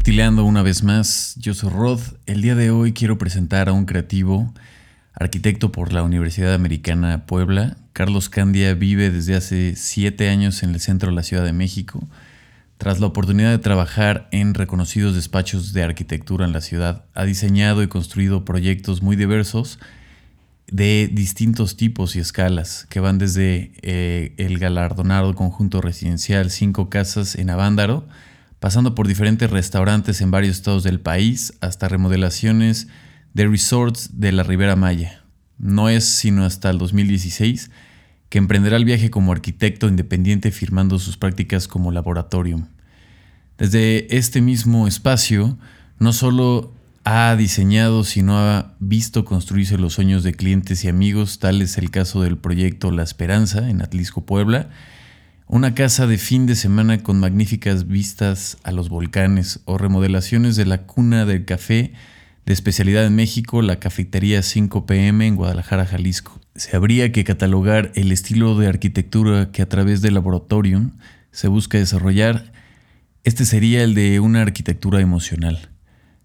reptileando 0.00 0.46
una 0.46 0.62
vez 0.62 0.82
más. 0.82 1.34
Yo 1.36 1.52
soy 1.52 1.68
Rod. 1.68 2.00
El 2.24 2.40
día 2.40 2.54
de 2.54 2.70
hoy 2.70 2.94
quiero 2.94 3.18
presentar 3.18 3.68
a 3.68 3.74
un 3.74 3.84
creativo, 3.84 4.50
arquitecto 5.12 5.72
por 5.72 5.92
la 5.92 6.02
Universidad 6.02 6.54
Americana 6.54 7.26
Puebla. 7.26 7.76
Carlos 7.92 8.30
Candia 8.30 8.72
vive 8.72 9.10
desde 9.10 9.36
hace 9.36 9.76
siete 9.76 10.30
años 10.30 10.62
en 10.62 10.70
el 10.70 10.80
centro 10.80 11.10
de 11.10 11.16
la 11.16 11.22
Ciudad 11.22 11.44
de 11.44 11.52
México. 11.52 12.08
Tras 12.78 12.98
la 12.98 13.08
oportunidad 13.08 13.50
de 13.50 13.58
trabajar 13.58 14.26
en 14.32 14.54
reconocidos 14.54 15.14
despachos 15.14 15.74
de 15.74 15.82
arquitectura 15.82 16.46
en 16.46 16.54
la 16.54 16.62
ciudad, 16.62 17.04
ha 17.12 17.26
diseñado 17.26 17.82
y 17.82 17.88
construido 17.88 18.46
proyectos 18.46 19.02
muy 19.02 19.16
diversos 19.16 19.78
de 20.66 21.10
distintos 21.12 21.76
tipos 21.76 22.16
y 22.16 22.20
escalas, 22.20 22.86
que 22.88 23.00
van 23.00 23.18
desde 23.18 23.72
eh, 23.82 24.32
el 24.38 24.58
galardonado 24.58 25.34
conjunto 25.34 25.82
residencial 25.82 26.50
Cinco 26.50 26.88
Casas 26.88 27.34
en 27.34 27.50
Avándaro, 27.50 28.08
pasando 28.60 28.94
por 28.94 29.08
diferentes 29.08 29.50
restaurantes 29.50 30.20
en 30.20 30.30
varios 30.30 30.56
estados 30.56 30.84
del 30.84 31.00
país 31.00 31.54
hasta 31.60 31.88
remodelaciones 31.88 32.88
de 33.34 33.48
resorts 33.48 34.20
de 34.20 34.32
la 34.32 34.42
Ribera 34.42 34.76
Maya. 34.76 35.24
No 35.58 35.88
es 35.88 36.04
sino 36.04 36.44
hasta 36.44 36.70
el 36.70 36.78
2016 36.78 37.70
que 38.28 38.38
emprenderá 38.38 38.76
el 38.76 38.84
viaje 38.84 39.10
como 39.10 39.32
arquitecto 39.32 39.88
independiente 39.88 40.52
firmando 40.52 40.98
sus 40.98 41.16
prácticas 41.16 41.66
como 41.66 41.90
laboratorio. 41.90 42.66
Desde 43.58 44.16
este 44.16 44.40
mismo 44.40 44.86
espacio, 44.86 45.58
no 45.98 46.12
solo 46.12 46.72
ha 47.04 47.34
diseñado, 47.36 48.04
sino 48.04 48.38
ha 48.38 48.74
visto 48.78 49.24
construirse 49.24 49.78
los 49.78 49.94
sueños 49.94 50.22
de 50.22 50.34
clientes 50.34 50.84
y 50.84 50.88
amigos, 50.88 51.38
tal 51.40 51.60
es 51.60 51.76
el 51.76 51.90
caso 51.90 52.22
del 52.22 52.38
proyecto 52.38 52.90
La 52.90 53.02
Esperanza 53.02 53.68
en 53.68 53.82
Atlisco, 53.82 54.24
Puebla, 54.24 54.70
una 55.52 55.74
casa 55.74 56.06
de 56.06 56.16
fin 56.16 56.46
de 56.46 56.54
semana 56.54 57.02
con 57.02 57.18
magníficas 57.18 57.88
vistas 57.88 58.56
a 58.62 58.70
los 58.70 58.88
volcanes 58.88 59.58
o 59.64 59.78
remodelaciones 59.78 60.54
de 60.54 60.64
la 60.64 60.82
cuna 60.82 61.26
del 61.26 61.44
café 61.44 61.92
de 62.46 62.52
especialidad 62.52 63.04
en 63.04 63.16
México, 63.16 63.60
la 63.60 63.80
cafetería 63.80 64.44
5 64.44 64.86
pm 64.86 65.26
en 65.26 65.34
Guadalajara, 65.34 65.86
Jalisco. 65.86 66.40
Se 66.54 66.76
habría 66.76 67.10
que 67.10 67.24
catalogar 67.24 67.90
el 67.96 68.12
estilo 68.12 68.56
de 68.56 68.68
arquitectura 68.68 69.50
que 69.50 69.62
a 69.62 69.68
través 69.68 70.02
del 70.02 70.14
laboratorio 70.14 70.88
se 71.32 71.48
busca 71.48 71.78
desarrollar. 71.78 72.52
Este 73.24 73.44
sería 73.44 73.82
el 73.82 73.94
de 73.94 74.20
una 74.20 74.42
arquitectura 74.42 75.00
emocional. 75.00 75.70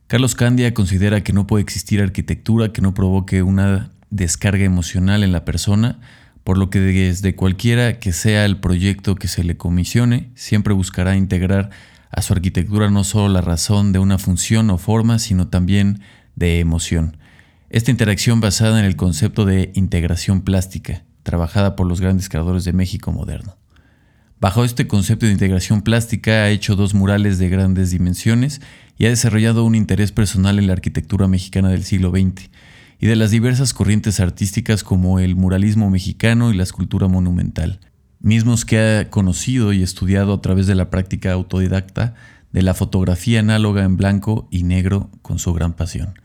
Carlos 0.05 0.35
Candia 0.35 0.75
considera 0.75 1.23
que 1.23 1.33
no 1.33 1.47
puede 1.47 1.63
existir 1.63 1.99
arquitectura 1.99 2.71
que 2.71 2.83
no 2.83 2.93
provoque 2.93 3.41
una 3.41 3.89
descarga 4.11 4.65
emocional 4.65 5.23
en 5.23 5.31
la 5.31 5.45
persona, 5.45 5.99
por 6.45 6.59
lo 6.59 6.69
que 6.69 6.79
desde 6.79 7.35
cualquiera 7.35 7.99
que 7.99 8.13
sea 8.13 8.45
el 8.45 8.59
proyecto 8.59 9.15
que 9.15 9.27
se 9.27 9.43
le 9.43 9.57
comisione, 9.57 10.29
siempre 10.35 10.75
buscará 10.75 11.17
integrar 11.17 11.71
a 12.11 12.21
su 12.21 12.33
arquitectura 12.33 12.91
no 12.91 13.03
solo 13.03 13.29
la 13.29 13.41
razón 13.41 13.91
de 13.91 13.97
una 13.97 14.19
función 14.19 14.69
o 14.69 14.77
forma, 14.77 15.17
sino 15.17 15.47
también 15.47 16.01
de 16.35 16.59
emoción. 16.59 17.17
Esta 17.71 17.89
interacción 17.89 18.41
basada 18.41 18.77
en 18.79 18.85
el 18.85 18.95
concepto 18.95 19.43
de 19.45 19.71
integración 19.73 20.41
plástica, 20.41 21.03
trabajada 21.23 21.75
por 21.75 21.88
los 21.88 21.99
grandes 21.99 22.29
creadores 22.29 22.63
de 22.63 22.73
México 22.73 23.11
moderno. 23.11 23.57
Bajo 24.39 24.63
este 24.63 24.85
concepto 24.85 25.25
de 25.25 25.31
integración 25.31 25.81
plástica 25.81 26.43
ha 26.43 26.49
hecho 26.51 26.75
dos 26.75 26.93
murales 26.93 27.39
de 27.39 27.49
grandes 27.49 27.89
dimensiones 27.89 28.61
y 28.99 29.07
ha 29.07 29.09
desarrollado 29.09 29.66
un 29.66 29.73
interés 29.73 30.11
personal 30.11 30.59
en 30.59 30.67
la 30.67 30.73
arquitectura 30.73 31.27
mexicana 31.27 31.69
del 31.69 31.85
siglo 31.85 32.11
XX, 32.11 32.51
y 32.99 33.07
de 33.07 33.15
las 33.15 33.31
diversas 33.31 33.73
corrientes 33.73 34.19
artísticas 34.19 34.83
como 34.83 35.19
el 35.19 35.35
muralismo 35.35 35.89
mexicano 35.89 36.51
y 36.51 36.57
la 36.57 36.63
escultura 36.63 37.07
monumental, 37.07 37.79
mismos 38.19 38.65
que 38.65 38.79
ha 38.79 39.09
conocido 39.09 39.73
y 39.73 39.83
estudiado 39.83 40.33
a 40.33 40.41
través 40.41 40.67
de 40.67 40.75
la 40.75 40.89
práctica 40.89 41.31
autodidacta 41.31 42.16
de 42.51 42.61
la 42.61 42.73
fotografía 42.73 43.41
análoga 43.41 43.83
en 43.83 43.97
blanco 43.97 44.47
y 44.50 44.63
negro 44.63 45.09
con 45.22 45.39
su 45.39 45.53
gran 45.53 45.73
pasión. 45.73 46.16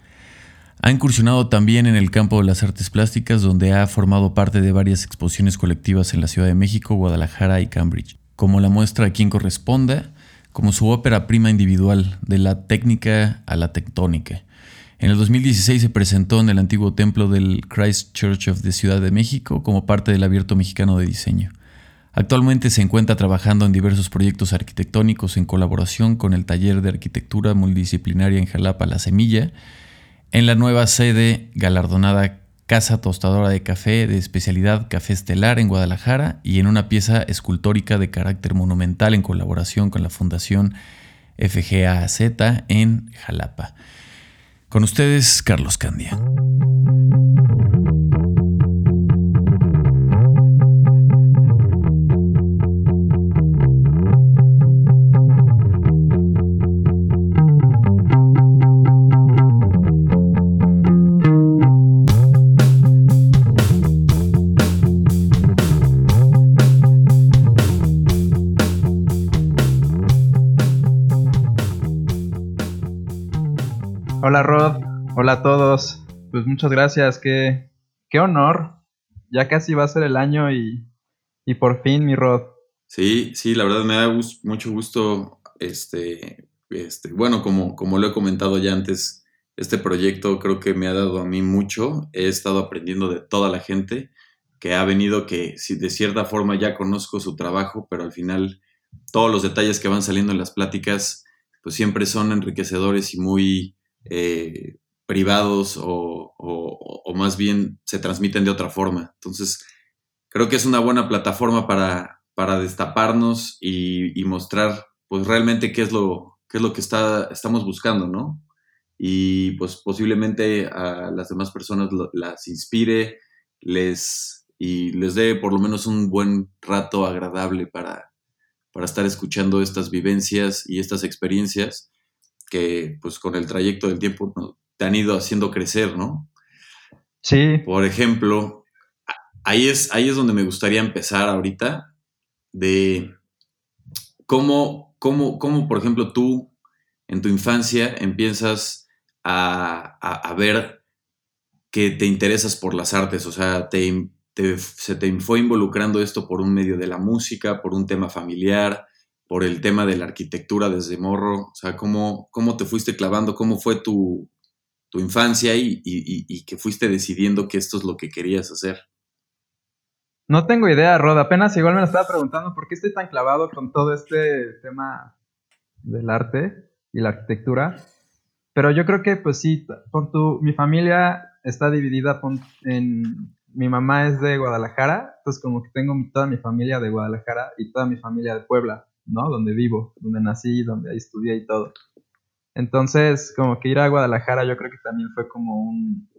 Ha 0.82 0.90
incursionado 0.90 1.48
también 1.48 1.86
en 1.86 1.94
el 1.94 2.10
campo 2.10 2.38
de 2.38 2.46
las 2.46 2.62
artes 2.62 2.88
plásticas, 2.88 3.42
donde 3.42 3.74
ha 3.74 3.86
formado 3.86 4.32
parte 4.32 4.62
de 4.62 4.72
varias 4.72 5.04
exposiciones 5.04 5.58
colectivas 5.58 6.14
en 6.14 6.22
la 6.22 6.26
Ciudad 6.26 6.48
de 6.48 6.54
México, 6.54 6.94
Guadalajara 6.94 7.60
y 7.60 7.66
Cambridge, 7.66 8.16
como 8.34 8.60
la 8.60 8.70
muestra 8.70 9.06
a 9.06 9.10
quien 9.10 9.28
corresponda, 9.28 10.12
como 10.52 10.72
su 10.72 10.88
ópera 10.88 11.26
prima 11.26 11.50
individual, 11.50 12.18
de 12.22 12.38
la 12.38 12.66
técnica 12.66 13.42
a 13.44 13.56
la 13.56 13.72
tectónica, 13.72 14.42
en 15.00 15.10
el 15.10 15.16
2016 15.16 15.80
se 15.80 15.88
presentó 15.88 16.40
en 16.40 16.50
el 16.50 16.58
antiguo 16.58 16.92
templo 16.92 17.26
del 17.26 17.62
Christ 17.66 18.12
Church 18.12 18.48
of 18.48 18.60
the 18.60 18.70
Ciudad 18.70 19.00
de 19.00 19.10
México 19.10 19.62
como 19.62 19.86
parte 19.86 20.12
del 20.12 20.22
Abierto 20.22 20.56
Mexicano 20.56 20.98
de 20.98 21.06
Diseño. 21.06 21.52
Actualmente 22.12 22.68
se 22.68 22.82
encuentra 22.82 23.16
trabajando 23.16 23.64
en 23.64 23.72
diversos 23.72 24.10
proyectos 24.10 24.52
arquitectónicos 24.52 25.38
en 25.38 25.46
colaboración 25.46 26.16
con 26.16 26.34
el 26.34 26.44
Taller 26.44 26.82
de 26.82 26.90
Arquitectura 26.90 27.54
Multidisciplinaria 27.54 28.38
en 28.38 28.44
Jalapa 28.44 28.84
La 28.84 28.98
Semilla, 28.98 29.52
en 30.32 30.44
la 30.44 30.54
nueva 30.54 30.86
sede 30.86 31.50
galardonada 31.54 32.40
Casa 32.66 33.00
Tostadora 33.00 33.48
de 33.48 33.62
Café 33.62 34.06
de 34.06 34.18
especialidad 34.18 34.88
Café 34.90 35.14
Estelar 35.14 35.58
en 35.58 35.68
Guadalajara 35.68 36.40
y 36.42 36.58
en 36.58 36.66
una 36.66 36.90
pieza 36.90 37.22
escultórica 37.22 37.96
de 37.96 38.10
carácter 38.10 38.52
monumental 38.52 39.14
en 39.14 39.22
colaboración 39.22 39.88
con 39.88 40.02
la 40.02 40.10
Fundación 40.10 40.74
FGAZ 41.38 42.20
en 42.68 43.10
Jalapa. 43.14 43.74
Con 44.70 44.84
ustedes, 44.84 45.42
Carlos 45.42 45.76
Candia. 45.78 46.16
A 75.30 75.42
todos. 75.42 76.04
Pues 76.30 76.46
muchas 76.46 76.70
gracias, 76.70 77.18
qué, 77.18 77.70
qué 78.08 78.20
honor. 78.20 78.76
Ya 79.30 79.48
casi 79.48 79.74
va 79.74 79.84
a 79.84 79.88
ser 79.88 80.02
el 80.02 80.16
año 80.16 80.50
y, 80.52 80.86
y 81.44 81.54
por 81.54 81.82
fin, 81.82 82.04
mi 82.04 82.14
Rod. 82.14 82.42
Sí, 82.86 83.32
sí, 83.34 83.54
la 83.54 83.64
verdad 83.64 83.84
me 83.84 83.94
da 83.94 84.08
mucho 84.42 84.70
gusto, 84.72 85.40
este, 85.60 86.48
este, 86.68 87.12
bueno, 87.12 87.42
como, 87.42 87.76
como 87.76 87.98
lo 87.98 88.08
he 88.08 88.12
comentado 88.12 88.58
ya 88.58 88.72
antes, 88.72 89.24
este 89.56 89.78
proyecto 89.78 90.38
creo 90.38 90.58
que 90.58 90.74
me 90.74 90.88
ha 90.88 90.94
dado 90.94 91.20
a 91.20 91.24
mí 91.24 91.42
mucho. 91.42 92.08
He 92.12 92.26
estado 92.26 92.58
aprendiendo 92.58 93.08
de 93.08 93.20
toda 93.20 93.48
la 93.48 93.60
gente 93.60 94.10
que 94.58 94.74
ha 94.74 94.84
venido, 94.84 95.26
que 95.26 95.56
si 95.56 95.76
de 95.76 95.90
cierta 95.90 96.24
forma 96.24 96.58
ya 96.58 96.76
conozco 96.76 97.20
su 97.20 97.36
trabajo, 97.36 97.86
pero 97.88 98.02
al 98.02 98.12
final 98.12 98.60
todos 99.12 99.30
los 99.30 99.42
detalles 99.42 99.78
que 99.78 99.88
van 99.88 100.02
saliendo 100.02 100.32
en 100.32 100.38
las 100.38 100.50
pláticas, 100.50 101.24
pues 101.62 101.76
siempre 101.76 102.06
son 102.06 102.32
enriquecedores 102.32 103.14
y 103.14 103.20
muy, 103.20 103.76
eh, 104.04 104.76
privados 105.10 105.76
o, 105.82 106.36
más 107.16 107.36
bien 107.36 107.80
se 107.84 107.98
transmiten 107.98 108.44
de 108.44 108.50
otra 108.52 108.70
forma. 108.70 109.10
Entonces, 109.16 109.66
creo 110.28 110.48
que 110.48 110.54
es 110.54 110.64
una 110.64 110.78
buena 110.78 111.08
plataforma 111.08 111.66
para, 111.66 112.22
para 112.34 112.60
destaparnos 112.60 113.58
y, 113.60 114.22
mostrar 114.24 114.86
pues 115.08 115.26
realmente 115.26 115.72
qué 115.72 115.82
es 115.82 115.90
lo, 115.90 116.38
qué 116.48 116.58
es 116.58 116.62
lo 116.62 116.72
que 116.72 116.80
está, 116.80 117.24
estamos 117.32 117.64
buscando, 117.64 118.06
¿no? 118.06 118.40
Y 118.96 119.56
pues 119.58 119.82
posiblemente 119.84 120.68
a 120.68 121.10
las 121.10 121.28
demás 121.28 121.50
personas 121.50 121.90
las 122.12 122.46
inspire, 122.46 123.18
les, 123.60 124.46
y 124.58 124.92
les 124.92 125.16
dé 125.16 125.34
por 125.34 125.52
lo 125.52 125.58
menos 125.58 125.88
un 125.88 126.08
buen 126.08 126.52
rato 126.62 127.04
agradable 127.04 127.66
para, 127.66 128.12
para 128.72 128.86
estar 128.86 129.04
escuchando 129.04 129.60
estas 129.60 129.90
vivencias 129.90 130.62
y 130.70 130.78
estas 130.78 131.02
experiencias 131.02 131.90
que 132.48 132.96
pues 133.02 133.18
con 133.18 133.34
el 133.34 133.46
trayecto 133.46 133.88
del 133.88 133.98
tiempo 133.98 134.32
te 134.80 134.86
han 134.86 134.94
ido 134.94 135.14
haciendo 135.14 135.50
crecer, 135.50 135.98
¿no? 135.98 136.26
Sí. 137.20 137.58
Por 137.66 137.84
ejemplo, 137.84 138.64
ahí 139.44 139.68
es, 139.68 139.92
ahí 139.92 140.08
es 140.08 140.16
donde 140.16 140.32
me 140.32 140.42
gustaría 140.42 140.80
empezar 140.80 141.28
ahorita, 141.28 141.94
de 142.50 143.14
cómo, 144.24 144.96
cómo, 144.98 145.38
cómo 145.38 145.68
por 145.68 145.76
ejemplo, 145.76 146.14
tú 146.14 146.56
en 147.08 147.20
tu 147.20 147.28
infancia 147.28 147.94
empiezas 147.98 148.88
a, 149.22 149.98
a, 150.00 150.32
ver 150.32 150.82
que 151.70 151.90
te 151.90 152.06
interesas 152.06 152.56
por 152.56 152.72
las 152.72 152.94
artes, 152.94 153.26
o 153.26 153.32
sea, 153.32 153.68
te, 153.68 154.08
se 154.56 154.94
te 154.94 155.20
fue 155.20 155.40
involucrando 155.40 156.00
esto 156.00 156.26
por 156.26 156.40
un 156.40 156.54
medio 156.54 156.78
de 156.78 156.86
la 156.86 156.96
música, 156.96 157.60
por 157.60 157.74
un 157.74 157.84
tema 157.84 158.08
familiar, 158.08 158.86
por 159.28 159.44
el 159.44 159.60
tema 159.60 159.84
de 159.84 159.98
la 159.98 160.06
arquitectura 160.06 160.70
desde 160.70 160.96
morro? 160.96 161.48
O 161.48 161.54
sea, 161.54 161.76
¿cómo, 161.76 162.28
cómo 162.30 162.56
te 162.56 162.64
fuiste 162.64 162.96
clavando? 162.96 163.34
¿Cómo 163.34 163.60
fue 163.60 163.82
tu, 163.82 164.30
infancia 164.98 165.54
y, 165.54 165.80
y, 165.84 166.44
que 166.44 166.56
fuiste 166.56 166.88
decidiendo 166.88 167.46
que 167.46 167.58
esto 167.58 167.76
es 167.76 167.84
lo 167.84 167.96
que 167.96 168.08
querías 168.08 168.50
hacer? 168.50 168.80
No 170.28 170.46
tengo 170.46 170.68
idea, 170.68 170.98
Rod. 170.98 171.18
Apenas 171.18 171.56
igual 171.56 171.74
me 171.74 171.80
lo 171.80 171.86
estaba 171.86 172.06
preguntando 172.06 172.54
por 172.54 172.68
qué 172.68 172.74
estoy 172.74 172.92
tan 172.92 173.08
clavado 173.08 173.50
con 173.50 173.72
todo 173.72 173.92
este 173.94 174.54
tema 174.62 175.16
del 175.82 176.10
arte. 176.10 176.70
y 176.92 177.00
la 177.00 177.10
arquitectura. 177.10 177.76
Pero 178.52 178.72
yo 178.72 178.84
creo 178.84 179.02
que, 179.02 179.16
pues 179.16 179.40
sí, 179.40 179.66
con 179.90 180.10
tu, 180.10 180.40
mi 180.42 180.52
familia 180.52 181.30
está 181.44 181.70
dividida 181.70 182.20
en... 182.62 183.36
Mi 183.52 183.68
mamá 183.68 184.06
es 184.06 184.20
de 184.20 184.38
Guadalajara, 184.38 185.16
entonces 185.18 185.42
como 185.42 185.60
que 185.60 185.70
tengo 185.74 185.92
toda 186.12 186.28
mi 186.28 186.36
familia 186.36 186.78
de 186.78 186.88
Guadalajara 186.88 187.50
y 187.58 187.72
toda 187.72 187.84
mi 187.84 187.96
familia 187.96 188.34
de 188.36 188.42
Puebla, 188.42 188.86
¿no? 189.06 189.28
Donde 189.28 189.54
vivo, 189.54 189.92
donde 189.96 190.20
nací, 190.20 190.62
donde 190.62 190.94
estudié 190.94 191.34
y 191.34 191.46
todo. 191.46 191.72
Entonces, 192.54 193.32
como 193.36 193.60
que 193.60 193.68
ir 193.68 193.78
a 193.78 193.88
Guadalajara 193.88 194.44
yo 194.44 194.56
creo 194.56 194.70
que 194.70 194.78
también 194.82 195.10
fue 195.14 195.28
como 195.28 195.62
un... 195.62 196.10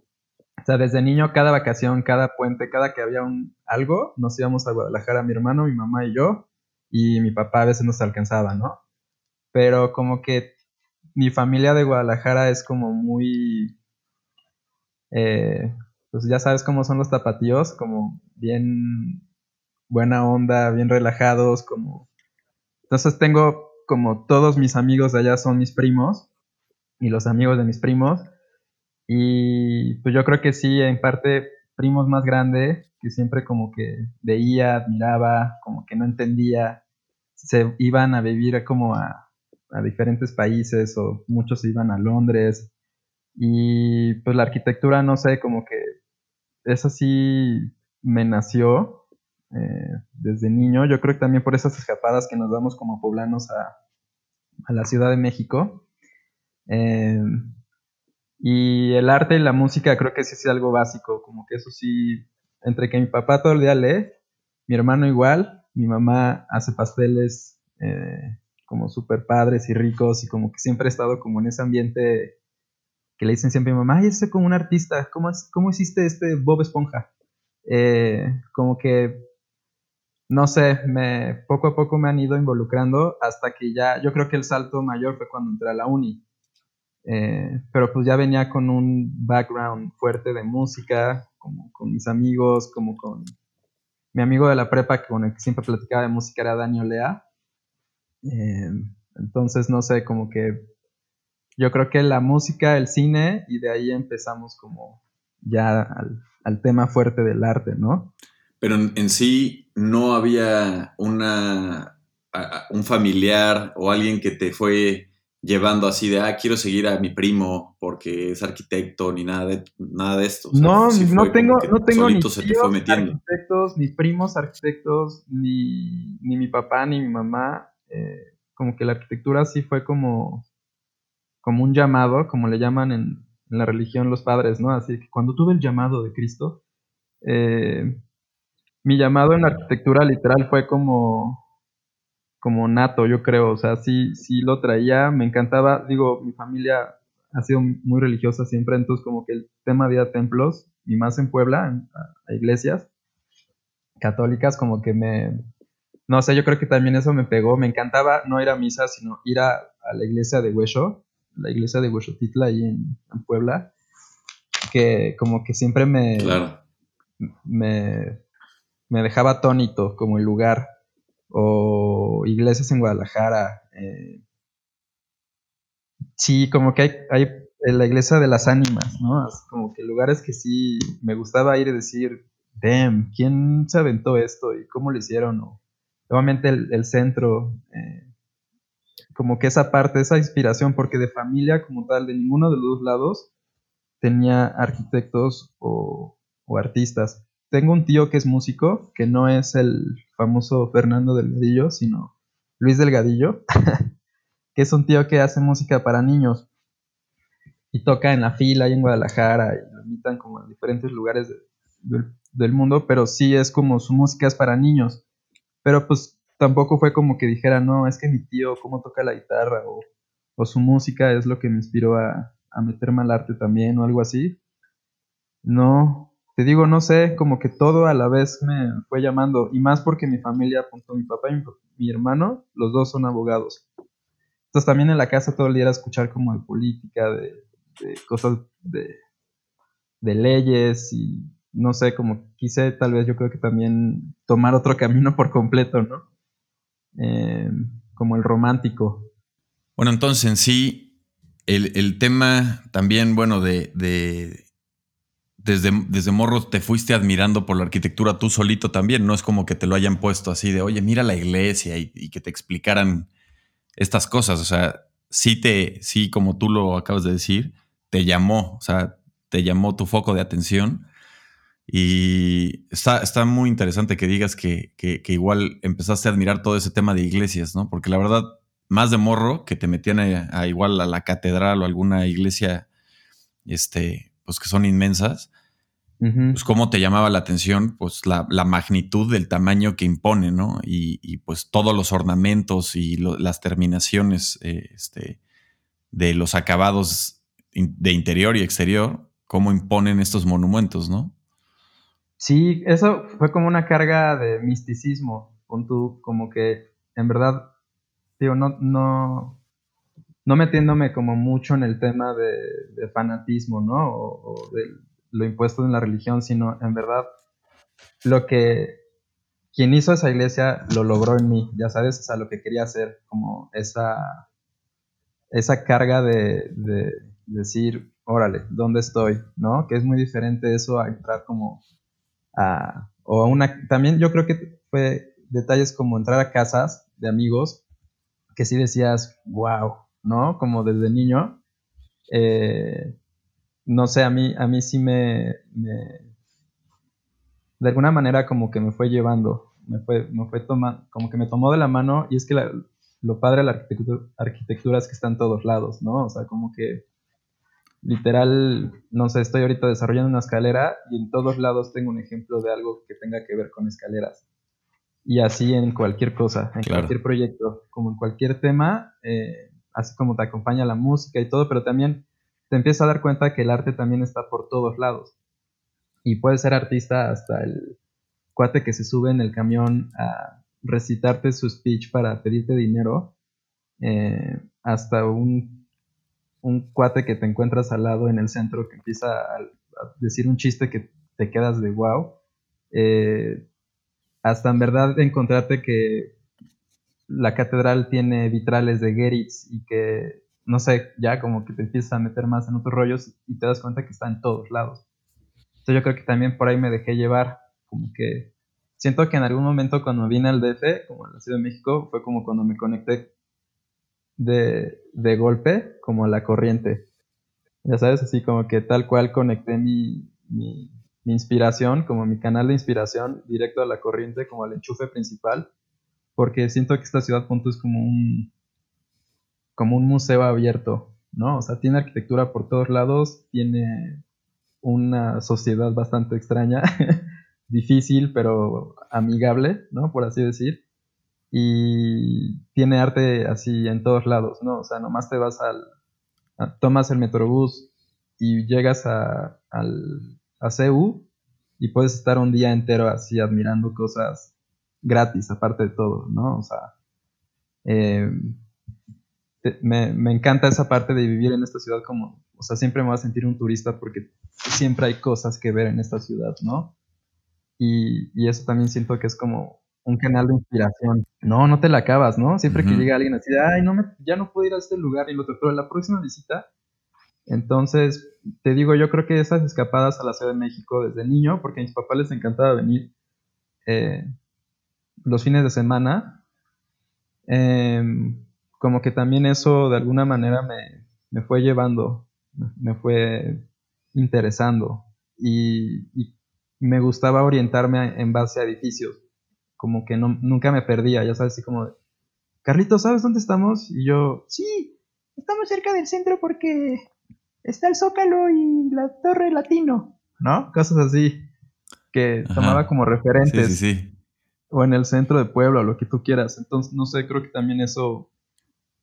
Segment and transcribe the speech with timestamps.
[0.60, 4.66] O sea, desde niño, cada vacación, cada puente, cada que había un algo, nos íbamos
[4.66, 6.48] a Guadalajara, mi hermano, mi mamá y yo,
[6.90, 8.80] y mi papá a veces nos alcanzaba, ¿no?
[9.52, 10.54] Pero como que
[11.14, 13.78] mi familia de Guadalajara es como muy,
[15.10, 15.74] eh,
[16.10, 19.22] pues ya sabes cómo son los tapatíos, como bien
[19.88, 22.08] buena onda, bien relajados, como...
[22.84, 26.30] Entonces tengo como todos mis amigos de allá son mis primos
[26.98, 28.22] y los amigos de mis primos.
[29.06, 34.06] Y pues yo creo que sí, en parte primos más grandes que siempre como que
[34.22, 36.84] veía, admiraba, como que no entendía,
[37.34, 39.28] se iban a vivir como a,
[39.72, 42.72] a diferentes países o muchos iban a Londres.
[43.34, 45.76] Y pues la arquitectura, no sé, como que
[46.64, 47.60] eso sí
[48.00, 49.04] me nació
[49.50, 50.86] eh, desde niño.
[50.86, 53.81] Yo creo que también por esas escapadas que nos damos como poblanos a,
[54.66, 55.86] a la Ciudad de México.
[56.68, 57.20] Eh,
[58.38, 61.70] y el arte y la música creo que sí es algo básico, como que eso
[61.70, 62.26] sí,
[62.62, 64.10] entre que mi papá todo el día lee,
[64.66, 70.50] mi hermano igual, mi mamá hace pasteles, eh, como súper padres y ricos y como
[70.50, 72.38] que siempre he estado como en ese ambiente
[73.18, 76.06] que le dicen siempre a mi mamá, ay, ese como un artista, ¿cómo, cómo hiciste
[76.06, 77.12] este Bob Esponja?
[77.64, 79.16] Eh, como que,
[80.32, 84.30] no sé, me, poco a poco me han ido involucrando hasta que ya, yo creo
[84.30, 86.24] que el salto mayor fue cuando entré a la uni.
[87.04, 92.72] Eh, pero pues ya venía con un background fuerte de música, como con mis amigos,
[92.72, 93.24] como con
[94.14, 97.24] mi amigo de la prepa con el que siempre platicaba de música era Daniel Lea.
[98.22, 98.70] Eh,
[99.16, 100.66] entonces, no sé, como que
[101.58, 105.02] yo creo que la música, el cine, y de ahí empezamos como
[105.42, 105.82] ya
[106.44, 108.14] al, tema fuerte del arte, ¿no?
[108.62, 111.98] Pero en, sí no había una,
[112.70, 115.08] un familiar o alguien que te fue
[115.40, 119.64] llevando así de, ah, quiero seguir a mi primo porque es arquitecto, ni nada de,
[119.78, 120.50] nada de esto.
[120.54, 127.00] no, no tengo, no tengo ni arquitectos, ni primos arquitectos, ni, ni mi papá, ni
[127.00, 127.68] mi mamá.
[127.88, 130.44] Eh, como que la arquitectura sí fue como,
[131.40, 134.70] como un llamado, como le llaman en, la religión los padres, ¿no?
[134.70, 136.62] Así que cuando tuve el llamado de Cristo,
[137.22, 138.00] eh,
[138.84, 141.44] mi llamado en la arquitectura literal fue como,
[142.40, 146.94] como nato, yo creo, o sea, sí, sí lo traía, me encantaba, digo, mi familia
[147.32, 150.96] ha sido muy religiosa siempre, entonces como que el tema de ir a templos, y
[150.96, 151.80] más en Puebla,
[152.28, 152.88] a iglesias
[154.00, 155.38] católicas, como que me,
[156.08, 157.56] no sé, yo creo que también eso me pegó.
[157.56, 161.04] Me encantaba no ir a misa, sino ir a, la iglesia de Hueso,
[161.36, 162.96] la iglesia de Huesotitla ahí en,
[163.26, 163.72] Puebla,
[164.72, 166.18] que como que siempre me,
[167.44, 168.18] me,
[168.92, 170.68] me, dejaba atónito como el lugar.
[171.28, 173.62] O iglesias en Guadalajara.
[173.72, 174.22] Eh,
[176.16, 177.26] sí, como que hay, hay
[177.72, 179.28] la iglesia de las ánimas, ¿no?
[179.48, 184.52] como que lugares que sí me gustaba ir y decir, damn, ¿quién se aventó esto?
[184.52, 185.40] ¿Y cómo lo hicieron?
[185.40, 185.62] O,
[186.12, 188.12] Nuevamente el, centro, eh,
[189.14, 192.64] como que esa parte, esa inspiración, porque de familia como tal, de ninguno de los
[192.64, 193.32] dos lados,
[193.98, 196.18] tenía arquitectos o,
[196.58, 197.26] artistas.
[197.52, 202.16] Tengo un tío que es músico, que no es el famoso Fernando Delgadillo, sino
[202.58, 203.44] Luis Delgadillo,
[204.54, 206.48] que es un tío que hace música para niños
[207.70, 211.30] y toca en la fila y en Guadalajara y lo invitan como en diferentes lugares
[212.32, 215.06] del mundo, pero sí es como su música es para niños.
[215.62, 219.12] Pero pues tampoco fue como que dijera, no, es que mi tío, cómo toca la
[219.12, 219.80] guitarra o,
[220.46, 224.40] su música es lo que me inspiró a, meterme al arte también o algo así.
[225.42, 226.11] No,
[226.44, 229.50] digo, no sé, como que todo a la vez me fue llamando.
[229.52, 231.42] Y más porque mi familia, junto a mi papá y
[231.78, 233.68] mi, hermano, los dos son abogados.
[234.46, 237.34] Entonces también en la casa todo el día era escuchar como de política, de,
[238.08, 238.96] cosas de,
[240.00, 241.22] de leyes y
[241.52, 245.82] no sé, como quise tal vez yo creo que también tomar otro camino por completo,
[245.82, 246.02] ¿no?
[246.98, 247.50] Eh,
[247.94, 249.04] como el romántico.
[249.76, 251.02] Bueno, entonces en sí,
[251.46, 253.72] el, tema también, bueno, de
[255.44, 259.46] desde, desde morro te fuiste admirando por la arquitectura tú solito también, no es como
[259.46, 263.08] que te lo hayan puesto así de, oye, mira la iglesia y, que te explicaran
[263.76, 267.54] estas cosas, o sea, sí te, sí, como tú lo acabas de decir,
[267.90, 268.96] te llamó, o sea,
[269.28, 270.86] te llamó tu foco de atención
[271.66, 274.74] y está, está muy interesante que digas que,
[275.08, 277.68] igual empezaste a admirar todo ese tema de iglesias, ¿no?
[277.70, 278.22] Porque la verdad
[278.68, 282.68] más de morro, que te metían a, igual a la catedral o alguna iglesia,
[283.44, 285.30] este, pues que son inmensas,
[285.98, 290.58] pues cómo te llamaba la atención, pues la, magnitud del tamaño que impone, ¿no?
[290.64, 295.20] Y, pues todos los ornamentos y las terminaciones eh, este,
[295.92, 297.22] de los acabados
[297.54, 301.14] de interior y exterior, cómo imponen estos monumentos, ¿no?
[302.16, 307.52] Sí, eso fue como una carga de misticismo, con tu, como que en verdad,
[308.18, 309.41] digo, no, no,
[310.24, 313.94] no metiéndome como mucho en el tema de, fanatismo, ¿no?
[313.94, 314.62] O, de
[315.10, 317.04] lo impuesto en la religión, sino en verdad
[318.04, 318.80] lo que
[319.54, 322.62] quien hizo esa iglesia lo logró en mí, ya sabes, o sea, lo que quería
[322.62, 324.28] hacer, como esa,
[325.30, 326.92] esa carga de, de
[327.26, 329.20] decir, órale, ¿dónde estoy?
[329.36, 329.66] ¿No?
[329.68, 331.62] Que es muy diferente eso a entrar como
[332.36, 337.08] a, o a una, también yo creo que fue detalles como entrar a casas de
[337.08, 337.66] amigos
[338.34, 340.38] que sí decías, wow, ¿no?
[340.38, 341.42] Como desde niño.
[342.10, 342.98] Eh,
[343.64, 345.34] no sé, a mí, a mí sí me,
[347.62, 351.16] de alguna manera como que me fue llevando, me fue, me fue tomando, como que
[351.16, 354.88] me tomó de la mano y es que lo padre de la arquitectura, arquitectura es
[354.88, 356.06] que está en todos lados, ¿no?
[356.06, 356.86] O sea, como que
[357.82, 362.40] literal, no sé, estoy ahorita desarrollando una escalera y en todos lados tengo un ejemplo
[362.40, 364.26] de algo que tenga que ver con escaleras.
[365.04, 370.16] Y así en cualquier cosa, en cualquier proyecto, como en cualquier tema, eh, así como
[370.16, 372.06] te acompaña la música y todo, pero también
[372.48, 375.16] te empiezas a dar cuenta que el arte también está por todos lados.
[376.04, 377.78] Y puedes ser artista hasta el
[378.34, 383.16] cuate que se sube en el camión a recitarte su speech para pedirte dinero,
[383.80, 385.62] eh, hasta un
[386.42, 389.38] un cuate que te encuentras al lado en el centro que empieza a,
[389.98, 392.12] decir un chiste que te quedas de wow.
[392.72, 393.48] Eh,
[394.22, 396.18] hasta en verdad encontrarte que
[397.16, 401.92] la catedral tiene vitrales de Geritz y que, no sé, ya como que te empiezas
[401.92, 404.86] a meter más en otros rollos y te das cuenta que está en todos lados.
[405.62, 408.34] Entonces yo creo que también por ahí me dejé llevar, como que
[408.76, 411.88] siento que en algún momento cuando vine al DF, como en la Ciudad de México,
[411.90, 413.12] fue como cuando me conecté
[414.16, 416.88] de, golpe como la corriente.
[417.64, 420.70] Ya sabes, así como que tal cual conecté mi, mi,
[421.04, 425.48] inspiración, como mi canal de inspiración, directo a la corriente, como al enchufe principal,
[426.14, 428.32] porque siento que esta ciudad punto es como un,
[429.54, 431.38] como un museo abierto, ¿no?
[431.38, 434.02] O sea, tiene arquitectura por todos lados, tiene
[434.60, 436.62] una sociedad bastante extraña,
[437.48, 439.92] difícil, pero amigable, ¿no?
[439.92, 440.64] Por así decir
[441.34, 444.60] y tiene arte así en todos lados, ¿no?
[444.60, 445.64] O sea, nomás te vas al,
[446.60, 447.70] tomas el metrobús
[448.18, 451.08] y llegas a, al, a CEU
[451.58, 454.31] y puedes estar un día entero así admirando cosas
[454.82, 456.38] gratis, aparte de todo, ¿no?
[456.38, 456.74] O sea,
[457.64, 458.10] eh,
[459.62, 462.88] me, me, encanta esa parte de vivir en esta ciudad como, o sea, siempre me
[462.88, 466.76] voy a sentir un turista porque siempre hay cosas que ver en esta ciudad, ¿no?
[467.58, 471.06] Y, y eso también siento que es como un canal de inspiración.
[471.20, 472.38] No, no te la acabas, ¿no?
[472.38, 475.10] Siempre que llega alguien así, ay, no me, ya no puedo ir a este lugar
[475.10, 476.46] y lo otro, pero la próxima visita.
[477.26, 481.40] Entonces, te digo, yo creo que esas escapadas a la Ciudad de México desde niño,
[481.40, 482.94] porque a mis papás les encantaba venir
[483.66, 484.04] eh,
[485.04, 486.24] los fines de semana,
[487.26, 488.24] em,
[488.58, 492.06] como que también eso de alguna manera me, fue llevando,
[492.56, 493.44] me fue
[493.94, 494.84] interesando
[495.16, 496.16] y, y
[496.60, 499.02] me gustaba orientarme en base a edificios
[499.62, 501.70] como que no, nunca me perdía, ya sabes, así como,
[502.42, 503.70] Carlitos, ¿sabes dónde estamos?
[503.70, 504.76] Y yo, sí,
[505.16, 506.80] estamos cerca del centro porque
[507.44, 510.50] está el Zócalo y la Torre Latino, ¿no?
[510.52, 511.22] Cosas así
[511.92, 513.46] que tomaba como referentes.
[513.46, 513.91] Sí, sí, sí.
[514.52, 516.38] O en el centro de Puebla, o lo que tú quieras.
[516.38, 518.12] Entonces, no sé, creo que también eso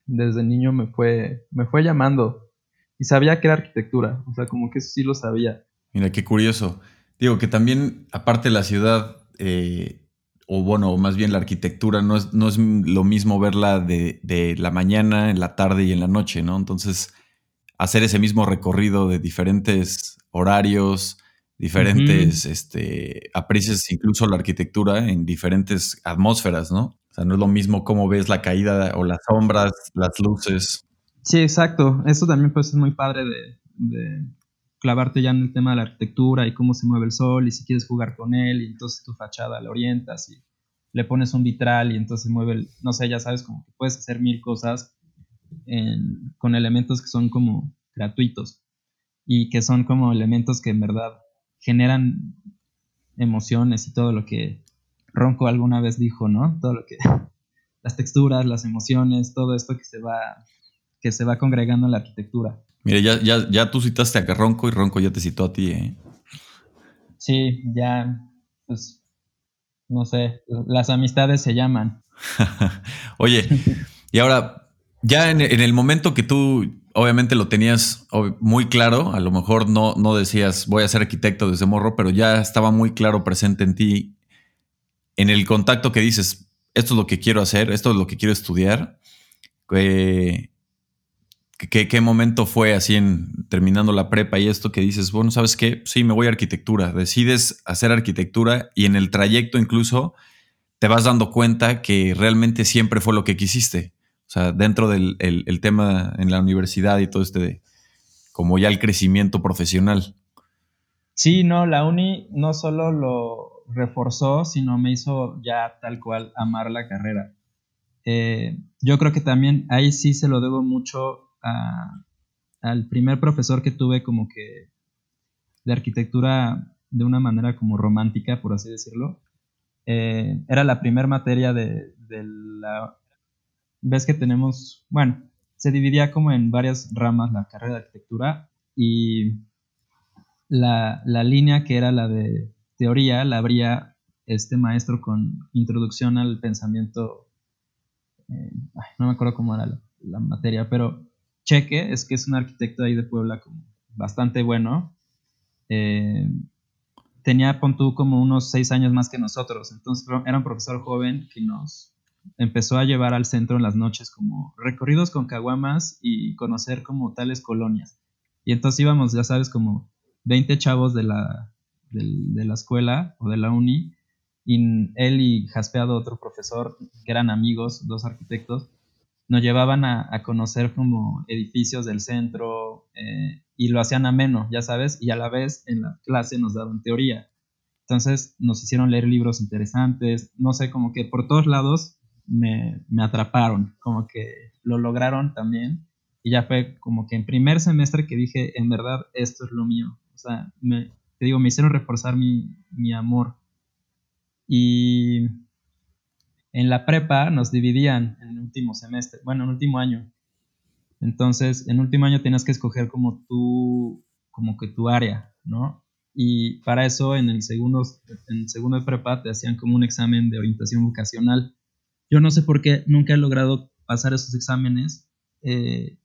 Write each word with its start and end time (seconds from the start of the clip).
desde 0.06 0.44
niño 0.44 0.74
me 0.74 0.88
fue, 0.88 1.48
me 1.52 1.66
fue 1.66 1.84
llamando. 1.84 2.50
Y 2.98 3.06
sabía 3.06 3.40
que 3.40 3.48
era 3.48 3.54
arquitectura, 3.54 4.22
o 4.28 4.34
sea, 4.34 4.46
como 4.48 4.70
que 4.70 4.80
eso 4.80 4.90
sí 4.90 5.04
lo 5.04 5.16
sabía. 5.16 5.64
Mira, 5.94 6.12
qué 6.12 6.26
curioso. 6.26 6.82
Digo 7.18 7.38
que 7.38 7.48
también, 7.48 8.08
aparte 8.12 8.50
de 8.50 8.54
la 8.54 8.64
ciudad, 8.64 9.18
eh, 9.38 10.10
o 10.52 10.64
bueno, 10.64 10.98
más 10.98 11.16
bien 11.16 11.32
la 11.32 11.38
arquitectura, 11.38 12.02
no 12.02 12.18
es, 12.18 12.34
no 12.34 12.48
es 12.48 12.58
lo 12.58 13.04
mismo 13.04 13.40
verla 13.40 13.80
de, 13.80 14.56
la 14.58 14.72
mañana, 14.72 15.30
en 15.30 15.40
la 15.40 15.56
tarde 15.56 15.84
y 15.84 15.92
en 15.92 16.00
la 16.00 16.08
noche, 16.08 16.42
¿no? 16.42 16.58
Entonces, 16.58 17.14
hacer 17.78 18.02
ese 18.02 18.18
mismo 18.18 18.48
recorrido 18.48 19.08
de 19.08 19.20
diferentes 19.20 20.18
horarios, 20.32 21.20
diferentes, 21.60 22.46
este, 22.46 23.30
aprecias 23.34 23.92
incluso 23.92 24.26
la 24.26 24.38
arquitectura 24.38 25.08
en 25.08 25.26
diferentes 25.26 26.02
atmósferas, 26.04 26.72
¿no? 26.72 26.86
O 26.86 27.14
sea, 27.14 27.26
no 27.26 27.36
es 27.36 27.40
lo 27.40 27.48
mismo 27.48 27.84
cómo 27.84 28.08
ves 28.08 28.30
la 28.30 28.42
caída 28.42 28.94
o 28.96 29.04
las 29.04 29.20
sombras, 29.28 29.72
las 29.94 30.20
luces. 30.20 30.86
Sí, 31.22 31.40
exacto. 31.40 32.02
Eso 32.08 32.26
también 32.26 32.54
pues 32.54 32.70
es 32.70 32.76
muy 32.76 32.92
padre 32.92 33.24
de 33.26 34.26
clavarte 34.80 35.22
ya 35.22 35.32
en 35.32 35.42
el 35.42 35.54
tema 35.54 35.72
de 35.72 35.76
la 35.78 35.82
arquitectura 35.84 36.48
y 36.48 36.54
cómo 36.54 36.74
se 36.74 36.88
mueve 36.88 37.06
el 37.06 37.12
sol 37.12 37.48
y 37.48 37.52
si 37.52 37.66
quieres 37.66 37.86
jugar 37.86 38.16
con 38.16 38.34
él 38.34 38.62
y 38.62 38.68
entonces 38.68 39.04
tu 39.04 39.14
fachada 39.14 39.60
la 39.60 39.70
orientas 39.70 40.30
y 40.30 40.42
le 40.94 41.04
pones 41.04 41.34
un 41.34 41.44
vitral 41.44 41.92
y 41.92 41.98
entonces 41.98 42.32
mueve 42.32 42.54
el, 42.54 42.70
no 42.82 42.94
sé, 42.94 43.10
ya 43.10 43.20
sabes, 43.20 43.44
como 43.44 43.66
que 43.66 43.74
puedes 43.78 43.98
hacer 43.98 44.20
mil 44.20 44.42
cosas 44.42 44.96
con 46.38 46.56
elementos 46.56 47.02
que 47.02 47.08
son 47.08 47.30
como 47.30 47.76
gratuitos 47.96 48.64
y 49.26 49.50
que 49.50 49.62
son 49.62 49.84
como 49.84 50.12
elementos 50.12 50.62
que 50.62 50.70
en 50.70 50.80
verdad 50.80 51.20
generan 51.60 52.36
emociones 53.18 53.88
y 53.88 53.94
todo 53.94 54.12
lo 54.12 54.26
que 54.26 54.64
Ronco 55.14 55.48
alguna 55.48 55.82
vez 55.82 56.00
dijo, 56.00 56.28
¿no? 56.28 56.58
Todo 56.62 56.74
lo 56.74 56.86
que 56.86 56.98
las 57.84 57.96
texturas, 57.96 58.46
las 58.46 58.66
emociones, 58.66 59.34
todo 59.34 59.56
esto 59.56 59.78
que 59.78 59.84
se 59.84 60.00
va, 60.00 60.46
que 61.02 61.12
se 61.12 61.26
va 61.26 61.38
congregando 61.38 61.88
en 61.88 61.92
la 61.92 62.00
arquitectura. 62.00 62.62
Mire, 62.84 63.02
ya, 63.02 63.22
ya, 63.22 63.50
ya 63.50 63.72
tú 63.72 63.82
citaste 63.82 64.20
a 64.20 64.34
Ronco 64.34 64.68
y 64.68 64.72
Ronco 64.72 65.00
ya 65.00 65.12
te 65.12 65.20
citó 65.20 65.46
a 65.46 65.54
ti, 65.54 65.72
¿eh? 65.72 65.96
Sí, 67.18 67.62
ya, 67.76 68.18
pues, 68.66 69.04
no 69.90 70.06
sé, 70.06 70.42
las 70.68 70.90
amistades 70.90 71.42
se 71.42 71.54
llaman. 71.54 72.04
Oye, 73.18 73.48
y 74.12 74.20
ahora, 74.20 74.70
ya 75.02 75.30
en, 75.32 75.42
el 75.42 75.74
momento 75.74 76.14
que 76.14 76.24
tú 76.24 76.79
obviamente 77.00 77.36
lo 77.36 77.48
tenías 77.48 78.08
muy 78.42 78.68
claro, 78.68 79.14
a 79.14 79.22
lo 79.22 79.32
mejor 79.32 79.70
no, 79.70 79.96
no 79.96 80.16
decías 80.16 80.68
voy 80.68 80.84
a 80.84 80.88
ser 80.90 81.02
arquitecto 81.02 81.50
desde 81.50 81.66
morro, 81.66 81.96
pero 81.96 82.10
ya 82.10 82.42
estaba 82.42 82.72
muy 82.72 82.92
claro 82.92 83.24
presente 83.24 83.64
en 83.64 83.74
ti, 83.74 84.16
en 85.16 85.30
el 85.30 85.46
contacto 85.46 85.94
que 85.94 86.02
dices, 86.02 86.50
esto 86.74 86.94
es 86.94 86.98
lo 86.98 87.08
que 87.08 87.20
quiero 87.20 87.42
hacer, 87.42 87.72
esto 87.72 87.92
es 87.92 87.96
lo 87.96 88.06
que 88.06 88.18
quiero 88.18 88.34
estudiar. 88.34 89.00
Eh, 89.72 90.50
¿Qué, 91.58 92.02
momento 92.02 92.46
fue 92.46 92.74
así 92.74 92.96
en 92.96 93.48
terminando 93.48 93.94
la 93.94 94.10
prepa 94.10 94.38
y 94.38 94.50
esto 94.50 94.72
que 94.72 94.82
dices, 94.82 95.14
bueno, 95.14 95.32
¿sabes 95.32 95.56
qué? 95.56 95.82
Sí, 95.86 96.04
me 96.04 96.14
voy 96.14 96.28
a 96.28 96.30
arquitectura. 96.30 96.92
Decides 96.92 97.62
hacer 97.66 97.92
arquitectura 97.92 98.70
y 98.76 98.86
en 98.86 98.96
el 98.96 99.10
trayecto 99.10 99.58
incluso 99.58 100.16
te 100.80 100.88
vas 100.88 101.06
dando 101.06 101.32
cuenta 101.32 101.82
que 101.82 102.14
realmente 102.14 102.66
siempre 102.66 103.00
fue 103.00 103.14
lo 103.14 103.24
que 103.24 103.38
quisiste. 103.38 103.94
O 104.30 104.32
sea, 104.32 104.52
dentro 104.52 104.88
del 104.88 105.18
tema 105.60 106.14
en 106.20 106.30
la 106.30 106.40
universidad 106.40 107.00
y 107.00 107.08
todo 107.08 107.24
este, 107.24 107.64
como 108.32 108.60
ya 108.60 108.68
el 108.68 108.78
crecimiento 108.78 109.42
profesional. 109.42 110.16
Sí, 111.16 111.44
no, 111.44 111.66
la 111.66 111.84
uni 111.84 112.28
no 112.32 112.54
solo 112.54 112.92
lo 112.92 113.64
reforzó, 113.74 114.46
sino 114.46 114.78
me 114.78 114.92
hizo 114.92 115.42
ya 115.42 115.80
tal 115.82 116.00
cual 116.00 116.32
amar 116.36 116.70
la 116.70 116.88
carrera. 116.88 117.34
Eh, 118.06 118.58
yo 118.82 118.98
creo 119.00 119.12
que 119.12 119.22
también 119.22 119.66
ahí 119.70 119.92
sí 119.92 120.14
se 120.14 120.28
lo 120.28 120.42
debo 120.42 120.62
mucho 120.62 121.32
al 122.62 122.88
primer 122.88 123.20
profesor 123.20 123.62
que 123.64 123.72
tuve 123.72 124.04
como 124.04 124.28
que 124.28 124.70
de 125.66 125.74
arquitectura 125.74 126.76
de 126.92 127.04
una 127.04 127.20
manera 127.20 127.56
como 127.56 127.78
romántica, 127.78 128.42
por 128.42 128.54
así 128.54 128.70
decirlo. 128.70 129.20
Eh, 129.88 130.40
era 130.48 130.64
la 130.64 130.82
primera 130.82 131.08
materia 131.08 131.52
de, 131.52 131.96
la... 132.08 132.96
Ves 133.82 134.06
que 134.06 134.14
tenemos, 134.14 134.86
bueno, 134.90 135.24
se 135.56 135.72
dividía 135.72 136.12
como 136.12 136.32
en 136.32 136.52
varias 136.52 136.90
ramas 136.94 137.32
la 137.32 137.48
carrera 137.52 137.74
de 137.74 137.80
arquitectura 137.80 138.50
y 138.76 139.40
la, 140.48 141.04
línea 141.06 141.64
que 141.64 141.78
era 141.78 141.92
la 141.92 142.08
de 142.08 142.54
teoría 142.78 143.24
la 143.26 143.38
abría 143.38 143.96
este 144.26 144.58
maestro 144.58 145.02
con 145.02 145.50
introducción 145.54 146.18
al 146.18 146.40
pensamiento, 146.40 147.28
eh, 148.30 148.52
no 148.98 149.08
me 149.08 149.14
acuerdo 149.14 149.34
cómo 149.34 149.56
era 149.56 149.82
la 150.02 150.20
materia, 150.20 150.70
pero 150.70 151.06
Cheque 151.44 151.92
es 151.92 152.06
que 152.06 152.16
es 152.16 152.28
un 152.28 152.36
arquitecto 152.36 152.84
ahí 152.84 152.96
de 152.96 153.04
Puebla 153.04 153.40
como 153.40 153.64
bastante 153.96 154.44
bueno. 154.44 154.96
Eh, 155.68 156.30
tenía, 157.24 157.60
pon 157.60 157.76
como 157.96 158.22
unos 158.22 158.52
seis 158.52 158.72
años 158.72 158.94
más 158.94 159.10
que 159.10 159.18
nosotros. 159.18 159.72
Entonces 159.72 160.08
era 160.26 160.38
un 160.38 160.44
profesor 160.44 160.84
joven 160.84 161.28
que 161.34 161.42
nos 161.42 161.96
empezó 162.38 162.78
a 162.78 162.86
llevar 162.86 163.14
al 163.14 163.26
centro 163.26 163.58
en 163.58 163.64
las 163.64 163.76
noches 163.76 164.12
como 164.12 164.54
recorridos 164.58 165.12
con 165.12 165.28
caguamas 165.28 166.00
y 166.02 166.36
conocer 166.36 166.84
como 166.84 167.14
tales 167.14 167.42
colonias. 167.42 168.00
Y 168.46 168.54
entonces 168.54 168.80
íbamos, 168.80 169.14
ya 169.14 169.24
sabes, 169.24 169.50
como 169.50 169.90
20 170.24 170.58
chavos 170.58 170.94
de 170.94 171.04
la, 171.04 171.54
de 171.92 172.46
la 172.46 172.54
escuela 172.54 173.16
o 173.20 173.30
de 173.30 173.38
la 173.38 173.52
uni. 173.52 173.94
Y 174.46 174.92
él 174.96 175.22
y 175.22 175.48
Jaspeado, 175.48 175.96
otro 175.96 176.20
profesor, 176.20 176.78
que 177.06 177.12
eran 177.12 177.30
amigos, 177.30 177.88
dos 177.88 178.06
arquitectos, 178.06 178.70
nos 179.28 179.44
llevaban 179.44 179.86
a, 179.86 180.24
conocer 180.24 180.74
como 180.74 181.24
edificios 181.28 181.86
del 181.86 182.02
centro 182.02 182.90
eh, 182.96 183.44
y 183.56 183.68
lo 183.68 183.80
hacían 183.80 184.08
ameno, 184.08 184.48
ya 184.52 184.64
sabes, 184.64 184.98
y 185.02 185.12
a 185.12 185.16
la 185.16 185.30
vez 185.30 185.64
en 185.68 185.84
la 185.84 186.00
clase 186.04 186.40
nos 186.40 186.56
daban 186.56 186.82
teoría. 186.82 187.30
Entonces 187.82 188.36
nos 188.40 188.64
hicieron 188.64 188.90
leer 188.90 189.08
libros 189.08 189.40
interesantes, 189.40 190.32
no 190.36 190.54
sé, 190.54 190.72
como 190.72 190.94
que 190.94 191.06
por 191.06 191.28
todos 191.28 191.46
lados 191.46 191.99
me, 192.30 192.82
atraparon, 193.00 193.76
como 193.80 194.08
que 194.08 194.52
lo 194.64 194.78
lograron 194.78 195.34
también. 195.34 195.88
Y 196.24 196.32
ya 196.32 196.44
fue 196.44 196.78
como 196.80 197.08
que 197.08 197.16
en 197.16 197.26
primer 197.26 197.60
semestre 197.60 198.06
que 198.08 198.16
dije, 198.16 198.58
en 198.60 198.70
verdad, 198.70 199.06
esto 199.14 199.46
es 199.46 199.52
lo 199.52 199.66
mío. 199.66 199.98
O 200.14 200.18
sea, 200.18 200.52
me, 200.62 200.92
te 201.18 201.26
digo, 201.26 201.40
me 201.40 201.48
hicieron 201.48 201.72
reforzar 201.72 202.16
mi, 202.16 202.56
mi 202.72 202.94
amor. 202.94 203.36
Y 204.48 205.28
en 206.54 206.70
la 206.70 206.86
prepa 206.86 207.30
nos 207.30 207.52
dividían 207.52 208.18
en 208.22 208.30
el 208.30 208.40
último 208.40 208.74
semestre, 208.74 209.20
bueno, 209.24 209.44
en 209.44 209.50
el 209.50 209.54
último 209.56 209.80
año. 209.80 210.12
Entonces, 211.00 211.68
en 211.68 211.80
último 211.80 212.06
año 212.06 212.22
tienes 212.22 212.44
que 212.44 212.52
escoger 212.52 212.90
como 212.90 213.24
tu, 213.28 214.04
como 214.32 214.58
que 214.58 214.68
tu 214.68 214.90
área, 214.90 215.34
¿no? 215.44 215.84
Y 216.14 216.62
para 216.64 216.86
eso 216.86 217.16
en 217.16 217.30
el 217.30 217.42
segundo, 217.44 217.84
en 218.28 218.50
segundo 218.50 218.80
de 218.80 218.86
prepa 218.86 219.22
te 219.22 219.30
hacían 219.30 219.56
como 219.56 219.76
un 219.76 219.84
examen 219.84 220.30
de 220.30 220.40
orientación 220.40 220.84
vocacional. 220.84 221.56
Yo 222.10 222.20
no 222.20 222.32
sé 222.32 222.42
por 222.42 222.62
qué 222.62 222.84
nunca 222.88 223.14
he 223.14 223.18
logrado 223.18 223.72
pasar 223.86 224.14
esos 224.14 224.34
exámenes. 224.34 225.10
Eh, 225.42 226.00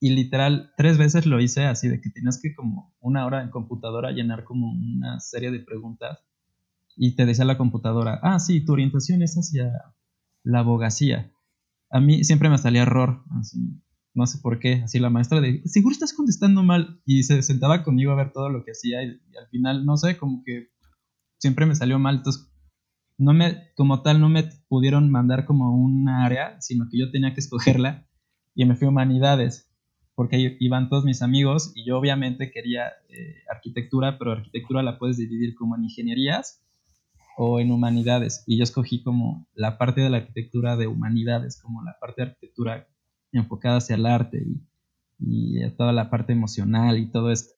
y 0.00 0.10
literal, 0.10 0.72
tres 0.76 0.96
veces 0.96 1.26
lo 1.26 1.40
hice 1.40 1.64
así, 1.66 1.88
de 1.88 2.00
que 2.00 2.10
tenías 2.10 2.40
que 2.40 2.54
como 2.54 2.94
una 3.00 3.26
hora 3.26 3.42
en 3.42 3.50
computadora 3.50 4.12
llenar 4.12 4.44
como 4.44 4.70
una 4.70 5.18
serie 5.18 5.50
de 5.50 5.58
preguntas 5.58 6.20
y 6.96 7.14
te 7.14 7.26
decía 7.26 7.44
la 7.44 7.58
computadora, 7.58 8.18
ah, 8.22 8.38
sí, 8.40 8.64
tu 8.64 8.72
orientación 8.72 9.22
es 9.22 9.36
hacia 9.36 9.72
la 10.42 10.60
abogacía. 10.60 11.32
A 11.90 12.00
mí 12.00 12.24
siempre 12.24 12.50
me 12.50 12.58
salía 12.58 12.82
error, 12.82 13.22
así, 13.38 13.80
no 14.14 14.26
sé 14.26 14.38
por 14.38 14.58
qué, 14.58 14.82
así 14.82 14.98
la 14.98 15.10
maestra 15.10 15.40
de, 15.40 15.62
seguro 15.64 15.92
estás 15.92 16.12
contestando 16.12 16.64
mal, 16.64 17.00
y 17.04 17.22
se 17.22 17.40
sentaba 17.42 17.84
conmigo 17.84 18.10
a 18.12 18.16
ver 18.16 18.32
todo 18.32 18.50
lo 18.50 18.64
que 18.64 18.72
hacía 18.72 19.02
y, 19.04 19.20
al 19.36 19.48
final, 19.50 19.86
no 19.86 19.96
sé, 19.96 20.16
como 20.16 20.42
que 20.44 20.70
siempre 21.38 21.66
me 21.66 21.76
salió 21.76 22.00
mal, 22.00 22.16
entonces 22.16 22.47
no 23.18 23.34
me, 23.34 23.72
como 23.76 24.02
tal, 24.02 24.20
no 24.20 24.28
me 24.28 24.44
pudieron 24.68 25.10
mandar 25.10 25.44
como 25.44 25.74
un 25.74 26.08
área, 26.08 26.60
sino 26.60 26.88
que 26.90 26.98
yo 26.98 27.10
tenía 27.10 27.34
que 27.34 27.40
escogerla 27.40 28.06
y 28.54 28.64
me 28.64 28.76
fui 28.76 28.86
a 28.86 28.90
humanidades, 28.90 29.70
porque 30.14 30.56
iban 30.60 30.88
todos 30.88 31.04
mis 31.04 31.22
amigos 31.22 31.72
y 31.74 31.84
yo 31.84 31.98
obviamente 31.98 32.50
quería 32.50 32.88
eh, 33.08 33.36
arquitectura, 33.52 34.18
pero 34.18 34.32
arquitectura 34.32 34.82
la 34.82 34.98
puedes 34.98 35.16
dividir 35.16 35.54
como 35.54 35.76
en 35.76 35.84
ingenierías 35.84 36.62
o 37.36 37.60
en 37.60 37.70
humanidades. 37.70 38.42
Y 38.46 38.56
yo 38.58 38.64
escogí 38.64 39.02
como 39.02 39.46
la 39.54 39.78
parte 39.78 40.00
de 40.00 40.10
la 40.10 40.16
arquitectura 40.18 40.76
de 40.76 40.88
humanidades, 40.88 41.60
como 41.62 41.84
la 41.84 41.96
parte 42.00 42.22
de 42.22 42.28
arquitectura 42.30 42.88
enfocada 43.32 43.76
hacia 43.76 43.96
el 43.96 44.06
arte 44.06 44.44
y, 45.20 45.70
toda 45.76 45.92
la 45.92 46.10
parte 46.10 46.32
emocional 46.32 46.98
y 46.98 47.10
todo 47.10 47.30
esto. 47.30 47.54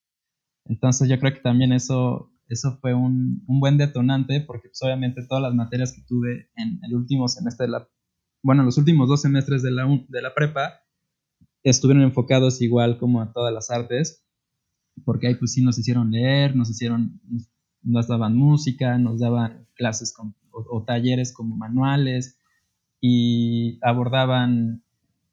Entonces 0.66 1.09
yo 1.09 1.18
creo 1.18 1.33
que 1.33 1.40
también 1.40 1.73
eso, 1.73 2.30
eso 2.51 2.79
fue 2.81 2.95
un, 2.95 3.45
buen 3.47 3.79
detonante 3.79 4.41
porque 4.41 4.69
pues, 4.69 4.83
obviamente 4.83 5.25
todas 5.27 5.43
las 5.43 5.55
materias 5.55 5.93
que 5.93 6.03
tuve 6.03 6.51
en 6.57 6.81
el 6.83 6.95
último 6.95 7.29
semestre 7.29 7.67
de 7.67 7.73
la, 7.73 7.89
bueno, 8.43 8.65
los 8.65 8.77
últimos 8.77 9.09
dos 9.09 9.23
semestres 9.23 9.63
de 9.63 9.71
la, 9.71 9.87
de 10.09 10.23
la 10.23 10.35
prepa 10.35 10.81
estuvieron 11.63 12.03
enfocados 12.03 12.61
igual 12.61 12.99
como 12.99 13.21
a 13.21 13.33
todas 13.33 13.55
las 13.55 13.71
artes, 13.71 14.27
porque 15.05 15.29
ahí 15.29 15.37
pues 15.37 15.53
sí 15.53 15.63
nos 15.63 15.79
hicieron 15.79 16.11
leer, 16.11 16.57
nos 16.57 16.71
hicieron, 16.71 17.21
nos 17.83 18.09
daban 18.09 18.37
música, 18.37 18.99
nos 18.99 19.21
daban 19.21 19.69
clases 19.75 20.13
o, 20.51 20.85
talleres 20.85 21.33
como 21.33 21.57
manuales 21.57 22.39
y 23.01 23.79
abordaban 23.83 24.83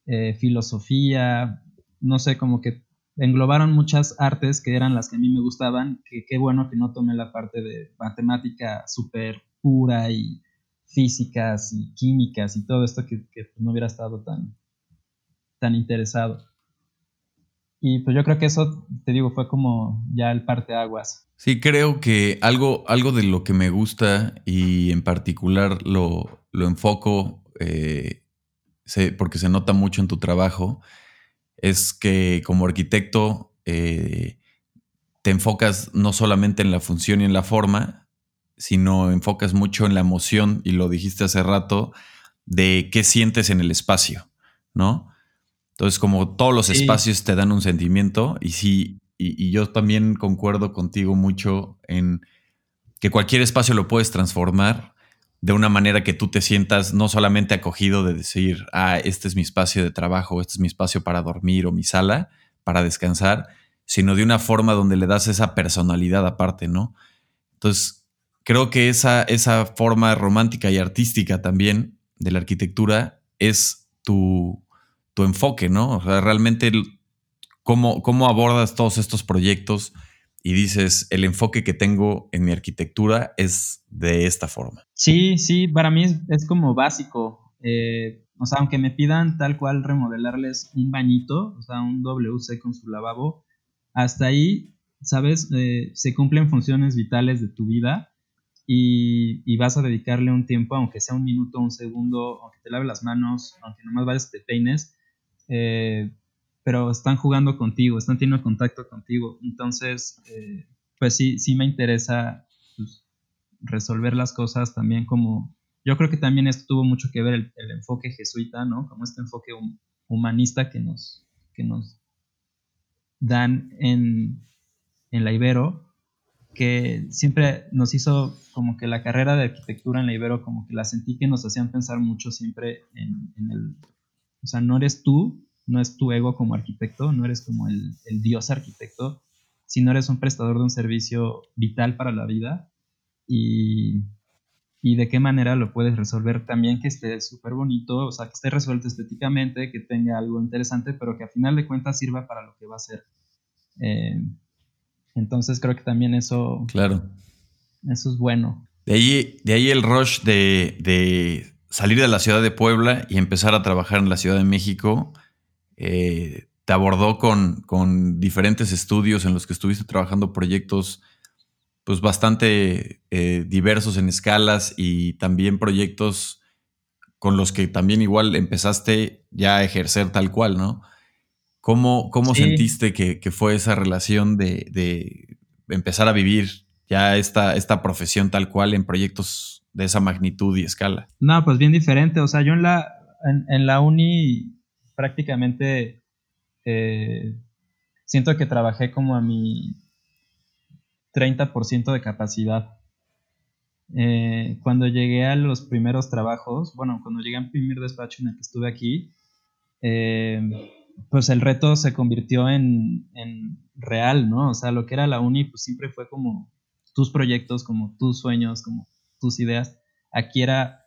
eh, 0.06 0.36
filosofía, 0.36 1.64
no 2.00 2.20
sé, 2.20 2.38
como 2.38 2.62
que 2.62 2.87
englobaron 3.18 3.74
muchas 3.74 4.16
artes 4.20 4.62
que 4.62 4.76
eran 4.76 4.96
las 4.96 5.10
que 5.10 5.16
a 5.16 5.20
mí 5.20 5.30
me 5.30 5.42
gustaban, 5.42 6.02
que 6.10 6.26
qué 6.28 6.38
bueno 6.38 6.70
que 6.70 6.78
no 6.78 6.94
tomé 6.94 7.16
la 7.16 7.32
parte 7.32 7.62
de 7.62 7.94
matemática 7.98 8.84
súper 8.88 9.42
pura 9.62 10.10
y 10.12 10.42
físicas 10.86 11.74
y 11.74 11.94
químicas 11.94 12.56
y 12.56 12.66
todo 12.66 12.84
esto 12.84 13.06
que, 13.06 13.28
que, 13.32 13.52
no 13.58 13.72
hubiera 13.72 13.88
estado 13.88 14.24
tan, 14.24 14.56
tan 15.60 15.76
interesado. 15.76 16.46
Y 17.80 18.00
pues 18.00 18.16
yo 18.16 18.24
creo 18.24 18.40
que 18.40 18.48
eso, 18.48 18.88
te 19.06 19.12
digo, 19.12 19.32
fue 19.32 19.48
como 19.48 20.04
ya 20.14 20.32
el 20.32 20.46
parteaguas. 20.46 21.30
Sí, 21.36 21.60
creo 21.60 22.00
que 22.00 22.40
algo, 22.42 22.84
algo 22.88 23.12
de 23.12 23.24
lo 23.24 23.44
que 23.44 23.54
me 23.54 23.70
gusta 23.70 24.34
y 24.46 24.92
en 24.92 25.04
particular 25.04 25.86
lo, 25.86 26.40
enfoco 26.54 27.44
eh, 27.60 28.24
porque 29.18 29.38
se 29.38 29.50
nota 29.50 29.74
mucho 29.74 30.02
en 30.02 30.08
tu 30.08 30.18
trabajo, 30.18 30.82
es 31.58 31.94
que 31.94 32.42
como 32.46 32.66
arquitecto 32.66 33.54
eh, 33.66 34.40
te 35.22 35.32
enfocas 35.32 35.92
no 35.94 36.14
solamente 36.14 36.62
en 36.62 36.72
la 36.72 36.80
función 36.80 37.22
y 37.22 37.26
en 37.26 37.34
la 37.34 37.44
forma, 37.44 38.08
sino 38.58 39.12
enfocas 39.12 39.54
mucho 39.54 39.86
en 39.86 39.94
la 39.94 40.00
emoción, 40.00 40.62
y 40.64 40.72
lo 40.72 40.90
dijiste 40.90 41.24
hace 41.24 41.44
rato, 41.44 41.94
de 42.46 42.90
qué 42.92 43.04
sientes 43.04 43.50
en 43.50 43.60
el 43.60 43.72
espacio, 43.72 44.30
¿no? 44.74 45.10
Entonces, 45.72 46.00
como 46.00 46.36
todos 46.36 46.56
los 46.56 46.70
espacios 46.70 47.24
te 47.24 47.36
dan 47.36 47.52
un 47.52 47.62
sentimiento, 47.62 48.38
y 48.42 48.52
si 48.52 49.00
y, 49.18 49.52
yo 49.52 49.70
también 49.70 50.16
concuerdo 50.16 50.74
contigo 50.74 51.16
mucho 51.16 51.80
en 51.88 52.22
que 53.00 53.10
cualquier 53.10 53.42
espacio 53.42 53.74
lo 53.74 53.88
puedes 53.88 54.12
transformar, 54.12 54.94
de 55.42 55.54
una 55.54 55.70
manera 55.70 56.04
que 56.04 56.14
tú 56.14 56.30
te 56.30 56.42
sientas 56.42 56.94
no 56.94 57.10
solamente 57.10 57.54
acogido 57.54 58.04
de 58.04 58.14
decir, 58.14 58.66
ah, 58.74 58.98
este 58.98 59.28
es 59.28 59.36
mi 59.36 59.42
espacio 59.42 59.84
de 59.84 59.92
trabajo, 59.92 60.42
este 60.42 60.54
es 60.54 60.60
mi 60.60 60.68
espacio 60.68 61.04
para 61.04 61.22
dormir 61.22 61.68
o 61.68 61.72
mi 61.72 61.84
sala 61.84 62.30
para 62.64 62.84
descansar, 62.84 63.48
sino 63.86 64.16
de 64.16 64.24
una 64.24 64.40
forma 64.40 64.74
donde 64.74 64.98
le 64.98 65.08
das 65.08 65.28
esa 65.28 65.56
personalidad 65.56 66.26
aparte, 66.26 66.68
¿no? 66.68 66.96
Entonces, 67.54 68.06
creo 68.44 68.70
que 68.70 68.90
esa, 68.90 69.24
esa 69.24 69.66
forma 69.66 70.14
romántica 70.16 70.70
y 70.72 70.78
artística 70.78 71.42
también 71.42 71.98
de 72.18 72.32
la 72.32 72.40
arquitectura 72.40 73.22
es 73.40 73.88
tu, 74.04 74.64
tu 75.14 75.24
enfoque, 75.24 75.70
¿no? 75.70 75.98
O 75.98 76.04
sea, 76.04 76.20
realmente 76.20 76.72
cómo, 77.64 78.02
cómo 78.02 78.28
abordas 78.28 78.76
todos 78.76 78.98
estos 78.98 79.24
proyectos 79.24 79.94
y 80.44 80.54
dices, 80.54 81.08
el 81.10 81.24
enfoque 81.24 81.64
que 81.64 81.74
tengo 81.74 82.30
en 82.32 82.46
mi 82.46 82.52
arquitectura 82.52 83.34
es 83.38 83.84
de 83.90 84.26
esta 84.26 84.48
forma. 84.48 84.84
Sí, 84.94 85.38
sí, 85.38 85.68
para 85.68 85.92
mí 85.92 86.06
es, 86.30 86.48
como 86.48 86.74
básico. 86.74 87.54
Eh, 87.62 88.24
o 88.38 88.46
sea, 88.46 88.60
aunque 88.60 88.78
me 88.78 88.92
pidan 88.92 89.38
tal 89.38 89.58
cual 89.58 89.84
remodelarles 89.84 90.72
un 90.76 90.92
bañito, 90.92 91.56
o 91.58 91.62
sea, 91.62 91.82
un 91.82 92.04
WC 92.04 92.60
con 92.60 92.74
su 92.74 92.90
lavabo, 92.90 93.46
hasta 93.94 94.28
ahí, 94.28 94.76
¿sabes? 95.02 95.50
Eh, 95.56 95.92
se 95.94 96.14
cumplen 96.14 96.50
funciones 96.50 96.96
vitales 96.96 97.42
de 97.42 97.48
tu 97.48 97.66
vida 97.66 98.12
y, 98.68 99.58
vas 99.58 99.78
a 99.78 99.82
dedicarle 99.82 100.32
un 100.32 100.46
tiempo, 100.46 100.76
aunque 100.76 101.00
sea 101.00 101.16
un 101.16 101.24
minuto, 101.24 101.60
un 101.60 101.72
segundo, 101.72 102.42
aunque 102.44 102.60
te 102.62 102.70
lave 102.70 102.86
las 102.86 103.04
manos, 103.04 103.56
aunque 103.64 103.84
nomás 103.84 104.06
vayas 104.06 104.30
te 104.30 104.40
peines, 104.40 104.94
eh, 105.48 106.12
pero 106.68 106.92
están 106.92 107.16
jugando 107.16 107.58
contigo, 107.58 107.98
están 107.98 108.18
teniendo 108.18 108.44
contacto 108.44 108.90
contigo. 108.90 109.40
Entonces, 109.42 110.22
eh, 110.26 110.68
pues 111.00 111.16
sí, 111.16 111.40
sí 111.40 111.56
me 111.56 111.64
interesa 111.64 112.46
pues, 112.76 113.06
resolver 113.62 114.14
las 114.14 114.34
cosas 114.34 114.76
también 114.76 115.06
como... 115.06 115.56
Yo 115.86 115.96
creo 115.96 116.10
que 116.10 116.18
también 116.18 116.46
esto 116.46 116.66
tuvo 116.68 116.84
mucho 116.84 117.08
que 117.14 117.22
ver 117.22 117.54
el, 117.56 117.72
enfoque 117.72 118.12
jesuita, 118.12 118.66
¿no? 118.66 118.90
Como 118.90 119.06
este 119.06 119.22
enfoque 119.22 119.54
humanista 120.10 120.70
que 120.70 120.82
nos, 120.82 121.26
que 121.54 121.64
nos 121.64 122.02
dan 123.22 123.70
en, 123.80 124.46
en 125.12 125.24
la 125.24 125.32
Ibero, 125.32 125.96
que 126.54 127.08
siempre 127.12 127.68
nos 127.72 127.94
hizo 127.94 128.38
como 128.54 128.76
que 128.76 128.88
la 128.88 129.04
carrera 129.04 129.38
de 129.38 129.44
arquitectura 129.44 130.02
en 130.02 130.08
la 130.08 130.14
Ibero, 130.14 130.42
como 130.42 130.68
que 130.68 130.74
la 130.74 130.84
sentí 130.84 131.18
que 131.18 131.28
nos 131.28 131.46
hacían 131.46 131.72
pensar 131.72 132.00
mucho 132.00 132.30
siempre 132.30 132.82
en, 132.94 133.34
en 133.38 133.52
el... 133.52 133.78
O 134.44 134.48
sea, 134.48 134.60
no 134.60 134.76
eres 134.76 135.02
tú, 135.02 135.47
no 135.68 135.82
es 135.82 135.98
tu 135.98 136.12
ego 136.12 136.36
como 136.36 136.56
arquitecto, 136.56 137.12
no 137.12 137.26
eres 137.26 137.42
como 137.42 137.68
el, 137.68 137.94
dios 138.22 138.50
arquitecto, 138.50 139.22
sino 139.66 139.92
eres 139.92 140.10
un 140.10 140.20
prestador 140.20 140.58
de 140.58 140.64
un 140.64 140.70
servicio 140.70 141.44
vital 141.56 141.98
para 141.98 142.12
la 142.12 142.26
vida 142.26 142.72
y, 143.28 144.04
de 144.82 145.10
qué 145.10 145.20
manera 145.20 145.58
lo 145.58 145.74
puedes 145.74 145.98
resolver 145.98 146.46
también 146.46 146.80
que 146.80 146.88
esté 146.88 147.20
súper 147.20 147.54
bonito, 147.54 148.06
o 148.06 148.12
sea, 148.14 148.28
que 148.28 148.34
esté 148.34 148.50
resuelto 148.50 148.88
estéticamente, 148.88 149.70
que 149.70 149.82
tenga 149.82 150.18
algo 150.18 150.42
interesante, 150.42 150.94
pero 150.94 151.18
que 151.18 151.26
a 151.26 151.28
final 151.28 151.58
de 151.58 151.68
cuentas 151.68 152.00
sirva 152.00 152.26
para 152.26 152.46
lo 152.46 152.56
que 152.58 152.66
va 152.66 152.78
a 152.78 152.80
ser. 152.80 153.04
Eh, 153.82 154.24
entonces 155.14 155.60
creo 155.60 155.76
que 155.76 155.84
también 155.84 156.14
eso... 156.14 156.66
Claro. 156.70 157.04
Eso 157.90 158.12
es 158.12 158.18
bueno. 158.18 158.66
De 158.86 158.94
ahí, 158.94 159.38
de 159.44 159.54
ahí 159.54 159.70
el 159.70 159.84
rush 159.84 160.22
de, 160.22 160.78
de 160.80 161.54
salir 161.70 162.00
de 162.00 162.08
la 162.08 162.20
ciudad 162.20 162.42
de 162.42 162.52
Puebla 162.52 163.06
y 163.10 163.18
empezar 163.18 163.54
a 163.54 163.62
trabajar 163.62 164.00
en 164.00 164.08
la 164.08 164.16
Ciudad 164.16 164.38
de 164.38 164.46
México 164.46 165.14
eh, 165.78 166.50
te 166.66 166.74
abordó 166.74 167.18
con, 167.18 167.62
con, 167.62 168.20
diferentes 168.20 168.72
estudios 168.72 169.24
en 169.26 169.34
los 169.34 169.48
que 169.48 169.54
estuviste 169.54 169.86
trabajando 169.86 170.34
proyectos 170.34 171.02
pues 171.86 172.02
bastante 172.02 173.02
eh, 173.12 173.46
diversos 173.48 173.96
en 173.96 174.10
escalas 174.10 174.74
y 174.76 175.14
también 175.14 175.60
proyectos 175.60 176.42
con 177.20 177.38
los 177.38 177.54
que 177.54 177.68
también 177.68 178.02
igual 178.02 178.36
empezaste 178.36 179.26
ya 179.32 179.58
a 179.58 179.64
ejercer 179.64 180.10
tal 180.10 180.32
cual, 180.32 180.58
¿no? 180.58 180.82
¿Cómo, 181.62 182.10
cómo 182.12 182.36
sentiste 182.36 182.92
que, 182.92 183.32
fue 183.32 183.56
esa 183.56 183.76
relación 183.76 184.36
de, 184.36 184.68
de, 184.72 185.38
empezar 185.70 186.08
a 186.08 186.14
vivir 186.14 186.68
ya 186.90 187.18
esta, 187.18 187.56
esta 187.56 187.82
profesión 187.82 188.32
tal 188.32 188.50
cual 188.50 188.74
en 188.74 188.86
proyectos 188.86 189.66
de 189.74 189.86
esa 189.86 190.00
magnitud 190.00 190.58
y 190.58 190.64
escala? 190.64 191.08
No, 191.20 191.44
pues 191.46 191.58
bien 191.58 191.72
diferente. 191.72 192.20
O 192.20 192.28
sea, 192.28 192.42
yo 192.42 192.54
en 192.54 192.64
la, 192.64 192.88
en, 193.26 193.46
en 193.48 193.66
la 193.66 193.80
uni 193.80 194.57
prácticamente 194.98 196.04
eh, 196.66 197.36
siento 198.06 198.36
que 198.36 198.48
trabajé 198.48 198.90
como 198.90 199.16
a 199.16 199.22
mi 199.22 199.76
30% 201.14 201.94
de 201.94 202.02
capacidad. 202.02 202.80
Eh, 203.96 204.60
cuando 204.64 204.88
llegué 204.88 205.26
a 205.26 205.36
los 205.36 205.62
primeros 205.62 206.10
trabajos, 206.10 206.74
bueno, 206.76 207.00
cuando 207.04 207.22
llegué 207.22 207.38
al 207.38 207.52
primer 207.52 207.78
despacho 207.78 208.24
en 208.24 208.30
el 208.30 208.36
que 208.36 208.42
estuve 208.42 208.68
aquí, 208.68 209.14
eh, 209.84 210.42
pues 211.12 211.30
el 211.30 211.42
reto 211.42 211.76
se 211.76 211.94
convirtió 211.94 212.50
en, 212.50 213.08
en, 213.14 213.60
real, 213.76 214.32
¿no? 214.32 214.50
O 214.50 214.54
sea, 214.56 214.72
lo 214.72 214.88
que 214.88 214.96
era 214.96 215.06
la 215.06 215.20
uni, 215.20 215.44
pues 215.44 215.62
siempre 215.62 215.90
fue 215.90 216.10
como 216.10 216.52
tus 216.96 217.12
proyectos, 217.12 217.64
como 217.64 217.96
tus 218.00 218.20
sueños, 218.20 218.64
como 218.64 218.88
tus 219.20 219.40
ideas. 219.40 219.80
Aquí 220.12 220.42
era 220.42 220.87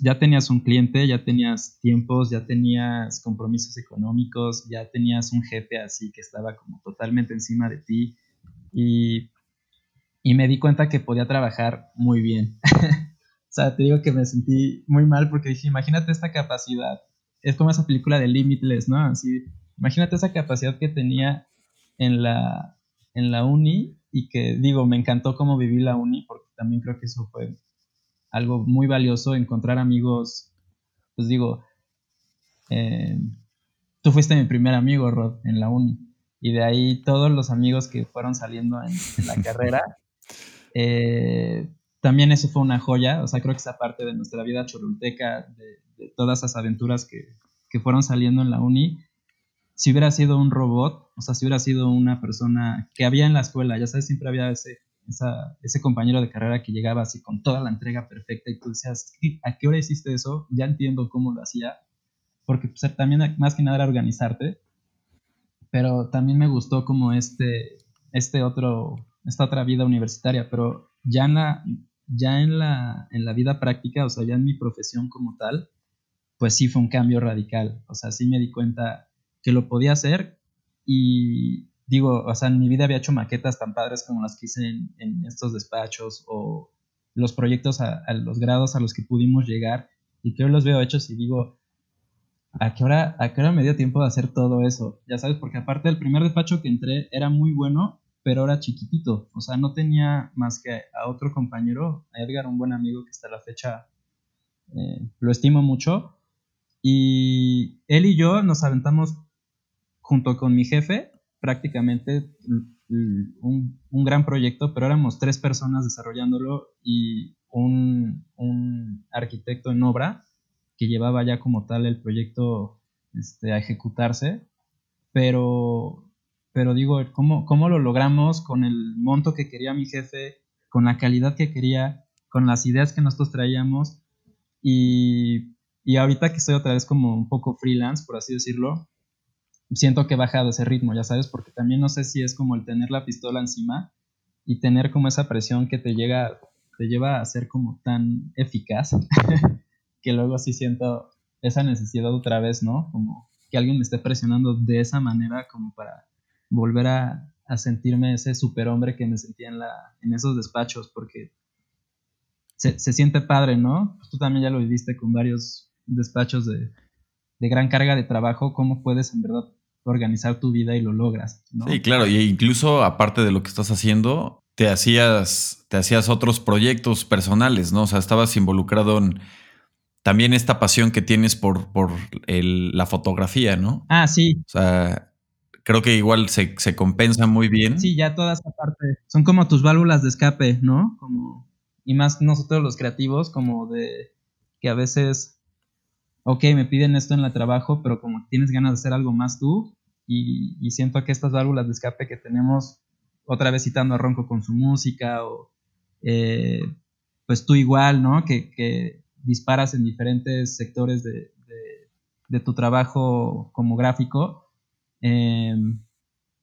ya 0.00 0.18
tenías 0.18 0.50
un 0.50 0.60
cliente, 0.60 1.06
ya 1.06 1.24
tenías 1.24 1.78
tiempos, 1.80 2.30
ya 2.30 2.46
tenías 2.46 3.20
compromisos 3.22 3.76
económicos, 3.78 4.68
ya 4.70 4.90
tenías 4.90 5.32
un 5.32 5.42
jefe 5.42 5.78
así 5.78 6.10
que 6.12 6.20
estaba 6.20 6.56
como 6.56 6.80
totalmente 6.84 7.32
encima 7.34 7.68
de 7.68 7.78
ti 7.78 8.16
y, 8.72 9.30
y 10.22 10.34
me 10.34 10.48
di 10.48 10.58
cuenta 10.58 10.88
que 10.88 11.00
podía 11.00 11.26
trabajar 11.26 11.90
muy 11.94 12.20
bien. 12.20 12.58
o 12.72 13.50
sea, 13.50 13.76
te 13.76 13.84
digo 13.84 14.02
que 14.02 14.12
me 14.12 14.26
sentí 14.26 14.84
muy 14.86 15.06
mal 15.06 15.30
porque 15.30 15.50
dije, 15.50 15.68
imagínate 15.68 16.12
esta 16.12 16.32
capacidad. 16.32 17.00
Es 17.42 17.56
como 17.56 17.70
esa 17.70 17.86
película 17.86 18.18
de 18.18 18.28
Limitless, 18.28 18.88
¿no? 18.88 18.98
Así, 18.98 19.44
imagínate 19.76 20.16
esa 20.16 20.32
capacidad 20.32 20.78
que 20.78 20.88
tenía 20.88 21.46
en 21.98 22.22
la, 22.22 22.76
en 23.14 23.30
la 23.30 23.44
uni 23.44 23.96
y 24.10 24.28
que 24.28 24.56
digo, 24.56 24.86
me 24.86 24.96
encantó 24.96 25.36
cómo 25.36 25.56
viví 25.56 25.80
la 25.80 25.96
uni 25.96 26.22
porque 26.22 26.48
también 26.56 26.82
creo 26.82 26.98
que 26.98 27.06
eso 27.06 27.28
fue 27.30 27.56
algo 28.30 28.64
muy 28.66 28.86
valioso, 28.86 29.34
encontrar 29.34 29.78
amigos, 29.78 30.52
pues 31.16 31.28
digo, 31.28 31.64
eh, 32.70 33.18
tú 34.02 34.12
fuiste 34.12 34.36
mi 34.36 34.44
primer 34.44 34.74
amigo, 34.74 35.10
Rod, 35.10 35.38
en 35.44 35.60
la 35.60 35.68
uni, 35.68 35.98
y 36.40 36.52
de 36.52 36.62
ahí 36.62 37.02
todos 37.02 37.30
los 37.30 37.50
amigos 37.50 37.88
que 37.88 38.04
fueron 38.04 38.34
saliendo 38.34 38.78
en, 38.82 39.26
la 39.26 39.36
carrera, 39.42 39.82
eh, 40.74 41.68
también 42.00 42.30
eso 42.32 42.48
fue 42.48 42.62
una 42.62 42.78
joya, 42.78 43.22
o 43.22 43.26
sea, 43.26 43.40
creo 43.40 43.54
que 43.54 43.58
esa 43.58 43.78
parte 43.78 44.04
de 44.04 44.14
nuestra 44.14 44.42
vida 44.42 44.66
chorulteca, 44.66 45.46
de, 45.56 46.12
todas 46.16 46.38
esas 46.38 46.54
aventuras 46.54 47.06
que, 47.06 47.36
que 47.68 47.80
fueron 47.80 48.04
saliendo 48.04 48.42
en 48.42 48.50
la 48.50 48.60
uni, 48.60 48.98
si 49.74 49.90
hubiera 49.90 50.10
sido 50.10 50.38
un 50.38 50.50
robot, 50.50 51.10
o 51.16 51.22
sea, 51.22 51.34
si 51.34 51.44
hubiera 51.44 51.58
sido 51.58 51.88
una 51.88 52.20
persona 52.20 52.88
que 52.94 53.04
había 53.04 53.26
en 53.26 53.32
la 53.32 53.40
escuela, 53.40 53.78
ya 53.78 53.86
sabes, 53.86 54.06
siempre 54.06 54.28
había 54.28 54.50
ese 54.50 54.78
ese 55.62 55.80
compañero 55.80 56.20
de 56.20 56.30
carrera 56.30 56.62
que 56.62 56.72
llegaba 56.72 57.02
así 57.02 57.22
con 57.22 57.42
toda 57.42 57.60
la 57.60 57.70
entrega 57.70 58.08
perfecta 58.08 58.50
y 58.50 58.58
tú 58.58 58.70
decías, 58.70 59.12
¿a 59.42 59.56
qué 59.56 59.68
hora 59.68 59.78
hiciste 59.78 60.12
eso? 60.12 60.46
Ya 60.50 60.66
entiendo 60.66 61.08
cómo 61.08 61.32
lo 61.32 61.42
hacía, 61.42 61.78
porque 62.44 62.68
pues, 62.68 62.94
también 62.96 63.34
más 63.38 63.54
que 63.54 63.62
nada 63.62 63.76
era 63.76 63.86
organizarte, 63.86 64.60
pero 65.70 66.10
también 66.10 66.38
me 66.38 66.48
gustó 66.48 66.84
como 66.84 67.12
este, 67.12 67.78
este 68.12 68.42
otro, 68.42 69.06
esta 69.24 69.44
otra 69.44 69.64
vida 69.64 69.84
universitaria, 69.84 70.48
pero 70.50 70.90
ya 71.02 71.24
en 71.24 71.34
la, 71.34 71.64
ya 72.06 72.40
en 72.40 72.58
la, 72.58 73.08
en 73.10 73.24
la 73.24 73.32
vida 73.32 73.60
práctica, 73.60 74.04
o 74.04 74.10
sea, 74.10 74.24
ya 74.24 74.34
en 74.34 74.44
mi 74.44 74.54
profesión 74.54 75.08
como 75.08 75.36
tal, 75.38 75.70
pues 76.38 76.56
sí 76.56 76.68
fue 76.68 76.82
un 76.82 76.88
cambio 76.88 77.20
radical, 77.20 77.82
o 77.86 77.94
sea, 77.94 78.12
sí 78.12 78.26
me 78.26 78.38
di 78.38 78.50
cuenta 78.50 79.08
que 79.42 79.52
lo 79.52 79.68
podía 79.68 79.92
hacer 79.92 80.38
y, 80.84 81.67
digo, 81.88 82.22
o 82.24 82.34
sea, 82.34 82.48
en 82.48 82.60
mi 82.60 82.68
vida 82.68 82.84
había 82.84 82.98
hecho 82.98 83.12
maquetas 83.12 83.58
tan 83.58 83.74
padres 83.74 84.04
como 84.06 84.22
las 84.22 84.38
que 84.38 84.46
hice 84.46 84.68
en, 84.98 85.24
estos 85.26 85.54
despachos 85.54 86.24
o 86.28 86.70
los 87.14 87.32
proyectos 87.32 87.80
a, 87.80 88.04
los 88.12 88.38
grados 88.38 88.76
a 88.76 88.80
los 88.80 88.92
que 88.92 89.02
pudimos 89.02 89.46
llegar 89.46 89.88
y 90.22 90.34
que 90.34 90.44
hoy 90.44 90.50
los 90.50 90.64
veo 90.64 90.80
hechos 90.80 91.08
y 91.10 91.16
digo, 91.16 91.58
¿a 92.52 92.74
qué, 92.74 92.84
hora, 92.84 93.16
¿a 93.18 93.32
qué 93.32 93.40
hora 93.40 93.52
me 93.52 93.62
dio 93.62 93.74
tiempo 93.74 94.02
de 94.02 94.06
hacer 94.06 94.28
todo 94.28 94.66
eso? 94.66 95.00
Ya 95.08 95.16
sabes, 95.16 95.38
porque 95.38 95.58
aparte 95.58 95.88
el 95.88 95.98
primer 95.98 96.22
despacho 96.22 96.60
que 96.60 96.68
entré 96.68 97.08
era 97.10 97.30
muy 97.30 97.52
bueno, 97.52 98.00
pero 98.22 98.44
era 98.44 98.60
chiquitito, 98.60 99.30
o 99.32 99.40
sea, 99.40 99.56
no 99.56 99.72
tenía 99.72 100.30
más 100.34 100.60
que 100.62 100.82
a 100.92 101.08
otro 101.08 101.32
compañero, 101.32 102.06
a 102.12 102.22
Edgar, 102.22 102.46
un 102.46 102.58
buen 102.58 102.74
amigo 102.74 103.04
que 103.04 103.10
hasta 103.10 103.28
la 103.28 103.40
fecha 103.40 103.86
eh, 104.74 105.08
lo 105.20 105.30
estimo 105.32 105.62
mucho, 105.62 106.18
y 106.82 107.80
él 107.88 108.04
y 108.04 108.16
yo 108.16 108.42
nos 108.42 108.62
aventamos 108.62 109.16
junto 110.00 110.36
con 110.36 110.54
mi 110.54 110.64
jefe 110.64 111.12
prácticamente 111.40 112.30
un, 113.30 113.78
gran 113.90 114.24
proyecto, 114.24 114.74
pero 114.74 114.86
éramos 114.86 115.18
tres 115.18 115.38
personas 115.38 115.84
desarrollándolo 115.84 116.68
y 116.82 117.36
un, 117.50 118.24
arquitecto 119.12 119.70
en 119.72 119.82
obra 119.82 120.24
que 120.76 120.86
llevaba 120.86 121.24
ya 121.24 121.40
como 121.40 121.66
tal 121.66 121.86
el 121.86 122.00
proyecto 122.00 122.80
este, 123.14 123.52
a 123.52 123.58
ejecutarse, 123.58 124.48
pero, 125.12 126.10
pero 126.52 126.74
digo, 126.74 127.00
¿cómo, 127.12 127.46
¿cómo 127.46 127.68
lo 127.68 127.78
logramos 127.78 128.42
con 128.42 128.64
el 128.64 128.94
monto 128.96 129.34
que 129.34 129.48
quería 129.48 129.74
mi 129.74 129.86
jefe, 129.86 130.36
con 130.68 130.84
la 130.84 130.98
calidad 130.98 131.36
que 131.36 131.52
quería 131.52 132.04
con 132.28 132.46
las 132.46 132.66
ideas 132.66 132.92
que 132.92 133.00
nosotros 133.00 133.32
traíamos 133.32 134.02
y, 134.62 135.56
y 135.84 135.96
ahorita 135.96 136.30
que 136.30 136.36
estoy 136.36 136.54
otra 136.54 136.74
vez 136.74 136.84
como 136.84 137.14
un 137.14 137.28
poco 137.28 137.56
freelance, 137.56 138.04
por 138.06 138.16
así 138.16 138.34
decirlo, 138.34 138.88
siento 139.74 140.06
que 140.06 140.14
he 140.14 140.16
bajado 140.16 140.50
ese 140.50 140.64
ritmo, 140.64 140.94
ya 140.94 141.04
sabes, 141.04 141.28
porque 141.28 141.52
también 141.52 141.80
no 141.80 141.88
sé 141.88 142.04
si 142.04 142.22
es 142.22 142.34
como 142.34 142.54
el 142.54 142.64
tener 142.64 142.90
la 142.90 143.04
pistola 143.04 143.40
encima 143.40 143.92
y 144.44 144.60
tener 144.60 144.90
como 144.90 145.08
esa 145.08 145.28
presión 145.28 145.68
que 145.68 145.78
te 145.78 145.94
llega, 145.94 146.40
te 146.78 146.88
lleva 146.88 147.20
a 147.20 147.24
ser 147.24 147.48
como 147.48 147.80
tan 147.84 148.32
eficaz, 148.36 148.92
que 150.02 150.12
luego 150.12 150.38
sí 150.38 150.52
siento 150.52 151.10
esa 151.42 151.62
necesidad 151.62 152.12
otra 152.12 152.40
vez, 152.40 152.62
¿no? 152.62 152.88
Como 152.92 153.28
que 153.50 153.58
alguien 153.58 153.76
me 153.76 153.82
esté 153.82 153.98
presionando 153.98 154.54
de 154.54 154.80
esa 154.80 155.00
manera 155.00 155.46
como 155.50 155.74
para 155.74 156.06
volver 156.48 156.86
a, 156.86 157.24
sentirme 157.56 158.12
ese 158.12 158.34
superhombre 158.34 158.94
que 158.94 159.06
me 159.06 159.16
sentía 159.16 159.48
en, 159.48 159.58
la, 159.58 159.70
en 160.02 160.12
esos 160.12 160.36
despachos, 160.36 160.90
porque 160.94 161.32
se, 162.56 162.78
se 162.78 162.92
siente 162.92 163.22
padre, 163.22 163.56
¿no? 163.56 163.98
Tú 164.10 164.18
también 164.18 164.42
ya 164.42 164.50
lo 164.50 164.58
viviste 164.58 164.98
con 164.98 165.14
varios 165.14 165.72
despachos 165.86 166.44
de, 166.44 166.70
de 167.38 167.48
gran 167.48 167.68
carga 167.68 167.96
de 167.96 168.02
trabajo, 168.02 168.52
cómo 168.52 168.82
puedes 168.82 169.14
en 169.14 169.22
verdad 169.22 169.44
organizar 169.84 170.40
tu 170.40 170.52
vida 170.52 170.76
y 170.76 170.82
lo 170.82 170.92
logras. 170.92 171.44
¿no? 171.52 171.66
Sí, 171.68 171.80
claro, 171.80 172.06
y 172.06 172.16
incluso 172.18 172.84
aparte 172.84 173.22
de 173.22 173.32
lo 173.32 173.42
que 173.42 173.48
estás 173.48 173.70
haciendo, 173.70 174.44
te 174.54 174.68
hacías, 174.68 175.66
te 175.68 175.76
hacías 175.76 176.08
otros 176.08 176.40
proyectos 176.40 177.04
personales, 177.04 177.72
¿no? 177.72 177.82
O 177.82 177.86
sea, 177.86 177.98
estabas 177.98 178.36
involucrado 178.36 178.98
en 178.98 179.20
también 180.02 180.32
esta 180.32 180.58
pasión 180.58 180.90
que 180.90 181.02
tienes 181.02 181.36
por, 181.36 181.70
por 181.72 181.90
el, 182.26 182.70
la 182.70 182.86
fotografía, 182.86 183.56
¿no? 183.56 183.86
Ah, 183.88 184.06
sí. 184.06 184.42
O 184.46 184.48
sea, 184.48 185.12
creo 185.64 185.82
que 185.82 185.96
igual 185.96 186.28
se, 186.28 186.54
se 186.58 186.74
compensa 186.74 187.26
muy 187.26 187.48
bien. 187.48 187.78
Sí, 187.78 187.94
ya 187.94 188.14
toda 188.14 188.32
esa 188.32 188.50
parte. 188.50 189.00
Son 189.06 189.22
como 189.22 189.48
tus 189.48 189.62
válvulas 189.62 190.02
de 190.02 190.08
escape, 190.08 190.58
¿no? 190.62 190.96
Como, 190.98 191.46
y 191.84 191.94
más 191.94 192.22
nosotros 192.22 192.62
los 192.62 192.76
creativos, 192.76 193.30
como 193.30 193.66
de 193.66 194.14
que 194.60 194.70
a 194.70 194.74
veces, 194.74 195.37
ok, 196.24 196.44
me 196.54 196.64
piden 196.64 196.96
esto 196.96 197.14
en 197.14 197.20
el 197.20 197.32
trabajo, 197.32 197.82
pero 197.82 198.00
como 198.00 198.26
tienes 198.28 198.50
ganas 198.50 198.72
de 198.72 198.74
hacer 198.74 198.92
algo 198.92 199.12
más 199.12 199.38
tú, 199.38 199.74
y, 200.08 200.70
siento 200.70 201.04
que 201.04 201.12
estas 201.12 201.32
válvulas 201.32 201.66
de 201.66 201.72
escape 201.72 202.08
que 202.08 202.16
tenemos, 202.16 202.80
otra 203.26 203.50
vez 203.50 203.64
citando 203.64 203.94
a 203.94 203.98
Ronco 203.98 204.26
con 204.26 204.42
su 204.42 204.54
música, 204.54 205.24
o 205.24 205.52
eh, 206.02 206.60
pues 207.26 207.44
tú 207.44 207.54
igual, 207.54 208.02
¿no? 208.02 208.24
Que, 208.24 209.04
disparas 209.22 209.74
en 209.74 209.84
diferentes 209.84 210.56
sectores 210.56 211.02
de, 211.02 211.32
tu 212.40 212.54
trabajo 212.54 213.50
como 213.52 213.76
gráfico. 213.76 214.50
Em, 215.00 215.82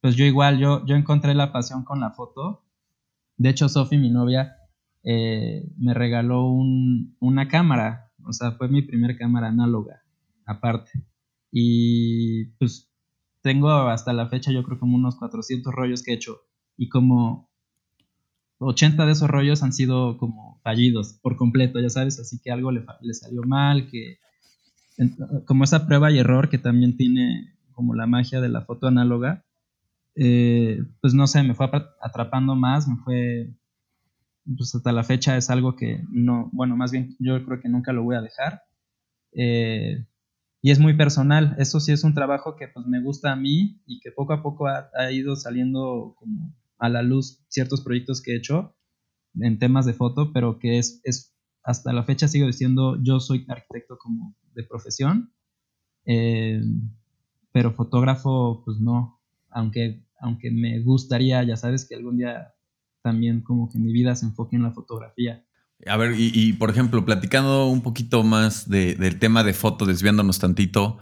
pues 0.00 0.14
yo 0.14 0.24
igual, 0.24 0.58
yo, 0.58 0.82
encontré 0.88 1.34
la 1.34 1.52
pasión 1.52 1.84
con 1.84 2.00
la 2.00 2.10
foto. 2.10 2.64
De 3.36 3.48
hecho, 3.50 3.68
Sofi, 3.68 3.98
mi 3.98 4.10
novia, 4.10 4.56
eh, 5.02 5.68
me 5.76 5.94
regaló 5.94 6.46
una 6.46 7.48
cámara, 7.48 8.05
o 8.26 8.32
sea, 8.32 8.52
fue 8.52 8.68
mi 8.68 8.82
primera 8.82 9.16
cámara 9.16 9.48
análoga, 9.48 10.02
aparte. 10.44 10.90
Y 11.50 12.46
pues 12.58 12.90
tengo 13.42 13.70
hasta 13.70 14.12
la 14.12 14.28
fecha 14.28 14.52
yo 14.52 14.62
creo 14.64 14.78
como 14.78 14.96
unos 14.96 15.16
400 15.16 15.72
rollos 15.72 16.02
que 16.02 16.10
he 16.10 16.14
hecho 16.14 16.40
y 16.76 16.88
como 16.88 17.48
80 18.58 19.06
de 19.06 19.12
esos 19.12 19.28
rollos 19.28 19.62
han 19.62 19.72
sido 19.72 20.18
como 20.18 20.60
fallidos 20.62 21.18
por 21.22 21.36
completo, 21.36 21.78
ya 21.80 21.90
sabes, 21.90 22.18
así 22.18 22.40
que 22.42 22.50
algo 22.50 22.72
le, 22.72 22.84
salió 23.14 23.42
mal, 23.42 23.88
que 23.88 24.18
como 25.44 25.64
esa 25.64 25.86
prueba 25.86 26.10
y 26.10 26.18
error 26.18 26.48
que 26.48 26.58
también 26.58 26.96
tiene 26.96 27.54
como 27.72 27.94
la 27.94 28.06
magia 28.06 28.40
de 28.40 28.48
la 28.48 28.62
foto 28.62 28.86
análoga, 28.86 29.44
eh, 30.14 30.82
pues 31.00 31.12
no 31.12 31.26
sé, 31.26 31.42
me 31.42 31.54
fue 31.54 31.70
atrapando 32.00 32.56
más, 32.56 32.88
me 32.88 32.96
fue, 32.96 33.50
pues 34.56 34.74
hasta 34.74 34.92
la 34.92 35.04
fecha 35.04 35.36
es 35.36 35.50
algo 35.50 35.76
que 35.76 36.04
no, 36.10 36.50
bueno, 36.52 36.76
más 36.76 36.92
bien 36.92 37.16
yo 37.18 37.44
creo 37.44 37.60
que 37.60 37.68
nunca 37.68 37.92
lo 37.92 38.04
voy 38.04 38.16
a 38.16 38.22
dejar. 38.22 38.62
Eh, 39.32 40.06
y 40.62 40.70
es 40.70 40.78
muy 40.80 40.96
personal. 40.96 41.54
Eso 41.58 41.80
sí 41.80 41.92
es 41.92 42.04
un 42.04 42.14
trabajo 42.14 42.56
que 42.56 42.68
pues 42.68 42.86
me 42.86 43.00
gusta 43.00 43.32
a 43.32 43.36
mí 43.36 43.80
y 43.86 44.00
que 44.00 44.10
poco 44.10 44.32
a 44.32 44.42
poco 44.42 44.66
ha, 44.66 45.12
ido 45.12 45.36
saliendo 45.36 46.16
como 46.18 46.54
a 46.78 46.88
la 46.88 47.02
luz 47.02 47.40
ciertos 47.48 47.82
proyectos 47.82 48.20
que 48.20 48.32
he 48.32 48.36
hecho 48.36 48.74
en 49.38 49.58
temas 49.58 49.86
de 49.86 49.94
foto, 49.94 50.32
pero 50.32 50.58
que 50.58 50.78
es, 50.78 51.00
es 51.04 51.36
hasta 51.62 51.92
la 51.92 52.04
fecha 52.04 52.26
sigo 52.26 52.48
diciendo 52.48 52.98
yo 53.00 53.20
soy 53.20 53.44
arquitecto 53.48 53.98
como 53.98 54.34
de 54.54 54.64
profesión, 54.64 55.32
eh, 56.04 56.62
pero 57.52 57.72
fotógrafo 57.72 58.62
pues 58.64 58.78
no, 58.80 59.20
aunque, 59.50 60.04
aunque 60.20 60.50
me 60.50 60.80
gustaría, 60.80 61.44
ya 61.44 61.56
sabes 61.56 61.86
que 61.88 61.94
algún 61.94 62.18
día 62.18 62.55
también 63.06 63.40
como 63.40 63.70
que 63.70 63.78
mi 63.78 63.92
vida 63.92 64.16
se 64.16 64.26
enfoque 64.26 64.56
en 64.56 64.64
la 64.64 64.72
fotografía. 64.72 65.44
A 65.86 65.96
ver, 65.96 66.16
y, 66.18 66.54
por 66.54 66.70
ejemplo, 66.70 67.04
platicando 67.04 67.66
un 67.68 67.82
poquito 67.82 68.24
más 68.24 68.68
del 68.68 69.20
tema 69.20 69.44
de 69.44 69.54
foto, 69.54 69.86
desviándonos 69.86 70.40
tantito, 70.40 70.98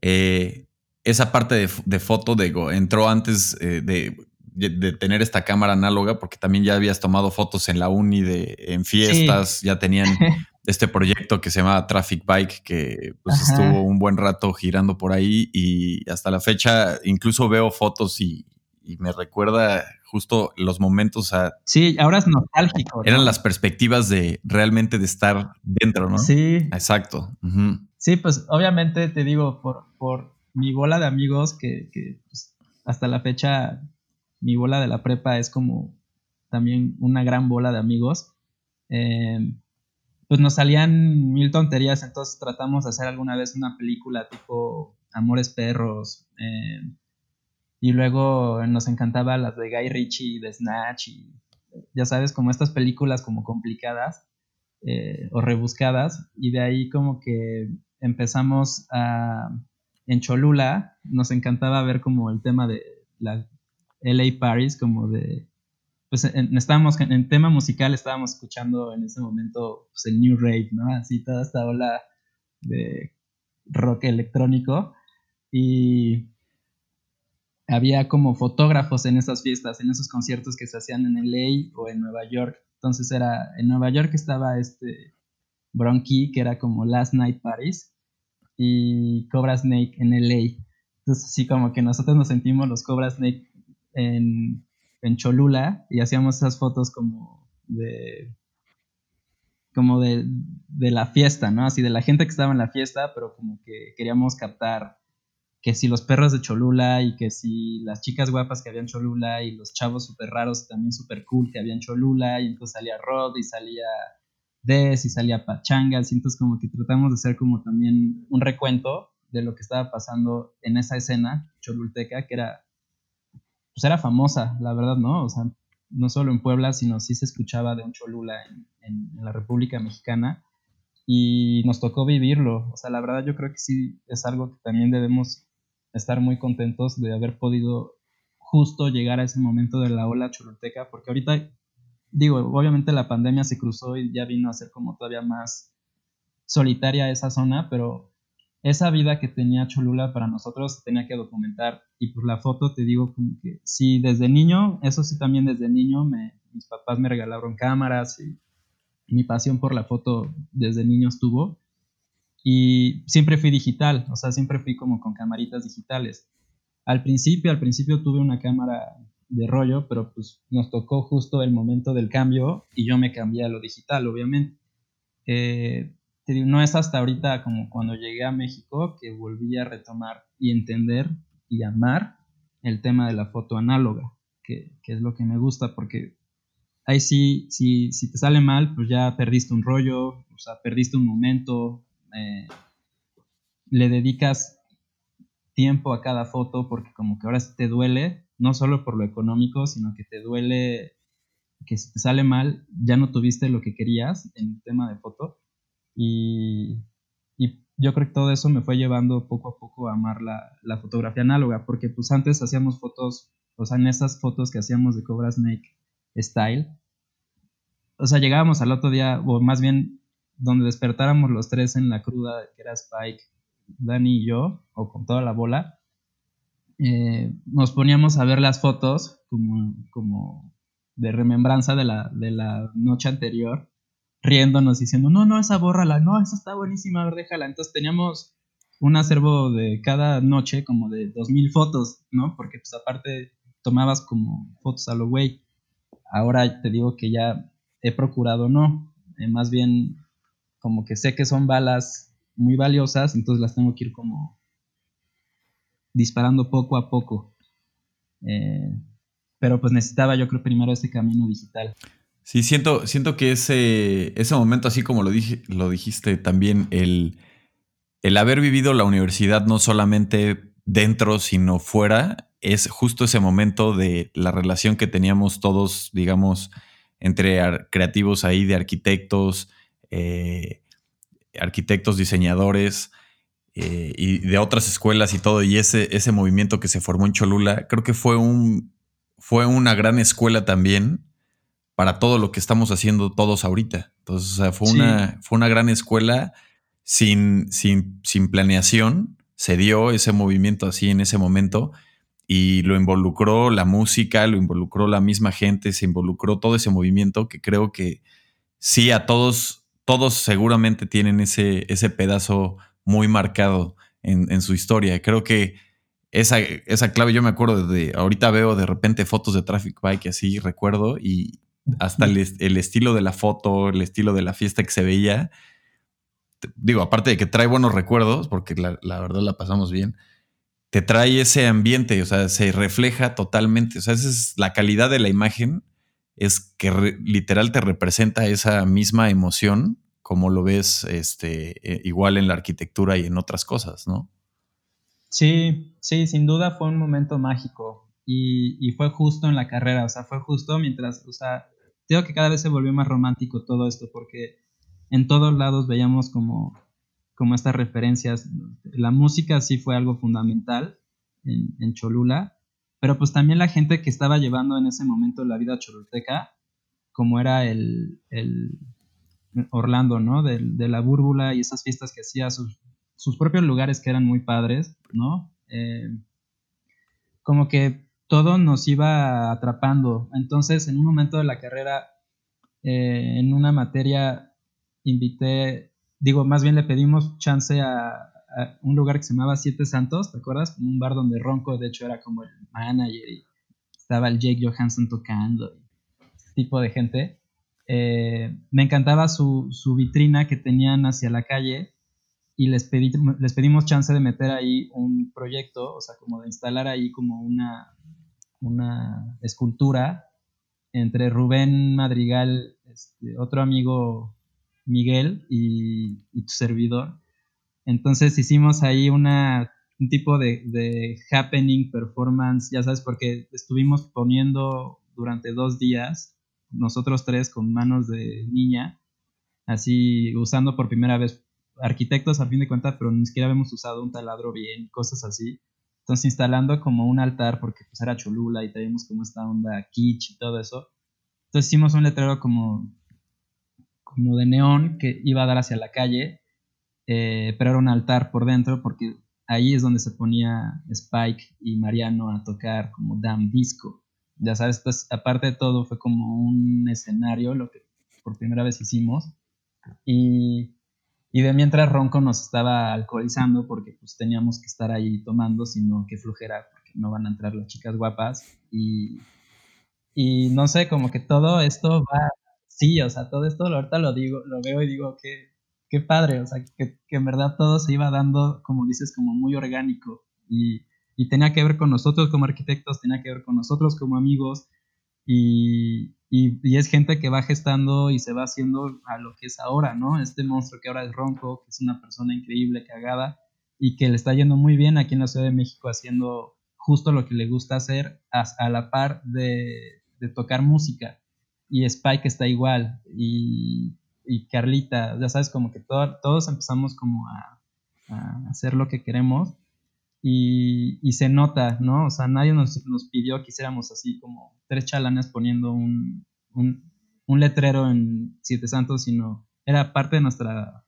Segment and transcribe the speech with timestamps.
[0.00, 0.64] eh,
[1.04, 6.64] esa parte de, foto, digo, entró antes eh, de, tener esta cámara análoga, porque también
[6.64, 10.06] ya habías tomado fotos en la uni, de, en fiestas, ya tenían
[10.66, 15.12] este proyecto que se llama Traffic Bike, que pues, estuvo un buen rato girando por
[15.12, 18.46] ahí y hasta la fecha incluso veo fotos y,
[18.82, 21.54] y me recuerda justo los momentos a...
[21.64, 23.00] Sí, ahora es nostálgico.
[23.06, 26.18] Eran las perspectivas de realmente de estar dentro, ¿no?
[26.18, 26.56] Sí.
[26.70, 27.34] Exacto.
[27.96, 31.88] Sí, pues obviamente te digo, por, por mi bola de amigos, que,
[32.26, 33.80] pues, hasta la fecha
[34.38, 35.96] mi bola de la prepa es como
[36.50, 38.34] también una gran bola de amigos.
[38.90, 39.62] Em,
[40.28, 45.48] pues nos salían mil tonterías, entonces tratamos de hacer alguna vez una película tipo Amores
[45.48, 46.26] Perros.
[46.38, 46.82] Eh,
[47.82, 51.34] y luego nos encantaba las de Guy Ritchie, de Snatch, y
[51.94, 54.24] ya sabes, como estas películas como complicadas
[54.82, 56.30] eh, o rebuscadas.
[56.36, 59.48] Y de ahí como que empezamos a...
[60.06, 62.84] En Cholula nos encantaba ver como el tema de
[63.18, 63.48] la
[64.00, 65.48] LA Paris, como de...
[66.08, 70.68] Pues en, estábamos, en tema musical estábamos escuchando en ese momento pues, el New Rave,
[70.70, 70.94] ¿no?
[70.94, 72.00] Así toda esta ola
[72.60, 73.12] de
[73.66, 74.94] rock electrónico.
[75.50, 76.31] Y
[77.72, 81.88] había como fotógrafos en esas fiestas, en esos conciertos que se hacían en LA o
[81.88, 82.56] en Nueva York.
[82.74, 85.14] Entonces era, en Nueva York estaba este
[85.72, 87.94] Bronchi, que era como Last Night Paris,
[88.56, 90.62] y Cobra Snake en LA.
[90.98, 93.50] Entonces así como que nosotros nos sentimos los Cobra Snake
[93.94, 94.66] en,
[95.00, 98.34] en Cholula y hacíamos esas fotos como de
[99.74, 100.24] como de,
[100.68, 101.64] de la fiesta, ¿no?
[101.64, 104.98] Así de la gente que estaba en la fiesta, pero como que queríamos captar
[105.62, 109.44] que si los perros de Cholula y que si las chicas guapas que habían Cholula
[109.44, 113.36] y los chavos súper raros también súper cool que habían Cholula y entonces salía Rod
[113.36, 113.86] y salía
[114.62, 119.10] Des y salía Pachangas y entonces como que tratamos de hacer como también un recuento
[119.30, 122.64] de lo que estaba pasando en esa escena cholulteca que era
[123.74, 125.24] pues era famosa, la verdad, ¿no?
[125.24, 125.44] O sea,
[125.88, 128.66] no solo en Puebla, sino sí se escuchaba de un Cholula en,
[129.16, 130.44] en la República Mexicana
[131.06, 132.70] y nos tocó vivirlo.
[132.70, 135.46] O sea, la verdad yo creo que sí es algo que también debemos
[135.92, 137.94] estar muy contentos de haber podido
[138.38, 141.50] justo llegar a ese momento de la ola choluteca, porque ahorita
[142.12, 145.74] digo, obviamente la pandemia se cruzó y ya vino a ser como todavía más
[146.46, 148.12] solitaria esa zona, pero
[148.62, 151.82] esa vida que tenía Cholula para nosotros tenía que documentar.
[151.98, 155.68] Y pues la foto, te digo, como que sí, desde niño, eso sí también desde
[155.68, 158.38] niño, me, mis papás me regalaron cámaras y
[159.08, 161.58] mi pasión por la foto desde niño estuvo.
[162.44, 166.28] Y siempre fui digital, o sea, siempre fui como con camaritas digitales.
[166.84, 168.96] Al principio, al principio tuve una cámara
[169.28, 173.44] de rollo, pero pues nos tocó justo el momento del cambio y yo me cambié
[173.44, 174.58] a lo digital, obviamente.
[175.26, 175.94] Eh,
[176.26, 181.08] no es hasta ahorita como cuando llegué a México que volví a retomar y entender
[181.48, 182.16] y amar
[182.62, 186.16] el tema de la foto análoga, que, que es lo que me gusta porque
[186.86, 190.96] ahí sí, si, si te sale mal, pues ya perdiste un rollo, o sea, perdiste
[190.96, 192.46] un momento, eh,
[193.70, 194.60] le dedicas
[195.54, 199.66] tiempo a cada foto porque como que ahora te duele, no solo por lo económico,
[199.66, 200.96] sino que te duele
[201.66, 204.98] que si te sale mal, ya no tuviste lo que querías en el tema de
[204.98, 205.38] foto.
[205.94, 206.82] Y,
[207.36, 210.58] y yo creo que todo eso me fue llevando poco a poco a amar la,
[210.62, 214.96] la, fotografía análoga, porque pues antes hacíamos fotos, o sea, en esas fotos que hacíamos
[214.96, 215.76] de Cobra Snake
[216.16, 216.68] Style,
[217.98, 220.01] o sea, llegábamos al otro día, o más bien
[220.36, 223.22] donde despertáramos los tres en la cruda, que era Spike,
[223.78, 225.78] Dani y yo, o con toda la bola,
[226.78, 230.52] eh, nos poníamos a ver las fotos como, como
[230.96, 233.70] de remembranza de la, de la noche anterior,
[234.22, 237.46] riéndonos, diciendo, no, no, esa bórrala, no, esa está buenísima, a ver, déjala.
[237.46, 238.34] Entonces teníamos
[238.80, 242.34] un acervo de cada noche como de dos mil fotos, ¿no?
[242.36, 245.42] Porque pues aparte tomabas como fotos a lo güey.
[246.10, 247.48] Ahora te digo que ya
[247.80, 249.98] he procurado no, eh, más bien
[250.62, 254.40] como que sé que son balas muy valiosas, entonces las tengo que ir como
[255.92, 257.34] disparando poco a poco.
[258.26, 258.72] Eh,
[259.38, 261.74] pero pues necesitaba yo creo primero ese camino digital.
[262.22, 265.10] Sí, siento, siento que ese, ese momento, así como lo,
[265.48, 267.18] lo dijiste también, el,
[268.02, 274.12] el haber vivido la universidad no solamente dentro, sino fuera, es justo ese momento de
[274.14, 276.52] la relación que teníamos todos, digamos,
[277.00, 279.48] entre creativos ahí, de arquitectos,
[279.92, 280.62] eh,
[281.38, 282.90] arquitectos, diseñadores
[283.54, 287.12] eh, y de otras escuelas y todo, y ese, ese movimiento que se formó en
[287.12, 288.72] Cholula, creo que fue, un,
[289.18, 291.04] fue una gran escuela también
[291.74, 293.92] para todo lo que estamos haciendo todos ahorita.
[293.98, 296.32] Entonces, fue, una, fue una gran escuela
[296.82, 301.72] sin, sin, sin planeación, se dio ese movimiento así en ese momento
[302.26, 307.28] y lo involucró la música, lo involucró la misma gente, se involucró todo ese movimiento
[307.28, 308.02] que creo que
[308.58, 315.00] sí a todos, todos seguramente tienen ese, ese pedazo muy marcado en, su historia.
[315.00, 315.56] Creo que
[316.10, 320.08] esa, esa, clave yo me acuerdo de, ahorita veo de repente fotos de Traffic Bike
[320.08, 321.40] así, recuerdo, y
[321.78, 325.30] hasta el, el estilo de la foto, el estilo de la fiesta que se veía,
[326.56, 329.96] digo, aparte de que trae buenos recuerdos, porque la, la verdad la pasamos bien,
[330.70, 333.78] te trae ese ambiente, o sea, se refleja totalmente.
[333.78, 335.62] O sea, esa es la calidad de la imagen,
[336.24, 336.70] es que
[337.02, 342.96] literal te representa esa misma emoción, como lo ves este, eh, igual en la arquitectura
[342.96, 344.10] y en otras cosas, ¿no?
[345.08, 349.84] Sí, sí, sin duda fue un momento mágico y, y fue justo en la carrera,
[349.84, 351.46] o sea, fue justo mientras, o sea,
[351.88, 354.36] digo que cada vez se volvió más romántico todo esto porque
[354.90, 356.62] en todos lados veíamos como
[357.14, 358.28] como estas referencias.
[358.64, 360.80] La música sí fue algo fundamental
[361.22, 362.36] en, Cholula,
[362.82, 366.32] pero pues también la gente que estaba llevando en ese momento la vida cholulteca,
[366.90, 368.00] como era el,
[369.50, 370.24] Orlando, ¿no?
[370.24, 372.58] De, la búrbula y esas fiestas que hacía, sus,
[372.96, 375.32] sus propios lugares que eran muy padres, ¿no?
[375.46, 375.96] Eh,
[377.22, 380.08] como que todo nos iba atrapando.
[380.12, 381.86] Entonces, en un momento de la carrera,
[382.64, 384.34] eh, en una materia,
[384.82, 388.11] invité digo, más bien le pedimos chance a,
[388.62, 390.56] un lugar que se llamaba Siete Santos, ¿te acuerdas?
[390.58, 393.24] Un bar donde Ronco, de hecho, era como el manager y
[393.76, 395.52] estaba el Jake Johansson tocando,
[396.16, 397.20] ese tipo de gente.
[397.66, 401.74] Eh, me encantaba su, vitrina que tenían hacia la calle
[402.36, 406.28] y les, pedí, les pedimos chance de meter ahí un proyecto, o sea, como de
[406.28, 407.76] instalar ahí como una,
[408.40, 410.06] una escultura
[410.72, 414.16] entre Rubén Madrigal, este, otro amigo
[414.64, 416.98] Miguel y, tu servidor.
[417.64, 425.32] Entonces hicimos ahí una, un tipo de, happening performance, ya sabes, porque estuvimos poniendo durante
[425.32, 426.16] dos días,
[426.50, 428.80] nosotros tres con manos de niña,
[429.46, 431.24] así usando por primera vez
[431.60, 435.40] arquitectos a fin de cuentas, pero ni siquiera habíamos usado un taladro bien, cosas así.
[435.80, 440.12] Entonces instalando como un altar, porque pues era Cholula y teníamos como esta onda kitsch
[440.12, 440.68] y todo eso
[441.26, 442.72] Entonces hicimos un letrero como,
[443.82, 446.21] como de neón que iba a dar hacia la calle,
[446.86, 451.56] eh, pero era un altar por dentro porque ahí es donde se ponía Spike y
[451.56, 453.82] Mariano a tocar como Damn Disco.
[454.16, 457.62] Ya sabes, pues aparte de todo fue como un escenario, lo que
[458.04, 459.12] por primera vez hicimos.
[459.84, 460.56] Y,
[461.12, 465.86] y de mientras Ronco nos estaba alcoholizando porque pues teníamos que estar ahí tomando, sino
[465.88, 468.38] que flujera porque no van a entrar las chicas guapas.
[468.50, 469.00] Y,
[469.94, 472.10] y no sé, como que todo esto va,
[472.48, 475.31] sí, o sea, todo esto ahorita lo digo, lo veo y digo que
[475.72, 479.34] qué padre, o sea, que, en verdad todo se iba dando, como dices, como muy
[479.34, 480.66] orgánico y,
[480.96, 484.48] y, tenía que ver con nosotros como arquitectos, tenía que ver con nosotros como amigos
[485.06, 489.40] y, y, es gente que va gestando y se va haciendo a lo que es
[489.40, 489.98] ahora, ¿no?
[489.98, 493.18] Este monstruo que ahora es Ronco, que es una persona increíble, cagada
[493.58, 496.92] y que le está yendo muy bien aquí en la Ciudad de México haciendo justo
[496.92, 501.00] lo que le gusta hacer a, a la par de, de tocar música.
[501.48, 502.82] Y Spike está igual.
[502.94, 503.78] Y
[504.12, 507.40] y Carlita, ya sabes, como que todos empezamos como a,
[508.28, 509.34] hacer lo que queremos
[510.02, 511.86] y, se nota, ¿no?
[511.86, 516.04] O sea, nadie nos, pidió que hiciéramos así como tres chalanes poniendo un,
[517.06, 520.66] letrero en Siete Santos, sino era parte de nuestra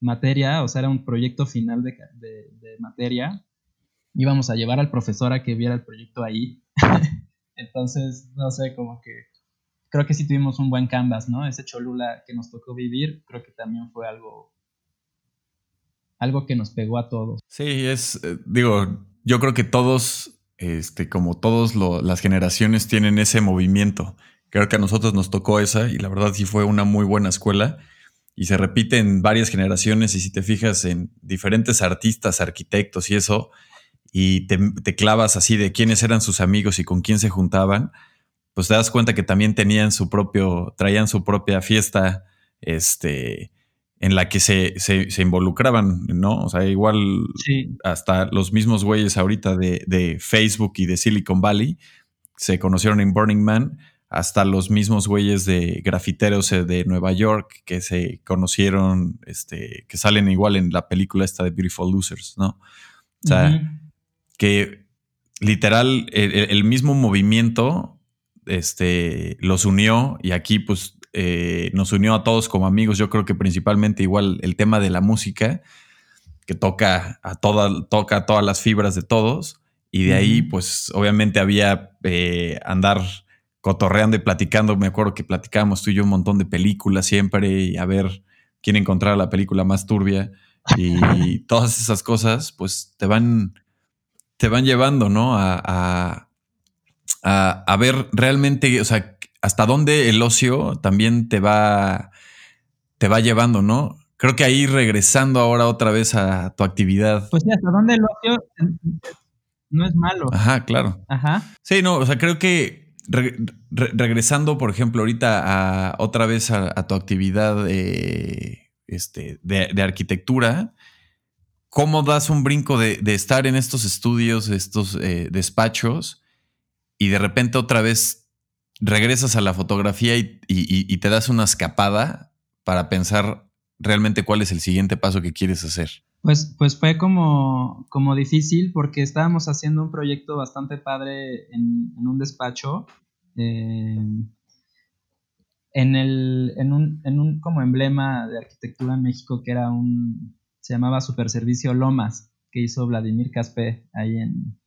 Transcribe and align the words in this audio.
materia, 0.00 0.62
o 0.62 0.68
sea, 0.68 0.80
era 0.80 0.88
un 0.88 1.04
proyecto 1.04 1.46
final 1.46 1.82
de, 1.82 1.96
de 2.20 2.76
materia. 2.78 3.44
Íbamos 4.14 4.50
a 4.50 4.54
llevar 4.54 4.78
al 4.78 4.90
profesor 4.90 5.32
a 5.32 5.42
que 5.42 5.56
viera 5.56 5.74
el 5.74 5.84
proyecto 5.84 6.22
ahí. 6.22 6.62
Entonces, 7.56 8.30
no 8.36 8.52
sé, 8.52 8.76
como 8.76 9.00
que 9.00 9.10
creo 9.90 10.06
que 10.06 10.14
sí 10.14 10.26
tuvimos 10.26 10.58
un 10.58 10.70
buen 10.70 10.86
canvas, 10.86 11.28
¿no? 11.28 11.46
Ese 11.46 11.64
Cholula 11.64 12.22
que 12.26 12.34
nos 12.34 12.50
tocó 12.50 12.74
vivir, 12.74 13.22
creo 13.26 13.42
que 13.42 13.52
también 13.52 13.90
fue 13.90 14.06
algo, 14.06 14.52
algo 16.18 16.46
que 16.46 16.56
nos 16.56 16.70
pegó 16.70 16.98
a 16.98 17.08
todos. 17.08 17.40
Sí, 17.46 17.86
es, 17.86 18.20
eh, 18.22 18.38
digo, 18.46 19.06
yo 19.24 19.40
creo 19.40 19.54
que 19.54 19.64
todos, 19.64 20.40
este, 20.58 21.08
como 21.08 21.38
todas 21.38 21.74
las 21.74 22.20
generaciones 22.20 22.88
tienen 22.88 23.18
ese 23.18 23.40
movimiento. 23.40 24.16
Creo 24.50 24.68
que 24.68 24.76
a 24.76 24.80
nosotros 24.80 25.14
nos 25.14 25.30
tocó 25.30 25.60
esa 25.60 25.88
y 25.88 25.98
la 25.98 26.08
verdad 26.08 26.32
sí 26.32 26.44
fue 26.44 26.64
una 26.64 26.84
muy 26.84 27.04
buena 27.04 27.28
escuela 27.28 27.78
y 28.34 28.46
se 28.46 28.56
repite 28.56 28.98
en 28.98 29.20
varias 29.20 29.50
generaciones 29.50 30.14
y 30.14 30.20
si 30.20 30.30
te 30.30 30.42
fijas 30.42 30.84
en 30.84 31.10
diferentes 31.22 31.82
artistas, 31.82 32.40
arquitectos 32.40 33.10
y 33.10 33.16
eso, 33.16 33.50
y 34.12 34.46
te, 34.46 34.58
te 34.82 34.94
clavas 34.94 35.36
así 35.36 35.56
de 35.56 35.72
quiénes 35.72 36.02
eran 36.02 36.20
sus 36.20 36.40
amigos 36.40 36.78
y 36.78 36.84
con 36.84 37.02
quién 37.02 37.18
se 37.18 37.28
juntaban, 37.28 37.92
pues 38.58 38.66
te 38.66 38.74
das 38.74 38.90
cuenta 38.90 39.14
que 39.14 39.22
también 39.22 39.54
tenían 39.54 39.92
su 39.92 40.10
propio, 40.10 40.74
traían 40.76 41.06
su 41.06 41.22
propia 41.22 41.62
fiesta, 41.62 42.24
este, 42.60 43.52
en 44.00 44.16
la 44.16 44.28
que 44.28 44.40
se, 44.40 44.74
se, 44.80 45.22
involucraban, 45.22 46.00
¿no? 46.08 46.42
O 46.42 46.48
sea, 46.48 46.64
igual 46.64 46.96
hasta 47.84 48.24
los 48.32 48.52
mismos 48.52 48.82
güeyes 48.82 49.16
ahorita 49.16 49.56
de, 49.56 49.84
de, 49.86 50.18
Facebook 50.18 50.72
y 50.74 50.86
de 50.86 50.96
Silicon 50.96 51.40
Valley 51.40 51.78
se 52.36 52.58
conocieron 52.58 53.00
en 53.00 53.12
Burning 53.12 53.44
Man, 53.44 53.78
hasta 54.08 54.44
los 54.44 54.72
mismos 54.72 55.06
güeyes 55.06 55.44
de 55.44 55.80
grafiteros 55.84 56.50
eh, 56.50 56.64
de 56.64 56.84
Nueva 56.84 57.12
York 57.12 57.62
que 57.64 57.80
se 57.80 58.22
conocieron, 58.24 59.20
este, 59.26 59.86
que 59.86 59.98
salen 59.98 60.28
igual 60.28 60.56
en 60.56 60.70
la 60.70 60.88
película 60.88 61.24
esta 61.24 61.44
de 61.44 61.50
Beautiful 61.50 61.92
Losers, 61.92 62.34
¿no? 62.36 62.58
O 63.22 63.28
sea, 63.28 63.78
que 64.36 64.88
literal 65.38 66.10
el 66.12 66.64
mismo 66.64 66.94
movimiento 66.94 67.97
este, 68.48 69.36
los 69.40 69.64
unió 69.64 70.18
y 70.22 70.32
aquí 70.32 70.58
pues 70.58 70.98
eh, 71.12 71.70
nos 71.74 71.92
unió 71.92 72.14
a 72.14 72.22
todos 72.22 72.48
como 72.48 72.66
amigos. 72.66 72.98
Yo 72.98 73.10
creo 73.10 73.24
que 73.24 73.34
principalmente 73.34 74.02
igual 74.02 74.38
el 74.42 74.56
tema 74.56 74.80
de 74.80 74.90
la 74.90 75.00
música, 75.00 75.62
que 76.46 76.54
toca 76.54 77.20
a, 77.22 77.34
toda, 77.36 77.86
toca 77.88 78.26
todas 78.26 78.44
las 78.44 78.60
fibras 78.60 78.94
de 78.94 79.02
todos. 79.02 79.60
Y 79.90 80.04
de 80.04 80.14
ahí 80.14 80.42
pues 80.42 80.92
obviamente 80.94 81.40
había 81.40 81.92
eh, 82.04 82.58
andar 82.64 83.00
cotorreando 83.60 84.16
y 84.16 84.20
platicando. 84.20 84.76
Me 84.76 84.86
acuerdo 84.86 85.14
que 85.14 85.24
platicábamos 85.24 85.82
tú 85.82 85.90
y 85.90 85.94
yo 85.94 86.04
un 86.04 86.10
montón 86.10 86.38
de 86.38 86.44
películas 86.44 87.06
siempre 87.06 87.50
y 87.50 87.76
a 87.76 87.84
ver 87.86 88.22
quién 88.62 88.76
encontrar 88.76 89.16
la 89.16 89.30
película 89.30 89.64
más 89.64 89.86
turbia. 89.86 90.30
Y 90.76 91.38
todas 91.46 91.80
esas 91.80 92.02
cosas 92.02 92.52
pues 92.52 92.94
te 92.98 93.06
van, 93.06 93.54
te 94.36 94.48
van 94.48 94.66
llevando, 94.66 95.08
¿no? 95.08 95.34
a 95.34 95.58
a, 95.64 96.27
ver 97.22 98.08
realmente, 98.12 98.80
o 98.80 98.84
sea, 98.84 99.16
hasta 99.40 99.66
dónde 99.66 100.08
el 100.08 100.20
ocio 100.22 100.76
también 100.76 101.28
te 101.28 101.40
va, 101.40 102.10
te 102.98 103.08
va 103.08 103.20
llevando, 103.20 103.62
¿no? 103.62 103.98
Creo 104.16 104.34
que 104.34 104.44
ahí 104.44 104.66
regresando 104.66 105.38
ahora 105.40 105.68
otra 105.68 105.92
vez 105.92 106.14
a 106.14 106.54
tu 106.56 106.64
actividad. 106.64 107.28
Pues 107.30 107.44
sí, 107.44 107.50
hasta 107.52 107.70
dónde 107.70 107.94
el 107.94 108.00
ocio 108.02 108.44
no 109.70 109.86
es 109.86 109.94
malo. 109.94 110.26
Ajá, 110.32 110.64
claro. 110.64 111.04
Ajá. 111.08 111.42
Sí, 111.62 111.82
no, 111.82 111.96
o 111.98 112.06
sea, 112.06 112.18
creo 112.18 112.38
que 112.38 112.88
regresando, 113.70 114.58
por 114.58 114.70
ejemplo, 114.70 115.00
ahorita 115.00 115.90
a 115.90 115.94
otra 115.98 116.26
vez 116.26 116.50
a, 116.50 116.86
tu 116.86 116.94
actividad 116.94 117.64
de, 117.64 118.70
este, 118.86 119.40
de, 119.42 119.82
arquitectura, 119.82 120.74
¿cómo 121.68 122.02
das 122.02 122.28
un 122.28 122.44
brinco 122.44 122.78
de, 122.78 123.00
estar 123.06 123.46
en 123.46 123.56
estos 123.56 123.84
estudios, 123.84 124.48
estos 124.48 124.96
eh, 124.96 125.28
despachos? 125.30 126.22
Y 126.98 127.08
de 127.08 127.18
repente 127.18 127.58
otra 127.58 127.80
vez 127.80 128.28
regresas 128.80 129.36
a 129.36 129.40
la 129.40 129.54
fotografía 129.54 130.16
y, 130.16 130.96
te 130.98 131.08
das 131.08 131.28
una 131.28 131.44
escapada 131.44 132.32
para 132.64 132.88
pensar 132.88 133.48
realmente 133.78 134.24
cuál 134.24 134.42
es 134.42 134.52
el 134.52 134.60
siguiente 134.60 134.96
paso 134.96 135.22
que 135.22 135.32
quieres 135.32 135.64
hacer? 135.64 135.90
Pues, 136.20 136.54
pues 136.58 136.78
fue 136.78 136.98
como, 136.98 137.86
como 137.90 138.14
difícil 138.16 138.72
porque 138.72 139.02
estábamos 139.02 139.48
haciendo 139.48 139.82
un 139.82 139.90
proyecto 139.90 140.36
bastante 140.36 140.76
padre 140.76 141.46
en, 141.52 141.92
un 141.96 142.18
despacho. 142.18 142.86
Eh, 143.36 143.96
en, 145.72 145.96
el, 145.96 146.54
en, 146.56 146.72
un, 146.72 147.00
en 147.04 147.20
un 147.20 147.40
como 147.40 147.62
emblema 147.62 148.26
de 148.26 148.38
arquitectura 148.38 148.94
en 148.94 149.02
México 149.02 149.42
que 149.44 149.52
era 149.52 149.70
un, 149.70 150.36
se 150.60 150.74
llamaba 150.74 151.00
Super 151.00 151.30
Servicio 151.30 151.72
Lomas, 151.72 152.32
que 152.50 152.60
hizo 152.60 152.86
Vladimir 152.86 153.30
Caspe 153.30 153.88
ahí 153.92 154.18
en, 154.18 154.58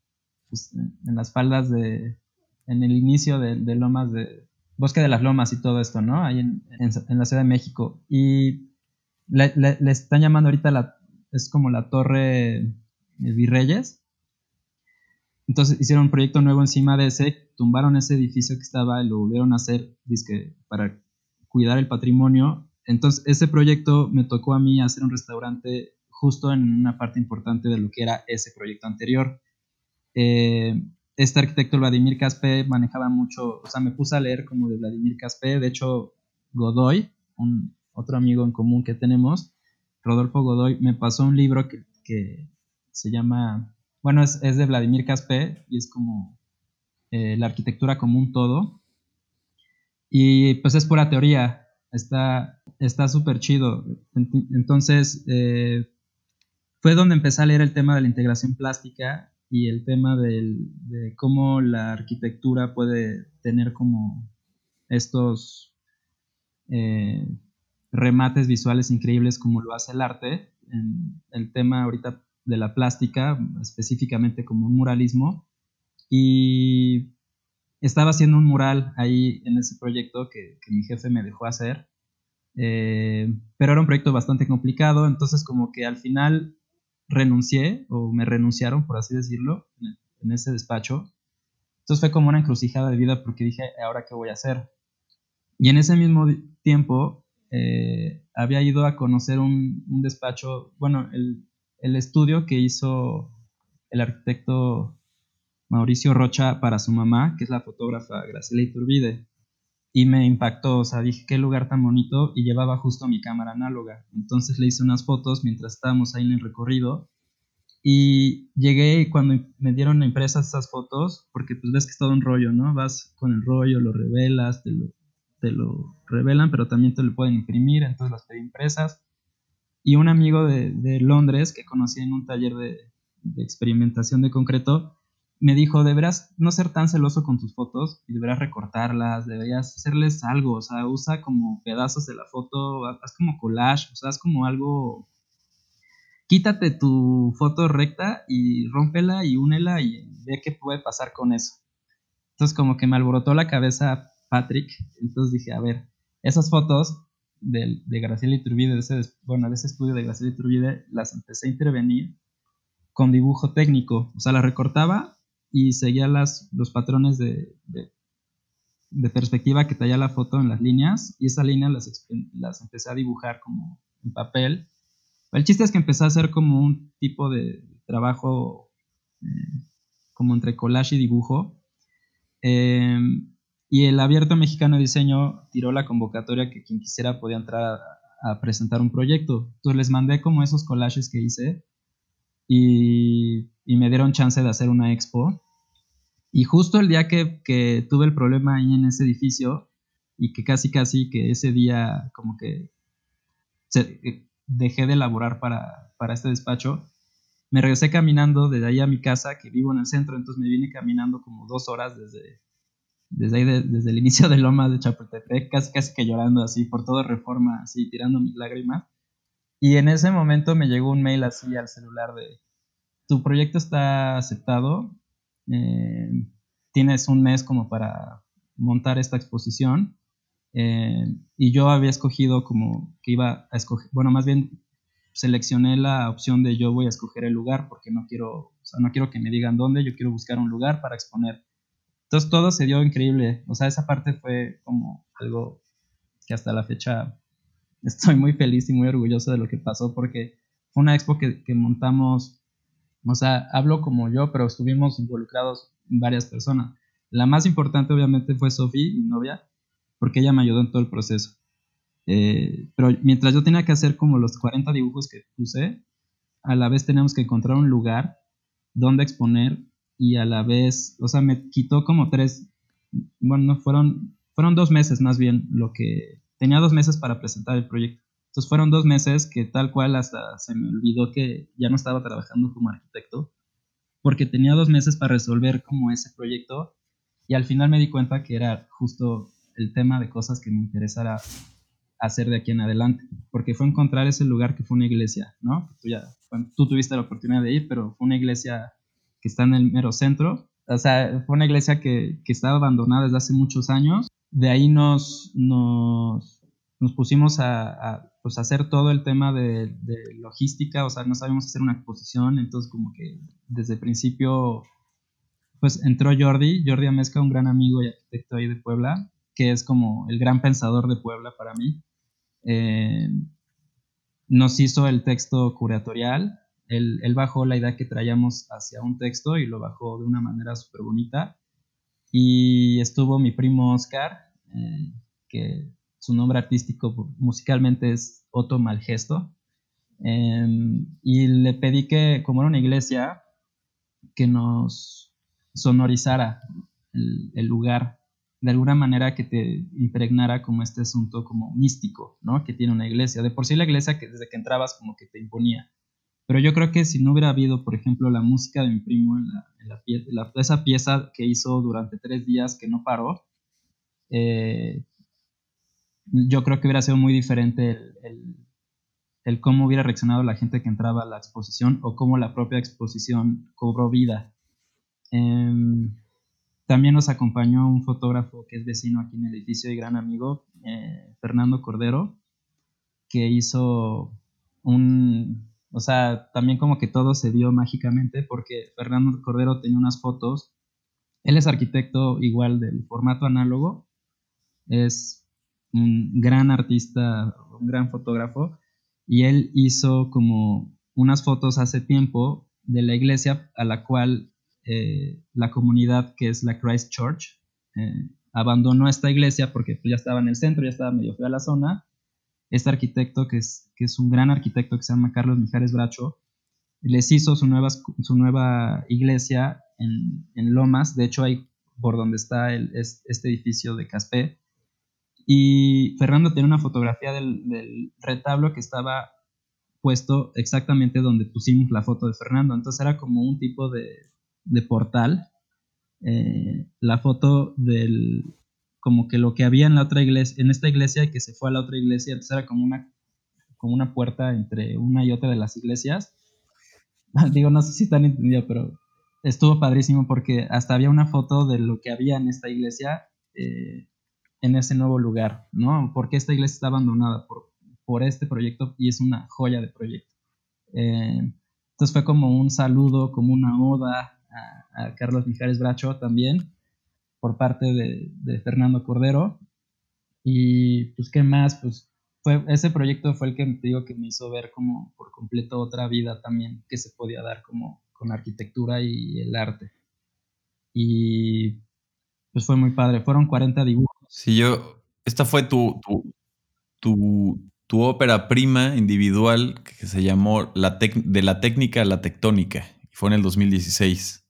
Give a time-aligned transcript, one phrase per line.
[0.48, 2.21] pues, en las faldas de,
[2.68, 4.48] en el inicio de, Lomas de
[4.78, 6.24] Bosque de las Lomas y todo esto, ¿no?
[6.24, 8.04] Ahí en, la Ciudad de México.
[8.08, 8.72] Y
[9.28, 9.54] le,
[9.92, 10.96] están llamando ahorita la,
[11.32, 12.74] es como la Torre
[13.18, 14.04] Virreyes.
[15.48, 19.20] Entonces hicieron un proyecto nuevo encima de ese, tumbaron ese edificio que estaba y lo
[19.20, 21.00] volvieron a hacer dizque, para
[21.48, 22.70] cuidar el patrimonio.
[22.86, 27.68] Entonces ese proyecto me tocó a mí hacer un restaurante justo en una parte importante
[27.68, 29.42] de lo que era ese proyecto anterior.
[30.14, 30.82] Eh,
[31.24, 35.18] este arquitecto Vladimir Caspe manejaba mucho, o sea, me puse a leer como de Vladimir
[35.18, 36.16] Caspe, de hecho
[36.52, 39.54] Godoy, un, otro amigo en común que tenemos,
[40.04, 42.50] Rodolfo Godoy, me pasó un libro que,
[42.92, 46.38] se llama, bueno, es, de Vladimir Caspe y es como
[47.12, 48.82] eh, la arquitectura como todo.
[50.10, 53.86] Y pues es pura teoría, está súper chido.
[54.14, 55.90] Entonces, eh,
[56.82, 61.14] fue donde empecé a leer el tema de la integración plástica y el tema de
[61.18, 64.28] cómo la arquitectura puede tener como
[64.88, 65.76] estos
[66.70, 67.28] eh,
[67.92, 73.38] remates visuales increíbles como lo hace el arte, en el tema ahorita de la plástica,
[73.62, 75.46] específicamente como un muralismo,
[76.10, 77.14] y
[77.82, 81.90] estaba haciendo un mural ahí en ese proyecto que, mi jefe me dejó hacer,
[82.56, 86.56] eh, pero era un proyecto bastante complicado, entonces como que al final
[87.12, 89.68] renuncié o me renunciaron, por así decirlo,
[90.22, 91.14] en, ese despacho.
[91.82, 94.70] Entonces fue como una encrucijada de vida porque dije, ¿ahora qué voy a hacer?
[95.58, 96.28] Y en ese mismo
[96.64, 101.46] tiempo eh, había ido a conocer un, despacho, bueno, el,
[101.80, 103.32] el, estudio que hizo
[103.90, 104.98] el arquitecto
[105.70, 109.28] Mauricio Rocha para su mamá, que es la fotógrafa Graciela Iturbide.
[109.94, 113.52] Y me impactó, o sea, dije, qué lugar tan bonito, y llevaba justo mi cámara
[113.52, 114.06] análoga.
[114.14, 117.10] Entonces le hice unas fotos mientras estábamos ahí en el recorrido.
[117.84, 122.22] Y llegué cuando me dieron impresas esas fotos, porque pues ves que es todo un
[122.22, 122.74] rollo, ¿no?
[122.74, 124.72] Vas con el rollo, lo revelas, te
[125.52, 129.04] lo, revelan, pero también te lo pueden imprimir, entonces las pedí impresas.
[129.84, 132.78] Y un amigo de, Londres que conocí en un taller de
[133.38, 135.01] experimentación de concreto,
[135.42, 140.24] me dijo, deberás no ser tan celoso con tus fotos y deberás recortarlas, deberías hacerles
[140.24, 144.20] algo, o sea, usa como pedazos de la foto, haz como collage, o sea, haz
[144.20, 145.10] como algo...
[146.28, 151.56] Quítate tu foto recta y rómpela y únela y ve qué puede pasar con eso.
[152.34, 154.70] Entonces como que me alborotó la cabeza Patrick,
[155.02, 155.90] entonces dije, a ver,
[156.22, 157.04] esas fotos
[157.42, 161.48] de, de Graciela Iturbide, de ese, bueno, de ese estudio de Graciela Iturbide, las empecé
[161.48, 162.16] a intervenir
[162.94, 165.18] con dibujo técnico, o sea, las recortaba
[165.52, 167.56] y seguía los patrones de,
[169.14, 172.96] perspectiva que talla la foto en las líneas y esas líneas las, las empecé a
[172.96, 174.70] dibujar como en papel.
[175.32, 178.70] El chiste es que empecé a hacer como un tipo de trabajo
[179.22, 179.28] eh,
[180.14, 181.58] como entre collage y dibujo.
[182.42, 183.36] Em,
[183.70, 188.32] y el Abierto Mexicano de Diseño tiró la convocatoria que quien quisiera podía entrar a,
[188.32, 189.52] a presentar un proyecto.
[189.56, 191.64] Entonces les mandé como esos collages que hice
[192.54, 195.42] y, me dieron chance de hacer una expo.
[196.32, 199.70] Y justo el día que, que, tuve el problema ahí en ese edificio
[200.18, 202.72] y que casi casi que ese día como que
[203.76, 206.86] eh, dejé de elaborar para, para este despacho,
[207.50, 210.50] me regresé caminando desde ahí a mi casa, que vivo en el centro, entonces me
[210.50, 212.42] vine caminando como dos horas desde,
[213.10, 216.86] desde ahí, desde el inicio de Loma de Chapultepec, casi casi que llorando así, por
[216.86, 218.86] toda reforma, así, tirando mis lágrimas.
[219.60, 222.40] Y en ese momento me llegó un mail así al celular de,
[223.12, 224.90] tu proyecto está aceptado,
[225.52, 226.10] eh,
[226.72, 228.24] tienes un mes como para
[228.56, 229.98] montar esta exposición.
[230.54, 234.64] Eh, y yo había escogido como que iba a escoger, bueno, más bien
[235.12, 239.10] seleccioné la opción de yo voy a escoger el lugar porque no quiero, no quiero
[239.10, 241.44] que me digan dónde, yo quiero buscar un lugar para exponer.
[242.04, 245.62] Entonces todo se dio increíble, o sea, esa parte fue como algo
[246.26, 247.20] que hasta la fecha
[247.84, 250.40] estoy muy feliz y muy orgulloso de lo que pasó porque
[250.72, 252.41] fue una expo que, montamos,
[253.06, 256.74] o sea, hablo como yo, pero estuvimos involucrados varias personas.
[257.10, 259.44] La más importante obviamente fue Sofía, mi novia,
[260.00, 261.38] porque ella me ayudó en todo el proceso.
[262.08, 265.84] Eh, pero mientras yo tenía que hacer como los 40 dibujos que puse,
[266.44, 268.18] a la vez teníamos que encontrar un lugar
[268.74, 269.60] donde exponer
[269.98, 272.50] y a la vez, o sea, me quitó como tres,
[273.20, 277.68] bueno, fueron, fueron dos meses más bien lo que tenía dos meses para presentar el
[277.68, 278.04] proyecto.
[278.32, 282.02] Entonces fueron dos meses que tal cual hasta se me olvidó que ya no estaba
[282.02, 283.34] trabajando como arquitecto,
[284.02, 286.74] porque tenía dos meses para resolver como ese proyecto
[287.28, 290.60] y al final me di cuenta que era justo el tema de cosas que me
[290.60, 291.18] interesara
[292.00, 295.70] hacer de aquí en adelante, porque fue encontrar ese lugar que fue una iglesia, ¿no?
[295.82, 296.04] Tú, ya,
[296.56, 298.74] tú tuviste la oportunidad de ir, pero fue una iglesia
[299.22, 303.04] que está en el mero centro, o sea, fue una iglesia que, que estaba abandonada
[303.04, 306.42] desde hace muchos años de ahí nos, nos,
[306.80, 309.76] nos pusimos a, pues, hacer todo el tema de,
[310.18, 314.64] logística, o sea, no sabíamos hacer una exposición, entonces como que desde el principio,
[315.60, 319.64] pues entró Jordi, Jordi Amezca, un gran amigo y arquitecto ahí de Puebla, que es
[319.64, 321.82] como el gran pensador de Puebla para mí.
[322.44, 323.10] Eh,
[324.28, 329.38] nos hizo el texto curatorial, él, él, bajó la idea que traíamos hacia un texto
[329.38, 331.38] y lo bajó de una manera súper bonita.
[332.12, 334.94] Y estuvo mi primo Oscar, eh,
[335.28, 339.32] que su nombre artístico musicalmente es Otto Malgesto.
[340.00, 343.22] Em, y le pedí que, como era una iglesia,
[344.16, 345.14] que nos
[345.54, 346.42] sonorizara
[346.92, 348.00] el, lugar,
[348.42, 352.44] de alguna manera que te impregnara como este asunto como místico, ¿no?
[352.44, 353.22] Que tiene una iglesia.
[353.22, 355.72] De por sí la iglesia que desde que entrabas como que te imponía.
[356.26, 359.20] Pero yo creo que si no hubiera habido, por ejemplo, la música de mi primo
[359.20, 359.28] en,
[359.68, 363.24] la, esa pieza que hizo durante tres días que no paró,
[364.10, 364.84] eh,
[366.06, 367.72] yo creo que hubiera sido muy diferente
[368.04, 368.36] el,
[369.24, 372.60] el, cómo hubiera reaccionado la gente que entraba a la exposición o cómo la propia
[372.60, 374.34] exposición cobró vida.
[375.12, 375.96] Em,
[376.66, 380.46] también nos acompañó un fotógrafo que es vecino aquí en el edificio y gran amigo,
[380.64, 382.18] eh, Fernando Cordero,
[383.10, 384.18] que hizo
[384.64, 390.00] un, o sea, también como que todo se dio mágicamente porque Fernando Cordero tenía unas
[390.00, 390.54] fotos.
[391.24, 393.88] Él es arquitecto igual del formato análogo.
[394.68, 395.21] Es
[395.74, 398.58] un gran artista, un gran fotógrafo.
[399.08, 404.32] Y él hizo como unas fotos hace tiempo de la iglesia a la cual
[404.64, 407.42] eh, la comunidad que es la Christ Church
[407.76, 411.30] eh, abandonó esta iglesia porque pues, ya estaba en el centro, ya estaba medio fea
[411.30, 411.86] la zona
[412.52, 416.20] este arquitecto, que es, que es un gran arquitecto que se llama Carlos Mijares Bracho,
[416.82, 421.48] les hizo su nueva, su nueva iglesia en, en Lomas, de hecho ahí
[421.80, 424.41] por donde está este edificio de Caspe,
[425.26, 429.12] y Fernando tiene una fotografía del, del, retablo que estaba
[429.82, 433.88] puesto exactamente donde pusimos la foto de Fernando, entonces era como un tipo de,
[434.46, 435.28] de portal.
[436.04, 438.36] Eh, la foto del,
[438.80, 441.34] como que lo que había en la otra iglesia, en esta iglesia y que se
[441.34, 442.92] fue a la otra iglesia, entonces era como una,
[443.58, 446.16] como una puerta entre una y otra de las iglesias.
[447.32, 448.80] Digo, no sé si están entendido, pero
[449.24, 453.04] estuvo padrísimo porque hasta había una foto de lo que había en esta iglesia
[453.36, 453.88] eh,
[454.42, 455.92] en ese nuevo lugar, ¿no?
[455.94, 457.52] Porque esta iglesia está abandonada por,
[457.86, 460.16] por este proyecto y es una joya de proyecto.
[460.74, 461.20] Eh,
[461.72, 466.52] entonces fue como un saludo, como una oda a, a Carlos Mijares Bracho también
[467.22, 469.40] por parte de, Fernando Cordero.
[470.24, 471.56] Y pues, ¿qué más?
[471.62, 471.90] Pues
[472.24, 475.60] fue, ese proyecto fue el que te digo que me hizo ver como por completo
[475.60, 479.72] otra vida también que se podía dar como con arquitectura y el arte.
[480.74, 481.62] Y
[482.34, 483.02] pues fue muy padre.
[483.02, 483.91] Fueron 40 dibujos.
[484.14, 485.80] Sí, yo, esta fue tu,
[486.82, 492.66] tu, tu, ópera prima individual que se llamó la De la técnica a la tectónica.
[492.84, 494.26] Y fue en el 2016.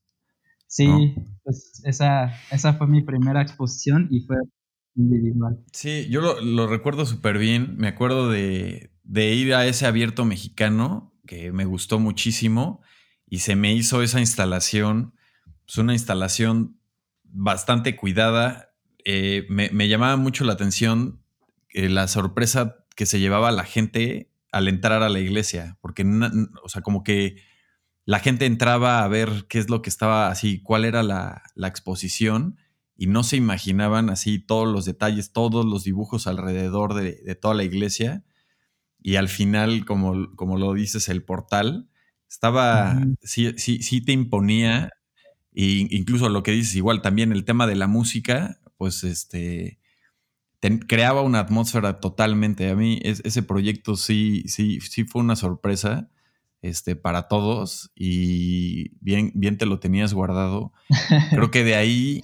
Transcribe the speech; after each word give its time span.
Sí, 0.67 1.15
pues 1.43 1.81
esa, 1.83 2.31
esa 2.51 2.75
fue 2.75 2.85
mi 2.85 3.01
primera 3.01 3.41
exposición 3.41 4.07
y 4.11 4.21
fue 4.21 4.37
individual. 4.95 5.57
Sí, 5.73 6.07
yo 6.11 6.21
lo, 6.21 6.67
recuerdo 6.67 7.07
súper 7.07 7.39
bien. 7.39 7.75
Me 7.75 7.87
acuerdo 7.87 8.29
de, 8.29 8.91
ir 9.09 9.55
a 9.55 9.65
ese 9.65 9.87
abierto 9.87 10.25
mexicano 10.25 11.11
que 11.25 11.51
me 11.51 11.65
gustó 11.65 11.97
muchísimo 11.97 12.81
y 13.25 13.39
se 13.39 13.55
me 13.55 13.73
hizo 13.73 14.03
esa 14.03 14.19
instalación, 14.19 15.15
pues 15.65 15.79
una 15.79 15.93
instalación 15.93 16.77
bastante 17.23 17.95
cuidada. 17.95 18.70
Eh, 19.05 19.45
me, 19.49 19.87
llamaba 19.87 20.15
mucho 20.15 20.43
la 20.43 20.53
atención 20.53 21.21
eh, 21.69 21.89
la 21.89 22.07
sorpresa 22.07 22.85
que 22.95 23.05
se 23.05 23.19
llevaba 23.19 23.51
la 23.51 23.63
gente 23.63 24.31
al 24.51 24.67
entrar 24.67 25.01
a 25.01 25.09
la 25.09 25.19
iglesia, 25.19 25.77
porque, 25.81 26.05
o 26.63 26.69
sea, 26.69 26.81
como 26.81 27.03
que 27.03 27.37
la 28.05 28.19
gente 28.19 28.45
entraba 28.45 29.03
a 29.03 29.07
ver 29.07 29.45
qué 29.47 29.59
es 29.59 29.69
lo 29.69 29.81
que 29.81 29.89
estaba 29.89 30.29
así, 30.29 30.61
cuál 30.61 30.85
era 30.85 31.03
la, 31.03 31.43
exposición 31.55 32.57
y 32.97 33.07
no 33.07 33.23
se 33.23 33.37
imaginaban 33.37 34.09
así 34.09 34.39
todos 34.39 34.67
los 34.67 34.85
detalles, 34.85 35.31
todos 35.31 35.65
los 35.65 35.83
dibujos 35.83 36.27
alrededor 36.27 36.93
de, 36.93 37.35
toda 37.35 37.53
la 37.53 37.63
iglesia. 37.63 38.23
Y 39.01 39.15
al 39.15 39.29
final, 39.29 39.85
como, 39.85 40.35
como 40.35 40.57
lo 40.57 40.73
dices, 40.73 41.09
el 41.09 41.23
portal 41.23 41.89
estaba, 42.29 43.01
sí, 43.21 43.53
sí, 43.57 43.81
sí 43.81 44.01
te 44.01 44.11
imponía. 44.11 44.91
E 45.53 45.87
incluso 45.89 46.29
lo 46.29 46.43
que 46.43 46.51
dices, 46.51 46.75
igual 46.75 47.01
también 47.01 47.31
el 47.31 47.45
tema 47.45 47.65
de 47.65 47.75
la 47.75 47.87
música, 47.87 48.60
pues 48.81 49.03
este, 49.03 49.77
creaba 50.87 51.21
una 51.21 51.37
atmósfera 51.37 51.99
totalmente. 51.99 52.67
A 52.67 52.75
mí 52.75 52.99
ese 53.03 53.43
proyecto 53.43 53.95
sí, 53.95 54.41
sí, 54.47 54.81
sí 54.81 55.03
fue 55.03 55.21
una 55.21 55.35
sorpresa 55.35 56.09
este, 56.63 56.95
para 56.95 57.27
todos 57.27 57.91
y 57.93 58.89
bien, 58.99 59.33
bien 59.35 59.59
te 59.59 59.67
lo 59.67 59.79
tenías 59.79 60.15
guardado. 60.15 60.73
Creo 61.29 61.51
que 61.51 61.63
de 61.63 61.75
ahí, 61.75 62.23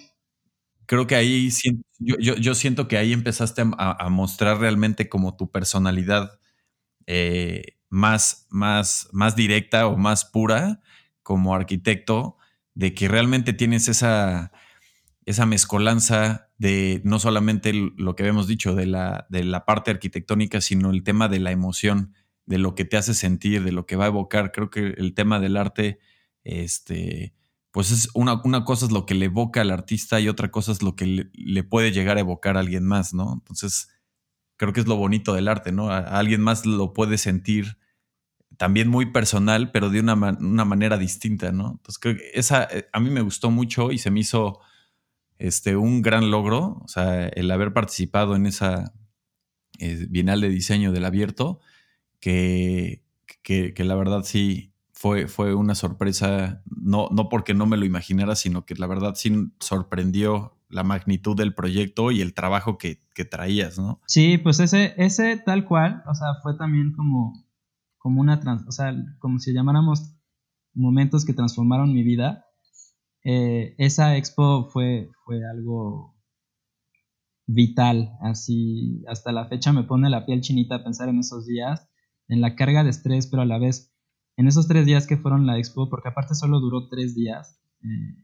creo 0.88 1.05
que 1.05 1.14
ahí, 1.14 1.51
yo, 1.99 2.16
yo, 2.18 2.55
siento 2.55 2.88
que 2.88 2.97
ahí 2.97 3.14
empezaste 3.14 3.62
a, 3.78 4.10
mostrar 4.10 4.58
realmente 4.58 5.10
como 5.10 5.38
tu 5.38 5.51
personalidad 5.51 6.39
eh, 7.05 7.78
más, 7.88 8.47
más, 8.49 9.10
más 9.12 9.36
directa 9.36 9.86
o 9.86 9.95
más 9.95 10.26
pura 10.26 10.82
como 11.22 11.53
arquitecto, 11.53 12.38
de 12.74 12.95
que 12.95 13.08
realmente 13.08 13.53
tienes 13.53 13.88
esa, 13.89 14.51
esa 15.28 15.45
mezcolanza 15.45 16.47
de 16.58 17.01
no 17.03 17.20
solamente 17.20 17.72
lo 17.74 18.16
que 18.16 18.24
habíamos 18.24 18.47
dicho 18.47 18.74
de 18.74 18.88
la, 18.88 19.28
de 19.30 19.43
la 19.43 19.66
parte 19.66 19.91
arquitectónica, 19.91 20.62
sino 20.62 20.91
el 20.91 21.03
tema 21.03 21.28
de 21.28 21.39
la 21.39 21.51
emoción 21.51 22.14
de 22.45 22.58
lo 22.58 22.74
que 22.74 22.86
te 22.86 22.97
hace 22.97 23.14
sentir, 23.14 23.64
de 23.64 23.72
lo 23.72 23.86
que 23.86 23.95
va 23.95 24.05
a 24.05 24.08
evocar. 24.08 24.51
Creo 24.51 24.70
que 24.70 24.95
el 24.97 25.14
tema 25.14 25.39
del 25.39 25.58
arte, 25.58 25.99
este, 26.43 27.34
pues 27.72 27.91
es 27.91 28.10
una, 28.16 28.41
una 28.43 28.66
cosa 28.66 28.86
es 28.86 28.91
lo 28.91 29.05
que 29.05 29.14
le 29.14 29.26
evoca 29.26 29.62
al 29.62 29.70
artista 29.70 30.20
y 30.20 30.30
otra 30.30 30.49
cosa 30.49 30.72
es 30.72 30.82
lo 30.82 30.95
que 30.95 31.30
le, 31.32 31.64
puede 31.64 31.91
llegar 31.91 32.18
a 32.18 32.22
evocar 32.22 32.58
a 32.58 32.62
alguien 32.62 32.86
más, 32.86 33.14
¿no? 33.14 33.34
Entonces, 33.34 33.89
creo 34.55 34.74
que 34.74 34.80
es 34.80 34.88
lo 34.88 34.95
bonito 34.95 35.36
del 35.36 35.47
arte, 35.47 35.72
¿no? 35.72 35.91
A, 35.91 35.99
alguien 35.99 36.41
más 36.41 36.66
lo 36.66 36.93
puede 36.93 37.20
sentir 37.20 37.78
también 38.58 38.88
muy 38.88 39.12
personal, 39.12 39.72
pero 39.72 39.91
de 39.91 39.99
una, 39.99 40.16
una, 40.16 40.66
manera 40.66 40.97
distinta, 40.97 41.51
¿no? 41.51 41.74
Entonces, 41.74 41.99
creo 41.99 42.16
que 42.16 42.32
esa 42.34 42.64
eh, 42.64 42.88
a 42.91 42.99
mí 42.99 43.12
me 43.12 43.22
gustó 43.22 43.51
mucho 43.51 43.91
y 43.91 43.99
se 43.99 44.10
me 44.10 44.22
hizo 44.22 44.60
este, 45.39 45.75
un 45.75 46.01
gran 46.01 46.31
logro, 46.31 46.81
o 46.83 46.88
sea, 46.88 47.27
el 47.27 47.51
haber 47.51 47.73
participado 47.73 48.35
en 48.35 48.45
esa 48.45 48.93
eh, 49.79 50.05
Bienal 50.09 50.41
de 50.41 50.49
Diseño 50.49 50.91
del 50.91 51.05
Abierto 51.05 51.59
que, 52.19 53.03
que, 53.43 53.73
la 53.83 53.95
verdad 53.95 54.23
sí 54.23 54.73
fue, 54.91 55.27
fue 55.27 55.53
una 55.53 55.75
sorpresa, 55.75 56.61
no, 56.65 57.09
no 57.11 57.29
porque 57.29 57.53
no 57.53 57.65
me 57.65 57.77
lo 57.77 57.85
imaginara, 57.85 58.35
sino 58.35 58.65
que 58.65 58.75
la 58.75 58.88
verdad 58.88 59.13
sí 59.15 59.51
sorprendió 59.59 60.57
la 60.69 60.83
magnitud 60.83 61.35
del 61.35 61.53
proyecto 61.53 62.11
y 62.11 62.21
el 62.21 62.33
trabajo 62.33 62.77
que, 62.77 63.01
que 63.13 63.23
traías, 63.23 63.77
¿no? 63.77 64.01
Sí, 64.07 64.38
pues 64.38 64.59
ese, 64.59 64.93
ese 64.97 65.38
tal 65.38 65.65
cual, 65.65 66.03
o 66.07 66.13
sea, 66.13 66.35
fue 66.43 66.57
también 66.57 66.91
como, 66.91 67.45
como 67.97 68.19
una, 68.19 68.39
trans, 68.39 68.63
o 68.67 68.71
sea, 68.71 68.93
como 69.19 69.39
si 69.39 69.53
llamáramos 69.53 70.13
momentos 70.73 71.25
que 71.25 71.33
transformaron 71.33 71.93
mi 71.93 72.03
vida. 72.03 72.47
Eh, 73.30 73.75
esa 73.78 74.15
expo 74.15 74.69
fue, 74.69 75.09
fue 75.25 75.45
algo 75.45 76.15
vital, 77.45 78.13
así 78.21 79.03
hasta 79.05 79.34
la 79.34 79.49
fecha 79.49 79.73
me 79.73 79.84
pone 79.84 80.09
la 80.09 80.25
piel 80.25 80.39
chinita 80.39 80.82
pensar 80.82 81.09
en 81.09 81.19
esos 81.19 81.45
días 81.45 81.89
en 82.30 82.39
la 82.39 82.55
carga 82.55 82.86
de 82.86 82.89
estrés, 82.89 83.28
pero 83.28 83.41
a 83.41 83.45
la 83.45 83.59
vez 83.59 83.93
en 84.38 84.47
esos 84.47 84.69
tres 84.69 84.86
días 84.86 85.07
que 85.07 85.17
fueron 85.17 85.45
la 85.45 85.57
expo, 85.57 85.89
porque 85.89 86.07
aparte 86.07 86.36
solo 86.36 86.61
duró 86.61 86.88
tres 86.88 87.15
días, 87.15 87.59
eh, 87.84 88.23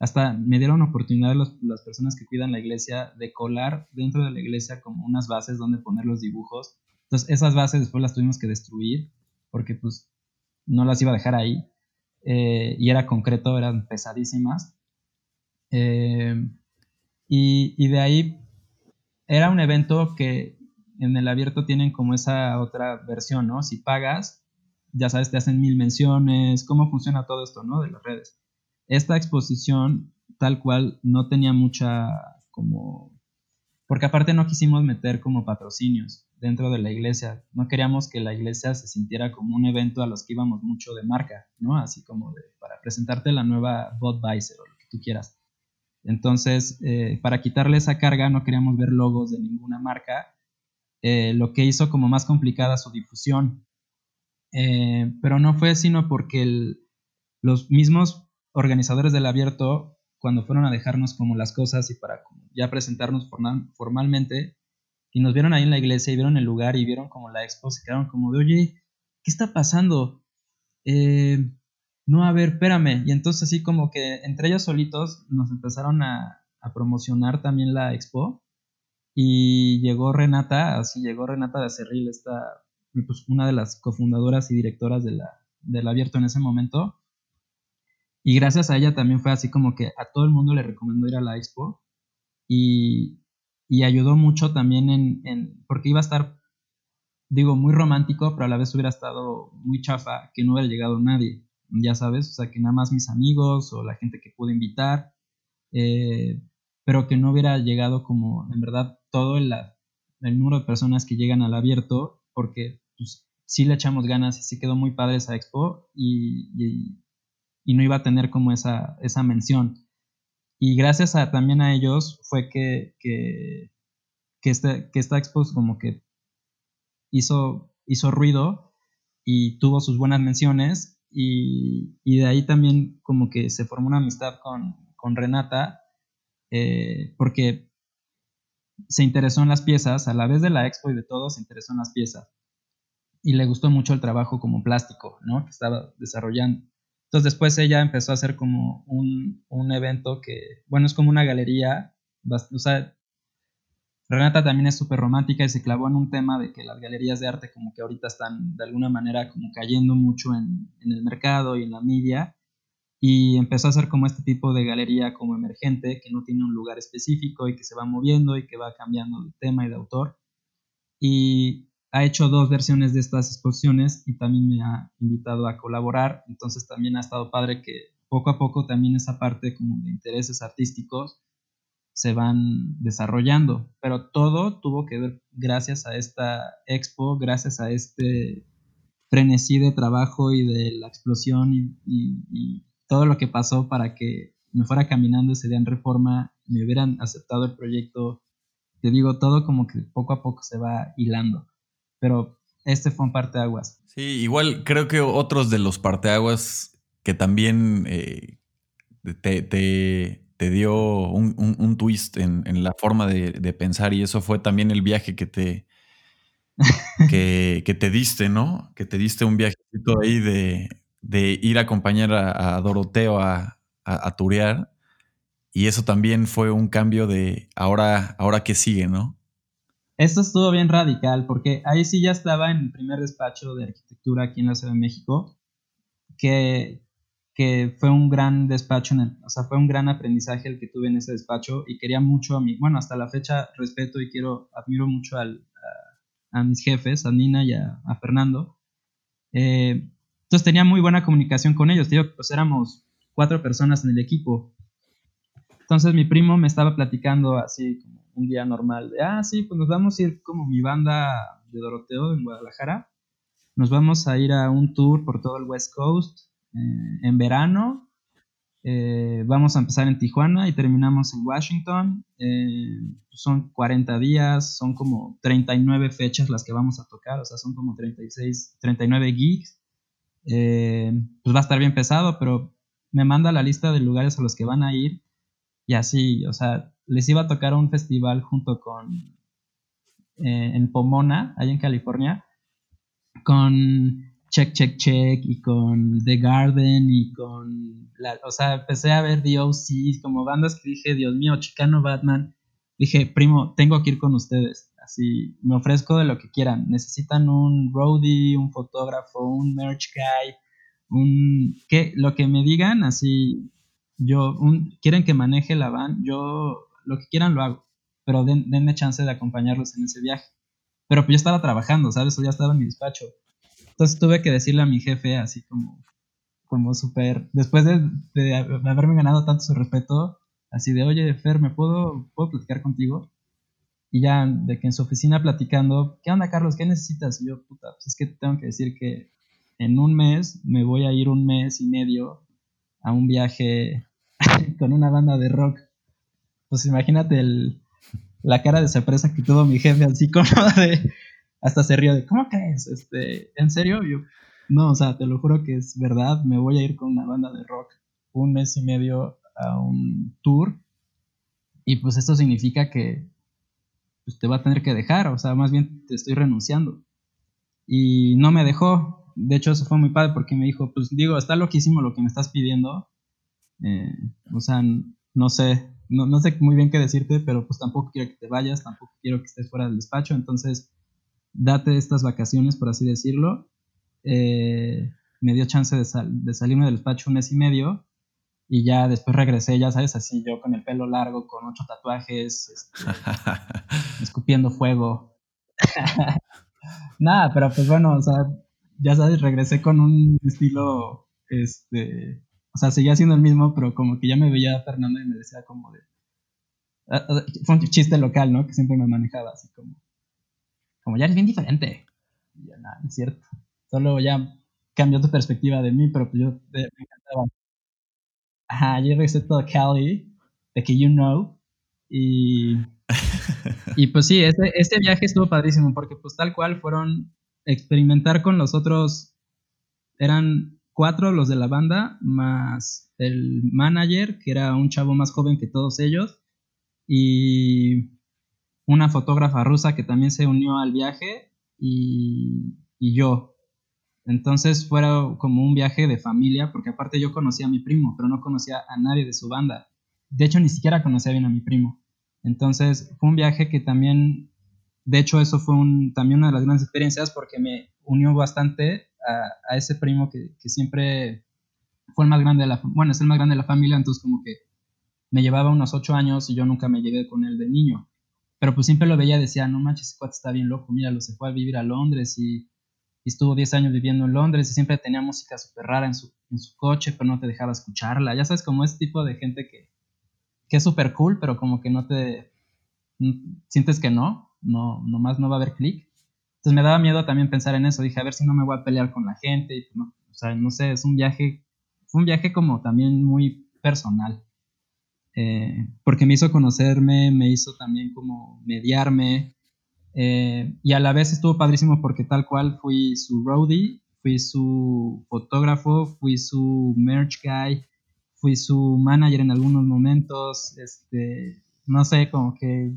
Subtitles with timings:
[0.00, 4.40] hasta me dieron oportunidad las personas que cuidan la iglesia de colar dentro de la
[4.40, 6.78] iglesia como unas bases donde poner los dibujos.
[7.02, 9.12] Entonces esas bases después las tuvimos que destruir
[9.50, 10.10] porque pues
[10.64, 11.70] no las iba a dejar ahí.
[12.30, 14.76] Eh, y era concreto, eran pesadísimas.
[15.70, 16.34] Eh,
[17.26, 18.46] y, y, de ahí
[19.26, 20.58] era un evento que
[21.00, 23.62] en el abierto tienen como esa otra versión, ¿no?
[23.62, 24.44] Si pagas,
[24.92, 27.80] ya sabes, te hacen mil menciones, cómo funciona todo esto, ¿no?
[27.80, 28.38] De las redes.
[28.88, 32.08] Esta exposición, tal cual, no tenía mucha
[32.50, 33.18] como...
[33.86, 37.44] Porque aparte no quisimos meter como patrocinios dentro de la iglesia.
[37.52, 40.94] No queríamos que la iglesia se sintiera como un evento a los que íbamos mucho
[40.94, 41.76] de marca, ¿no?
[41.76, 45.38] Así como de, para presentarte la nueva Budweiser o lo que tú quieras.
[46.04, 50.34] Entonces, eh, para quitarle esa carga, no queríamos ver logos de ninguna marca,
[51.02, 53.66] eh, lo que hizo como más complicada su difusión.
[54.52, 56.74] Eh, pero no fue sino porque
[57.42, 62.22] los mismos organizadores del abierto, cuando fueron a dejarnos como las cosas y para
[62.54, 63.28] ya presentarnos
[63.74, 64.57] formalmente,
[65.18, 67.42] y nos vieron ahí en la iglesia y vieron el lugar y vieron como la
[67.42, 68.82] expo, se quedaron como de, oye,
[69.24, 70.22] ¿qué está pasando?
[70.84, 71.38] Eh,
[72.06, 73.02] no, a ver, espérame.
[73.04, 78.44] Y entonces así como que entre ellos solitos nos empezaron a, promocionar también la expo.
[79.12, 82.62] Y llegó Renata, así llegó Renata de Acerril, esta,
[83.04, 85.30] pues, una de las cofundadoras y directoras de la,
[85.62, 87.00] del abierto en ese momento.
[88.22, 91.08] Y gracias a ella también fue así como que a todo el mundo le recomendó
[91.08, 91.82] ir a la expo.
[92.46, 93.18] Y,
[93.68, 96.40] y ayudó mucho también en, en, porque iba a estar,
[97.30, 100.98] digo, muy romántico, pero a la vez hubiera estado muy chafa que no hubiera llegado
[100.98, 104.54] nadie, ya sabes, o sea, que nada más mis amigos o la gente que pude
[104.54, 105.12] invitar,
[105.72, 106.40] eh,
[106.84, 109.52] pero que no hubiera llegado como, en verdad, todo el,
[110.22, 114.42] el número de personas que llegan al abierto, porque pues, sí le echamos ganas y
[114.42, 117.02] sí quedó muy padre esa expo y, y,
[117.64, 119.87] y no iba a tener como esa, esa mención.
[120.58, 123.70] Y gracias a, también a ellos fue que, que,
[124.42, 126.02] este, que esta expo como que
[127.10, 128.72] hizo, hizo ruido
[129.24, 133.98] y tuvo sus buenas menciones y, y, de ahí también como que se formó una
[133.98, 135.80] amistad con, con Renata
[136.50, 137.70] eh, porque
[138.88, 141.40] se interesó en las piezas, a la vez de la expo y de todo, se
[141.40, 142.28] interesó en las piezas
[143.22, 145.44] y le gustó mucho el trabajo como plástico, ¿no?
[145.44, 146.66] Que estaba desarrollando.
[147.08, 151.24] Entonces después ella empezó a hacer como un, un evento que, bueno, es como una
[151.24, 151.94] galería,
[152.30, 152.94] o sea,
[154.10, 157.20] Renata también es súper romántica y se clavó en un tema de que las galerías
[157.20, 161.56] de arte como que ahorita están de alguna manera como cayendo mucho en, el mercado
[161.56, 162.34] y en la media
[163.00, 166.54] y empezó a hacer como este tipo de galería como emergente que no tiene un
[166.54, 169.74] lugar específico y que se va moviendo y que va cambiando de tema y de
[169.74, 170.18] autor.
[171.00, 176.24] Y ha hecho dos versiones de estas exposiciones y también me ha invitado a colaborar,
[176.28, 177.72] entonces también ha estado padre que
[178.08, 181.20] poco a poco también esa parte como de intereses artísticos
[181.92, 188.46] se van desarrollando, pero todo tuvo que ver gracias a esta expo, gracias a este
[189.10, 194.64] frenesí de trabajo y de la explosión y, todo lo que pasó para que me
[194.64, 198.22] fuera caminando ese día en reforma, me hubieran aceptado el proyecto,
[198.80, 201.47] te digo, todo como que poco a poco se va hilando
[201.98, 203.80] pero este fue un parteaguas.
[203.86, 208.38] Sí, igual creo que otros de los parteaguas que también eh,
[209.22, 215.16] te, dio un, twist en, la forma de, pensar y eso fue también el viaje
[215.16, 215.66] que te,
[217.10, 218.72] que, te diste, ¿no?
[218.74, 220.68] Que te diste un viajecito ahí de,
[221.42, 224.70] ir a acompañar a, Doroteo a, a, turear
[225.52, 229.17] y eso también fue un cambio de ahora, ahora que sigue, ¿no?
[229.98, 234.22] Esto estuvo bien radical porque ahí sí ya estaba en el primer despacho de arquitectura
[234.22, 235.36] aquí en la Ciudad de México,
[236.16, 236.84] que,
[237.34, 238.94] que fue un gran despacho,
[239.24, 242.36] o sea, fue un gran aprendizaje el que tuve en ese despacho y quería mucho
[242.36, 247.10] a mí, bueno, hasta la fecha respeto y quiero, admiro mucho a, mis jefes, a
[247.10, 248.56] Nina y a, Fernando.
[249.32, 249.90] Eh,
[250.22, 254.54] entonces tenía muy buena comunicación con ellos, tío, pues éramos cuatro personas en el equipo.
[255.68, 259.58] Entonces mi primo me estaba platicando así como un día normal de, ah, sí, pues
[259.58, 262.88] nos vamos a ir como mi banda de Doroteo en Guadalajara.
[263.54, 267.86] Nos vamos a ir a un tour por todo el West Coast eh, en verano.
[268.62, 272.02] Eh, vamos a empezar en Tijuana y terminamos en Washington.
[272.18, 277.36] Eh, son 40 días, son como 39 fechas las que vamos a tocar, o sea,
[277.36, 279.60] son como 36, 39 gigs.
[280.24, 282.54] pues va a estar bien pesado, pero
[282.90, 285.02] me manda la lista de lugares a los que van a ir
[285.68, 288.90] y así, o sea, les iba a tocar un festival junto con,
[290.16, 292.24] eh, en Pomona, allá en California,
[293.22, 299.02] con Check, Check, Check y con The Garden y con, la, o sea, empecé a
[299.02, 299.36] ver The
[300.00, 302.34] como bandas que dije, Dios mío, Chicano Batman.
[302.78, 304.72] Dije, primo, tengo que ir con ustedes.
[304.82, 306.64] Así, me ofrezco de lo que quieran.
[306.70, 310.34] Necesitan un roadie, un fotógrafo, un merch guy,
[310.88, 311.92] un, ¿qué?
[311.94, 313.50] Lo que me digan, así,
[313.98, 317.66] yo, un, quieren que maneje la van, yo lo que quieran lo hago.
[318.04, 320.24] pero denme chance de acompañarlos en ese viaje.
[320.88, 322.18] Pero pues yo estaba trabajando, ¿sabes?
[322.18, 323.04] O ya estaba en mi despacho.
[323.68, 325.84] Entonces tuve que decirle a mi jefe así como,
[326.46, 327.80] como súper, después de,
[328.14, 330.18] de, haberme ganado tanto su respeto,
[330.50, 333.10] así de, oye, Fer, ¿me puedo, puedo platicar contigo?
[333.90, 336.56] Y ya de que en su oficina platicando, ¿qué onda, Carlos?
[336.56, 337.20] ¿Qué necesitas?
[337.20, 339.10] Y yo, puta, pues es que tengo que decir que
[339.58, 342.22] en un mes me voy a ir un mes y medio
[342.80, 343.87] a un viaje
[344.58, 345.58] con una banda de rock.
[346.48, 347.60] Pues imagínate el,
[348.22, 350.26] la cara de sorpresa que tuvo mi jefe, así como
[350.56, 350.92] de,
[351.40, 352.66] hasta se rió de, ¿cómo crees?
[352.66, 353.82] Este, ¿En serio?
[353.82, 353.98] Yo,
[354.48, 357.06] no, o sea, te lo juro que es verdad, me voy a ir con una
[357.06, 357.68] banda de rock
[358.12, 360.58] un mes y medio a un tour
[361.64, 363.06] y pues esto significa que
[364.04, 366.82] pues, te va a tener que dejar, o sea, más bien te estoy renunciando.
[367.66, 371.18] Y no me dejó, de hecho eso fue muy padre porque me dijo, pues digo,
[371.18, 372.88] está loquísimo lo que me estás pidiendo,
[373.64, 373.92] eh,
[374.32, 374.62] o sea,
[375.14, 378.28] no sé, no, no sé muy bien qué decirte, pero pues tampoco quiero que te
[378.28, 380.72] vayas, tampoco quiero que estés fuera del despacho, entonces
[381.32, 383.48] date estas vacaciones, por así decirlo.
[384.04, 384.90] Eh,
[385.20, 387.84] me dio chance de, de, salirme del despacho un mes y medio
[388.48, 392.48] y ya después regresé, ya sabes, así yo con el pelo largo, con ocho tatuajes,
[392.48, 392.90] este,
[394.02, 395.16] escupiendo fuego.
[396.98, 398.14] Nada, pero pues bueno, o sea,
[398.78, 402.22] ya sabes, regresé con un estilo, este,
[402.58, 405.14] o sea, seguía siendo el mismo, pero como que ya me veía Fernando y me
[405.14, 405.78] decía como de...
[407.44, 408.48] Fue un chiste local, ¿no?
[408.48, 409.76] Que siempre me manejaba así como...
[410.82, 411.86] Como ya eres bien diferente.
[412.34, 413.24] Y nada, es cierto.
[413.70, 414.34] Solo ya
[414.74, 417.26] cambió tu perspectiva de mí, pero pues yo me encantaba.
[418.48, 420.12] Ajá, yo regresé todo Cali,
[420.56, 421.40] de que you know.
[421.88, 422.56] Y,
[423.76, 428.36] y pues sí, este, este viaje estuvo padrísimo porque pues tal cual fueron experimentar con
[428.36, 429.14] los otros,
[429.96, 435.36] eran cuatro los de la banda, más el manager, que era un chavo más joven
[435.36, 436.20] que todos ellos,
[436.86, 437.98] y
[438.64, 443.34] una fotógrafa rusa que también se unió al viaje, y, y yo.
[444.04, 444.82] Entonces fue
[445.18, 448.58] como un viaje de familia, porque aparte yo conocía a mi primo, pero no conocía
[448.68, 449.66] a nadie de su banda.
[450.10, 451.82] De hecho, ni siquiera conocía bien a mi primo.
[452.22, 454.30] Entonces fue un viaje que también,
[454.84, 455.56] de hecho, eso fue
[455.92, 461.24] también una de las grandes experiencias porque me unió bastante a, ese primo que, siempre
[461.94, 464.02] fue el más grande de la, bueno, es el más grande de la familia, entonces
[464.02, 464.36] como que
[465.10, 467.88] me llevaba unos ocho años y yo nunca me llevé con él de niño.
[468.38, 471.00] Pero pues siempre lo veía y decía, no manches, ese cuate está bien loco, míralo,
[471.00, 472.48] se fue a vivir a Londres y,
[473.04, 476.38] estuvo diez años viviendo en Londres y siempre tenía música súper rara en su, en
[476.38, 478.14] su coche, pero no te dejaba escucharla.
[478.14, 479.70] Ya sabes, como ese tipo de gente que,
[480.48, 482.30] que es súper cool, pero como que no te...
[483.48, 485.87] sientes que no, no, nomás no va a haber clic.
[486.52, 487.82] Me daba miedo también pensar en eso.
[487.82, 489.66] Dije, a ver si no me voy a pelear con la gente.
[489.74, 491.44] No, o sea, no sé, es un viaje,
[491.86, 494.22] fue un viaje como también muy personal.
[495.14, 499.34] Eh, porque me hizo conocerme, me hizo también como mediarme.
[499.94, 505.04] Eh, y a la vez estuvo padrísimo porque tal cual fui su roadie, fui su
[505.08, 507.64] fotógrafo, fui su merch guy,
[508.14, 510.56] fui su manager en algunos momentos.
[510.58, 512.74] Este, no sé, como que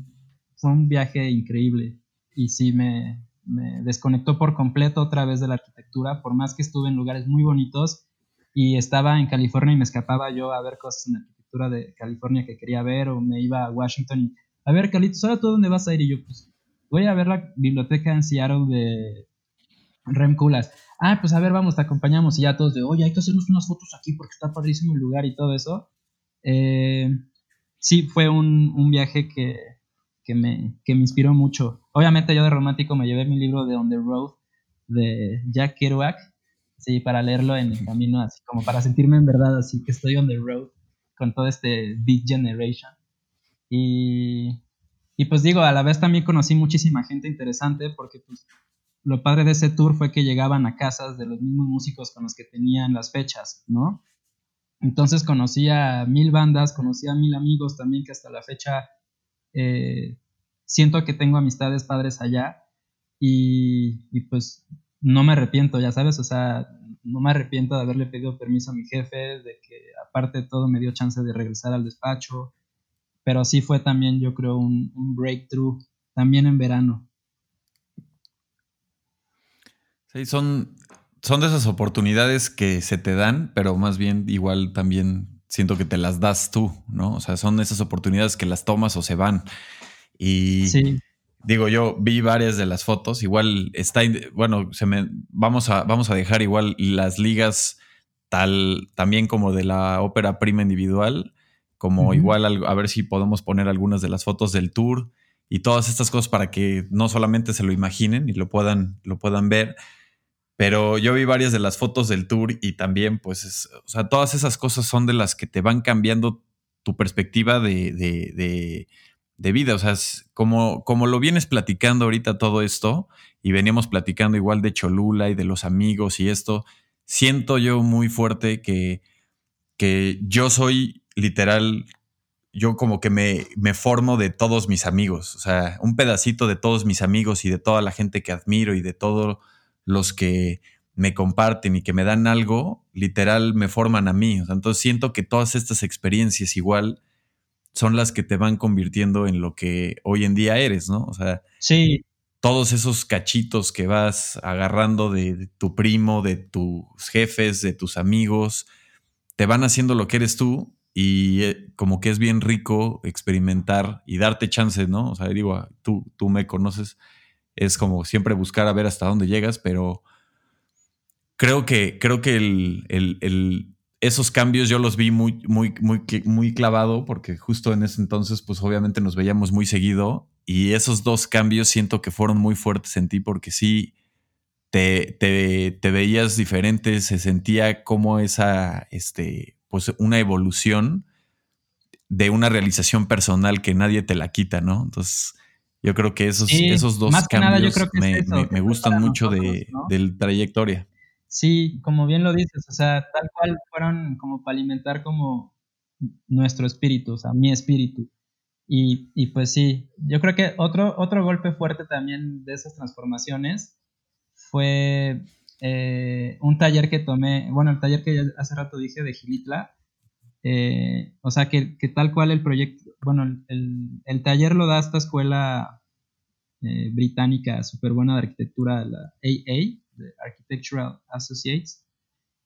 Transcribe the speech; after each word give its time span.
fue 0.56 0.72
un 0.72 0.88
viaje 0.88 1.30
increíble. 1.30 1.98
Y 2.34 2.48
sí 2.48 2.72
me, 2.72 3.22
me 3.44 3.82
desconectó 3.82 4.38
por 4.38 4.54
completo 4.54 5.02
otra 5.02 5.24
vez 5.24 5.40
de 5.40 5.48
la 5.48 5.54
arquitectura, 5.54 6.22
por 6.22 6.34
más 6.34 6.54
que 6.54 6.62
estuve 6.62 6.88
en 6.88 6.96
lugares 6.96 7.26
muy 7.26 7.42
bonitos 7.42 8.06
y 8.54 8.76
estaba 8.76 9.18
en 9.18 9.26
California 9.26 9.74
y 9.74 9.78
me 9.78 9.84
escapaba 9.84 10.30
yo 10.30 10.52
a 10.52 10.62
ver 10.62 10.78
cosas 10.78 11.08
en 11.08 11.16
arquitectura 11.16 11.68
de 11.68 11.94
California 11.94 12.44
que 12.46 12.56
quería 12.56 12.82
ver 12.82 13.08
o 13.08 13.20
me 13.20 13.40
iba 13.40 13.64
a 13.64 13.70
Washington 13.70 14.20
y 14.20 14.34
a 14.64 14.72
ver, 14.72 14.90
Carlitos, 14.90 15.24
¿ahora 15.24 15.40
tú 15.40 15.48
dónde 15.48 15.68
vas 15.68 15.88
a 15.88 15.94
ir? 15.94 16.02
Y 16.02 16.10
yo, 16.10 16.24
pues, 16.24 16.52
voy 16.90 17.06
a 17.06 17.14
ver 17.14 17.26
la 17.26 17.52
biblioteca 17.56 18.12
en 18.12 18.22
Seattle 18.22 18.66
de 18.68 19.26
Rem 20.04 20.36
Koolhaas. 20.36 20.72
Ah, 21.00 21.18
pues 21.20 21.32
a 21.32 21.40
ver, 21.40 21.52
vamos, 21.52 21.74
te 21.74 21.82
acompañamos. 21.82 22.38
Y 22.38 22.42
ya 22.42 22.56
todos 22.56 22.74
de, 22.74 22.82
oye, 22.84 23.04
hay 23.04 23.12
que 23.12 23.18
hacernos 23.18 23.50
unas 23.50 23.66
fotos 23.66 23.92
aquí 23.98 24.12
porque 24.12 24.32
está 24.32 24.52
padrísimo 24.52 24.94
el 24.94 25.00
lugar 25.00 25.24
y 25.24 25.34
todo 25.34 25.54
eso. 25.54 25.90
Eh, 26.44 27.10
sí, 27.78 28.02
fue 28.02 28.28
un, 28.28 28.72
un 28.76 28.90
viaje 28.90 29.28
que, 29.28 29.56
que 30.24 30.34
me, 30.34 30.78
que 30.84 30.94
me 30.94 31.00
inspiró 31.00 31.34
mucho. 31.34 31.80
Obviamente 31.92 32.34
yo 32.34 32.44
de 32.44 32.50
romántico 32.50 32.96
me 32.96 33.06
llevé 33.06 33.24
mi 33.24 33.38
libro 33.38 33.66
de 33.66 33.76
On 33.76 33.88
the 33.88 33.96
Road 33.96 34.32
de 34.88 35.42
Jack 35.50 35.76
Kerouac, 35.78 36.16
sí, 36.78 37.00
para 37.00 37.22
leerlo 37.22 37.56
en 37.56 37.72
el 37.72 37.84
camino, 37.84 38.20
así 38.20 38.42
como 38.44 38.62
para 38.62 38.82
sentirme 38.82 39.16
en 39.16 39.26
verdad 39.26 39.56
así 39.58 39.82
que 39.84 39.92
estoy 39.92 40.16
on 40.16 40.28
the 40.28 40.36
road 40.36 40.68
con 41.16 41.32
todo 41.32 41.46
este 41.46 41.94
Beat 41.98 42.22
Generation. 42.26 42.92
Y, 43.68 44.60
y 45.16 45.24
pues 45.26 45.42
digo, 45.42 45.60
a 45.60 45.72
la 45.72 45.82
vez 45.82 46.00
también 46.00 46.24
conocí 46.24 46.54
muchísima 46.54 47.04
gente 47.04 47.28
interesante 47.28 47.90
porque 47.90 48.20
pues 48.26 48.46
lo 49.04 49.22
padre 49.22 49.44
de 49.44 49.52
ese 49.52 49.70
tour 49.70 49.94
fue 49.94 50.12
que 50.12 50.24
llegaban 50.24 50.66
a 50.66 50.76
casas 50.76 51.18
de 51.18 51.26
los 51.26 51.40
mismos 51.40 51.66
músicos 51.66 52.12
con 52.12 52.24
los 52.24 52.34
que 52.34 52.44
tenían 52.44 52.92
las 52.92 53.10
fechas, 53.10 53.64
¿no? 53.66 54.02
Entonces 54.80 55.24
conocí 55.24 55.68
a 55.68 56.04
mil 56.06 56.32
bandas, 56.32 56.72
conocí 56.72 57.08
a 57.08 57.14
mil 57.14 57.34
amigos 57.34 57.76
también 57.76 58.04
que 58.04 58.12
hasta 58.12 58.30
la 58.30 58.42
fecha 58.42 58.88
eh, 59.54 60.16
siento 60.64 61.04
que 61.04 61.12
tengo 61.12 61.36
amistades 61.36 61.84
padres 61.84 62.20
allá 62.20 62.62
y, 63.18 64.20
pues 64.22 64.66
no 65.00 65.22
me 65.22 65.32
arrepiento, 65.32 65.78
ya 65.78 65.92
sabes, 65.92 66.18
o 66.18 66.24
sea, 66.24 66.66
no 67.04 67.20
me 67.20 67.30
arrepiento 67.30 67.76
de 67.76 67.82
haberle 67.82 68.06
pedido 68.06 68.38
permiso 68.38 68.70
a 68.70 68.74
mi 68.74 68.84
jefe, 68.84 69.16
de 69.16 69.60
que 69.62 69.76
aparte 70.04 70.42
todo 70.42 70.66
me 70.68 70.80
dio 70.80 70.92
chance 70.92 71.22
de 71.22 71.32
regresar 71.32 71.72
al 71.72 71.84
despacho, 71.84 72.54
pero 73.24 73.44
sí 73.44 73.60
fue 73.60 73.78
también 73.78 74.20
yo 74.20 74.34
creo 74.34 74.56
un, 74.56 74.92
breakthrough, 75.14 75.80
también 76.14 76.46
en 76.46 76.58
verano. 76.58 77.08
Sí, 80.06 80.26
son, 80.26 80.74
son 81.22 81.40
de 81.40 81.46
esas 81.46 81.66
oportunidades 81.66 82.50
que 82.50 82.80
se 82.80 82.98
te 82.98 83.14
dan, 83.14 83.52
pero 83.54 83.76
más 83.76 83.98
bien 83.98 84.24
igual 84.28 84.72
también 84.72 85.31
siento 85.52 85.76
que 85.76 85.84
te 85.84 85.98
las 85.98 86.18
das 86.18 86.50
tú, 86.50 86.72
¿no? 86.88 87.12
O 87.12 87.20
sea, 87.20 87.36
son 87.36 87.60
esas 87.60 87.82
oportunidades 87.82 88.38
que 88.38 88.46
las 88.46 88.64
tomas 88.64 88.96
o 88.96 89.02
se 89.02 89.14
van. 89.14 89.44
Y 90.16 90.64
digo, 91.44 91.68
yo 91.68 91.94
vi 92.00 92.22
varias 92.22 92.56
de 92.56 92.64
las 92.64 92.84
fotos, 92.84 93.22
igual 93.22 93.70
está, 93.74 94.00
bueno, 94.32 94.72
se 94.72 94.86
me, 94.86 95.10
vamos, 95.28 95.68
a, 95.68 95.84
vamos 95.84 96.08
a 96.08 96.14
dejar 96.14 96.40
igual 96.40 96.74
las 96.78 97.18
ligas 97.18 97.78
tal, 98.30 98.88
también 98.94 99.26
como 99.26 99.52
de 99.52 99.64
la 99.64 100.00
ópera 100.00 100.38
prima 100.38 100.62
individual, 100.62 101.34
como 101.76 102.14
igual 102.14 102.64
a 102.64 102.74
ver 102.74 102.88
si 102.88 103.02
podemos 103.02 103.42
poner 103.42 103.68
algunas 103.68 104.00
de 104.00 104.08
las 104.08 104.24
fotos 104.24 104.52
del 104.52 104.72
tour. 104.72 105.10
y 105.50 105.58
todas 105.58 105.90
estas 105.90 106.10
cosas 106.10 106.30
para 106.30 106.50
que 106.50 106.86
no 106.90 107.10
solamente 107.10 107.52
se 107.52 107.62
lo 107.62 107.72
imaginen 107.72 108.26
y 108.26 108.32
lo 108.32 108.48
puedan, 108.48 109.00
lo 109.04 109.18
puedan 109.18 109.50
ver. 109.50 109.76
Pero 110.62 110.96
yo 110.96 111.12
vi 111.12 111.24
varias 111.24 111.50
de 111.50 111.58
las 111.58 111.76
fotos 111.76 112.06
del 112.06 112.28
tour 112.28 112.56
y 112.62 112.74
también, 112.74 113.18
pues, 113.18 113.68
o 113.84 113.88
sea, 113.88 114.08
todas 114.08 114.32
esas 114.32 114.56
cosas 114.56 114.86
son 114.86 115.06
de 115.06 115.12
las 115.12 115.34
que 115.34 115.48
te 115.48 115.60
van 115.60 115.80
cambiando 115.80 116.44
tu 116.84 116.96
perspectiva 116.96 117.58
de, 117.58 117.92
de, 117.92 118.86
de, 119.36 119.52
vida. 119.52 119.74
O 119.74 119.78
sea, 119.80 119.96
como, 120.34 120.84
como 120.84 121.08
lo 121.08 121.18
vienes 121.18 121.46
platicando 121.46 122.04
ahorita 122.04 122.38
todo 122.38 122.62
esto, 122.62 123.08
y 123.42 123.50
veníamos 123.50 123.88
platicando 123.88 124.36
igual 124.36 124.62
de 124.62 124.72
Cholula 124.72 125.30
y 125.30 125.34
de 125.34 125.42
los 125.42 125.64
amigos 125.64 126.20
y 126.20 126.28
esto, 126.28 126.64
siento 127.06 127.58
yo 127.58 127.82
muy 127.82 128.08
fuerte 128.08 128.62
que, 128.62 129.02
que 129.76 130.20
yo 130.22 130.48
soy 130.48 131.02
literal 131.16 131.86
yo 132.52 132.76
como 132.76 133.00
que 133.00 133.10
me, 133.10 133.48
me, 133.56 133.74
formo 133.74 134.16
de 134.16 134.30
todos 134.30 134.68
mis 134.68 134.86
amigos, 134.86 135.34
o 135.34 135.38
sea, 135.40 135.78
un 135.80 135.96
pedacito 135.96 136.46
de 136.46 136.54
todos 136.54 136.84
mis 136.84 137.02
amigos 137.02 137.44
y 137.44 137.50
de 137.50 137.58
toda 137.58 137.82
la 137.82 137.90
gente 137.90 138.22
que 138.22 138.30
admiro 138.30 138.74
y 138.74 138.80
de 138.80 138.92
todos 138.92 139.38
los 139.84 140.12
que 140.12 140.60
me 140.94 141.14
comparten 141.14 141.76
y 141.76 141.82
que 141.82 141.92
me 141.92 142.04
dan 142.04 142.26
algo, 142.26 142.86
literal 142.92 143.54
me 143.54 143.68
forman 143.68 144.08
a 144.08 144.12
mí. 144.12 144.42
entonces 144.48 144.80
siento 144.80 145.12
que 145.12 145.22
todas 145.22 145.54
estas 145.54 145.82
experiencias 145.82 146.56
igual 146.56 147.02
son 147.72 147.96
las 147.96 148.12
que 148.12 148.22
te 148.22 148.36
van 148.36 148.56
convirtiendo 148.56 149.26
en 149.26 149.40
lo 149.40 149.54
que 149.54 149.96
hoy 150.04 150.24
en 150.24 150.34
día 150.34 150.58
eres, 150.58 150.90
¿no? 150.90 151.04
O 151.04 151.14
sea, 151.14 151.42
sí. 151.58 152.04
todos 152.40 152.72
esos 152.72 153.06
cachitos 153.06 153.72
que 153.72 153.86
vas 153.86 154.38
agarrando 154.42 155.10
de, 155.10 155.34
de 155.34 155.46
tu 155.46 155.74
primo, 155.74 156.20
de 156.20 156.36
tus 156.36 156.84
jefes, 157.10 157.62
de 157.62 157.72
tus 157.72 157.96
amigos, 157.96 158.66
te 159.36 159.46
van 159.46 159.64
haciendo 159.64 159.94
lo 159.94 160.06
que 160.06 160.18
eres 160.18 160.36
tú 160.36 160.76
y 160.94 161.44
eh, 161.44 161.72
como 161.76 162.00
que 162.00 162.10
es 162.10 162.18
bien 162.18 162.40
rico 162.40 163.00
experimentar 163.04 164.02
y 164.06 164.18
darte 164.18 164.50
chances, 164.50 164.88
¿no? 164.88 165.10
O 165.10 165.14
sea, 165.14 165.28
digo, 165.28 165.54
ah, 165.54 165.70
tú, 165.82 166.12
tú 166.16 166.28
me 166.28 166.46
conoces, 166.46 166.98
es 167.56 167.78
como 167.78 168.04
siempre 168.04 168.34
buscar 168.34 168.66
a 168.66 168.72
ver 168.72 168.86
hasta 168.86 169.06
dónde 169.06 169.26
llegas, 169.26 169.58
pero 169.58 170.02
creo 171.36 171.66
que, 171.66 171.98
creo 171.98 172.20
que 172.20 173.66
esos 174.00 174.30
cambios 174.30 174.68
yo 174.68 174.78
los 174.78 174.96
vi 174.96 175.10
muy, 175.10 175.42
muy, 175.46 175.74
muy, 175.80 176.02
muy 176.24 176.54
clavado 176.54 177.04
porque 177.04 177.36
justo 177.36 177.72
en 177.72 177.82
ese 177.82 178.00
entonces, 178.00 178.42
pues 178.42 178.62
obviamente 178.62 179.00
nos 179.00 179.16
veíamos 179.16 179.52
muy 179.52 179.66
seguido 179.66 180.28
y 180.44 180.72
esos 180.72 181.04
dos 181.04 181.28
cambios 181.28 181.68
siento 181.68 182.02
que 182.02 182.10
fueron 182.10 182.38
muy 182.38 182.54
fuertes 182.54 182.96
en 182.96 183.08
ti 183.08 183.20
porque 183.20 183.50
sí, 183.50 183.94
te, 184.70 185.16
te, 185.20 185.70
te 185.70 185.90
veías 185.90 186.36
diferente, 186.36 187.00
se 187.00 187.18
sentía 187.18 187.84
como 187.84 188.18
esa, 188.18 188.88
este, 188.90 189.56
pues 189.68 189.94
una 189.98 190.18
evolución 190.18 191.04
de 192.08 192.30
una 192.30 192.48
realización 192.48 193.06
personal 193.06 193.62
que 193.62 193.74
nadie 193.74 194.02
te 194.02 194.14
la 194.14 194.28
quita, 194.28 194.60
¿no? 194.60 194.82
Entonces, 194.82 195.34
yo 195.82 195.94
creo 195.94 196.14
que 196.14 196.28
esos, 196.28 196.50
esos 196.52 196.98
dos 196.98 197.14
cambios 197.28 197.76
me, 197.94 198.60
gustan 198.60 199.00
mucho 199.00 199.28
de, 199.28 199.66
la 199.88 200.16
trayectoria. 200.18 200.88
Sí, 201.26 201.80
como 201.82 202.06
bien 202.06 202.22
lo 202.22 202.32
dices, 202.32 202.66
o 202.68 202.72
sea, 202.72 203.06
tal 203.12 203.30
cual 203.32 203.58
fueron 203.70 204.16
como 204.16 204.42
para 204.42 204.56
alimentar 204.56 205.02
como 205.02 205.54
nuestro 206.28 206.66
espíritu, 206.66 207.14
o 207.14 207.16
sea, 207.16 207.32
mi 207.32 207.50
espíritu. 207.50 208.08
Y, 208.68 209.10
y, 209.14 209.28
pues 209.28 209.52
sí, 209.52 209.90
yo 209.96 210.20
creo 210.20 210.34
que 210.34 210.54
otro, 210.56 210.94
otro 210.98 211.24
golpe 211.24 211.52
fuerte 211.52 211.84
también 211.84 212.44
de 212.44 212.54
esas 212.54 212.76
transformaciones 212.76 213.78
fue 214.34 215.22
eh, 215.60 216.38
un 216.40 216.58
taller 216.58 216.90
que 216.90 216.98
tomé, 216.98 217.48
bueno, 217.50 217.70
el 217.70 217.80
taller 217.80 218.02
que 218.02 218.20
hace 218.36 218.54
rato 218.54 218.78
dije 218.78 219.02
de 219.02 219.12
Gilitla, 219.12 219.74
eh, 220.42 221.14
o 221.22 221.30
sea, 221.30 221.48
que, 221.48 221.76
tal 221.94 222.12
cual 222.12 222.32
el 222.32 222.42
proyecto, 222.42 222.81
bueno, 223.04 223.24
el, 223.48 224.22
taller 224.22 224.54
lo 224.54 224.66
da 224.66 224.78
esta 224.78 224.98
escuela 224.98 225.82
eh, 226.62 226.90
británica 226.92 227.62
súper 227.62 227.92
buena 227.92 228.14
de 228.14 228.20
arquitectura, 228.20 228.84
la 228.84 229.12
AA, 229.22 229.80
de 229.96 230.14
Architectural 230.24 231.00
Associates, 231.08 231.84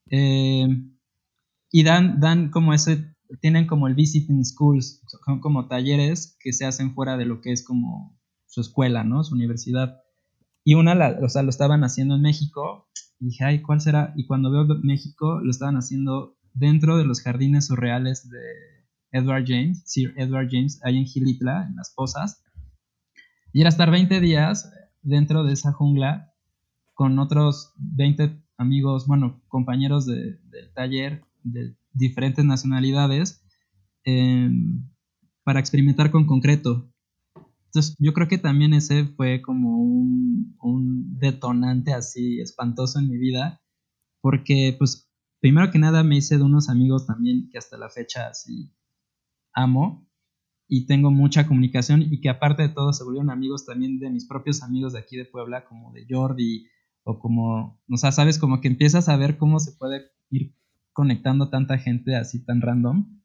y 0.09 1.83
dan, 1.83 2.21
dan 2.21 2.51
como 2.51 2.73
ese, 2.73 3.15
tienen 3.41 3.67
como 3.67 3.89
el 3.89 3.95
visiting 3.95 4.45
schools, 4.45 5.03
son 5.25 5.41
como 5.41 5.69
talleres 5.69 6.37
que 6.41 6.53
se 6.53 6.65
hacen 6.65 6.95
fuera 6.95 7.17
de 7.17 7.27
lo 7.27 7.41
que 7.41 7.53
es 7.53 7.65
como 7.65 8.19
su 8.47 8.61
escuela, 8.61 9.05
¿no? 9.05 9.25
Su 9.25 9.35
universidad. 9.35 10.01
Y 10.65 10.75
una, 10.75 10.95
o 11.23 11.29
sea, 11.29 11.43
lo 11.43 11.51
estaban 11.51 11.85
haciendo 11.85 12.17
en 12.17 12.23
México 12.23 12.89
y 13.21 13.27
dije, 13.27 13.45
ay, 13.45 13.63
¿cuál 13.63 13.81
será? 13.81 14.13
Y 14.17 14.27
cuando 14.27 14.51
veo 14.51 14.67
México, 14.83 15.41
lo 15.41 15.51
estaban 15.51 15.77
haciendo 15.77 16.37
dentro 16.55 16.97
de 16.97 17.05
los 17.05 17.21
jardines 17.21 17.67
surreales 17.67 18.29
de 18.29 18.76
Edward 19.17 19.45
James, 19.47 19.83
Sir 19.87 20.15
Edward 20.17 20.49
James, 20.51 20.81
ahí 20.85 20.99
en 20.99 21.07
Gilitla, 21.07 21.67
en 21.69 21.77
las 21.77 21.93
Pozas. 21.95 22.43
Y 23.53 23.61
era 23.61 23.69
estar 23.69 23.91
20 23.91 24.21
días 24.21 24.71
dentro 25.03 25.45
de 25.45 25.53
esa 25.53 25.73
jungla 25.73 26.33
con 26.95 27.19
otros 27.19 27.73
20 27.79 28.43
amigos, 28.59 29.07
bueno, 29.07 29.43
compañeros 29.49 30.07
del 30.07 30.41
taller 30.75 31.25
de 31.43 31.77
diferentes 31.93 32.45
nacionalidades 32.45 33.43
em, 34.05 34.89
para 35.45 35.61
experimentar 35.61 36.11
con 36.11 36.27
concreto. 36.27 36.91
Entonces, 37.67 37.95
yo 37.99 38.13
creo 38.15 38.29
que 38.29 38.39
también 38.39 38.75
ese 38.75 39.05
fue 39.05 39.43
como 39.43 39.79
un, 39.79 40.57
un, 40.61 41.19
detonante 41.19 41.93
así 41.93 42.41
espantoso 42.41 42.99
en 42.99 43.09
mi 43.09 43.19
vida, 43.19 43.61
porque 44.21 44.75
pues 44.79 45.11
primero 45.41 45.71
que 45.71 45.79
nada 45.79 46.03
me 46.03 46.17
hice 46.17 46.37
de 46.37 46.43
unos 46.43 46.69
amigos 46.69 47.07
también 47.07 47.49
que 47.51 47.59
hasta 47.59 47.77
la 47.77 47.91
fecha 47.91 48.29
así 48.29 48.71
amo 49.57 50.07
y 50.69 50.87
tengo 50.87 51.11
mucha 51.11 51.49
comunicación 51.49 52.03
y 52.03 52.21
que 52.21 52.29
aparte 52.29 52.63
de 52.63 52.69
todo 52.69 52.93
se 52.93 53.03
volvieron 53.03 53.31
amigos 53.31 53.67
también 53.67 53.99
de 53.99 54.11
mis 54.11 54.27
propios 54.27 54.63
amigos 54.63 54.93
de 54.93 55.01
aquí 55.01 55.17
de 55.17 55.25
Puebla, 55.25 55.65
como 55.65 55.93
de 55.93 56.07
Jordi 56.09 56.67
o 57.03 57.19
como, 57.19 57.81
o 57.91 57.97
sea, 57.97 58.13
sabes, 58.13 58.39
como 58.39 58.61
que 58.61 58.69
empiezas 58.69 59.09
a 59.09 59.17
ver 59.17 59.37
cómo 59.37 59.59
se 59.59 59.73
puede 59.73 60.13
ir 60.31 60.55
conectando 60.93 61.51
tanta 61.51 61.79
gente 61.79 62.15
así 62.15 62.45
tan 62.45 62.61
random 62.61 63.17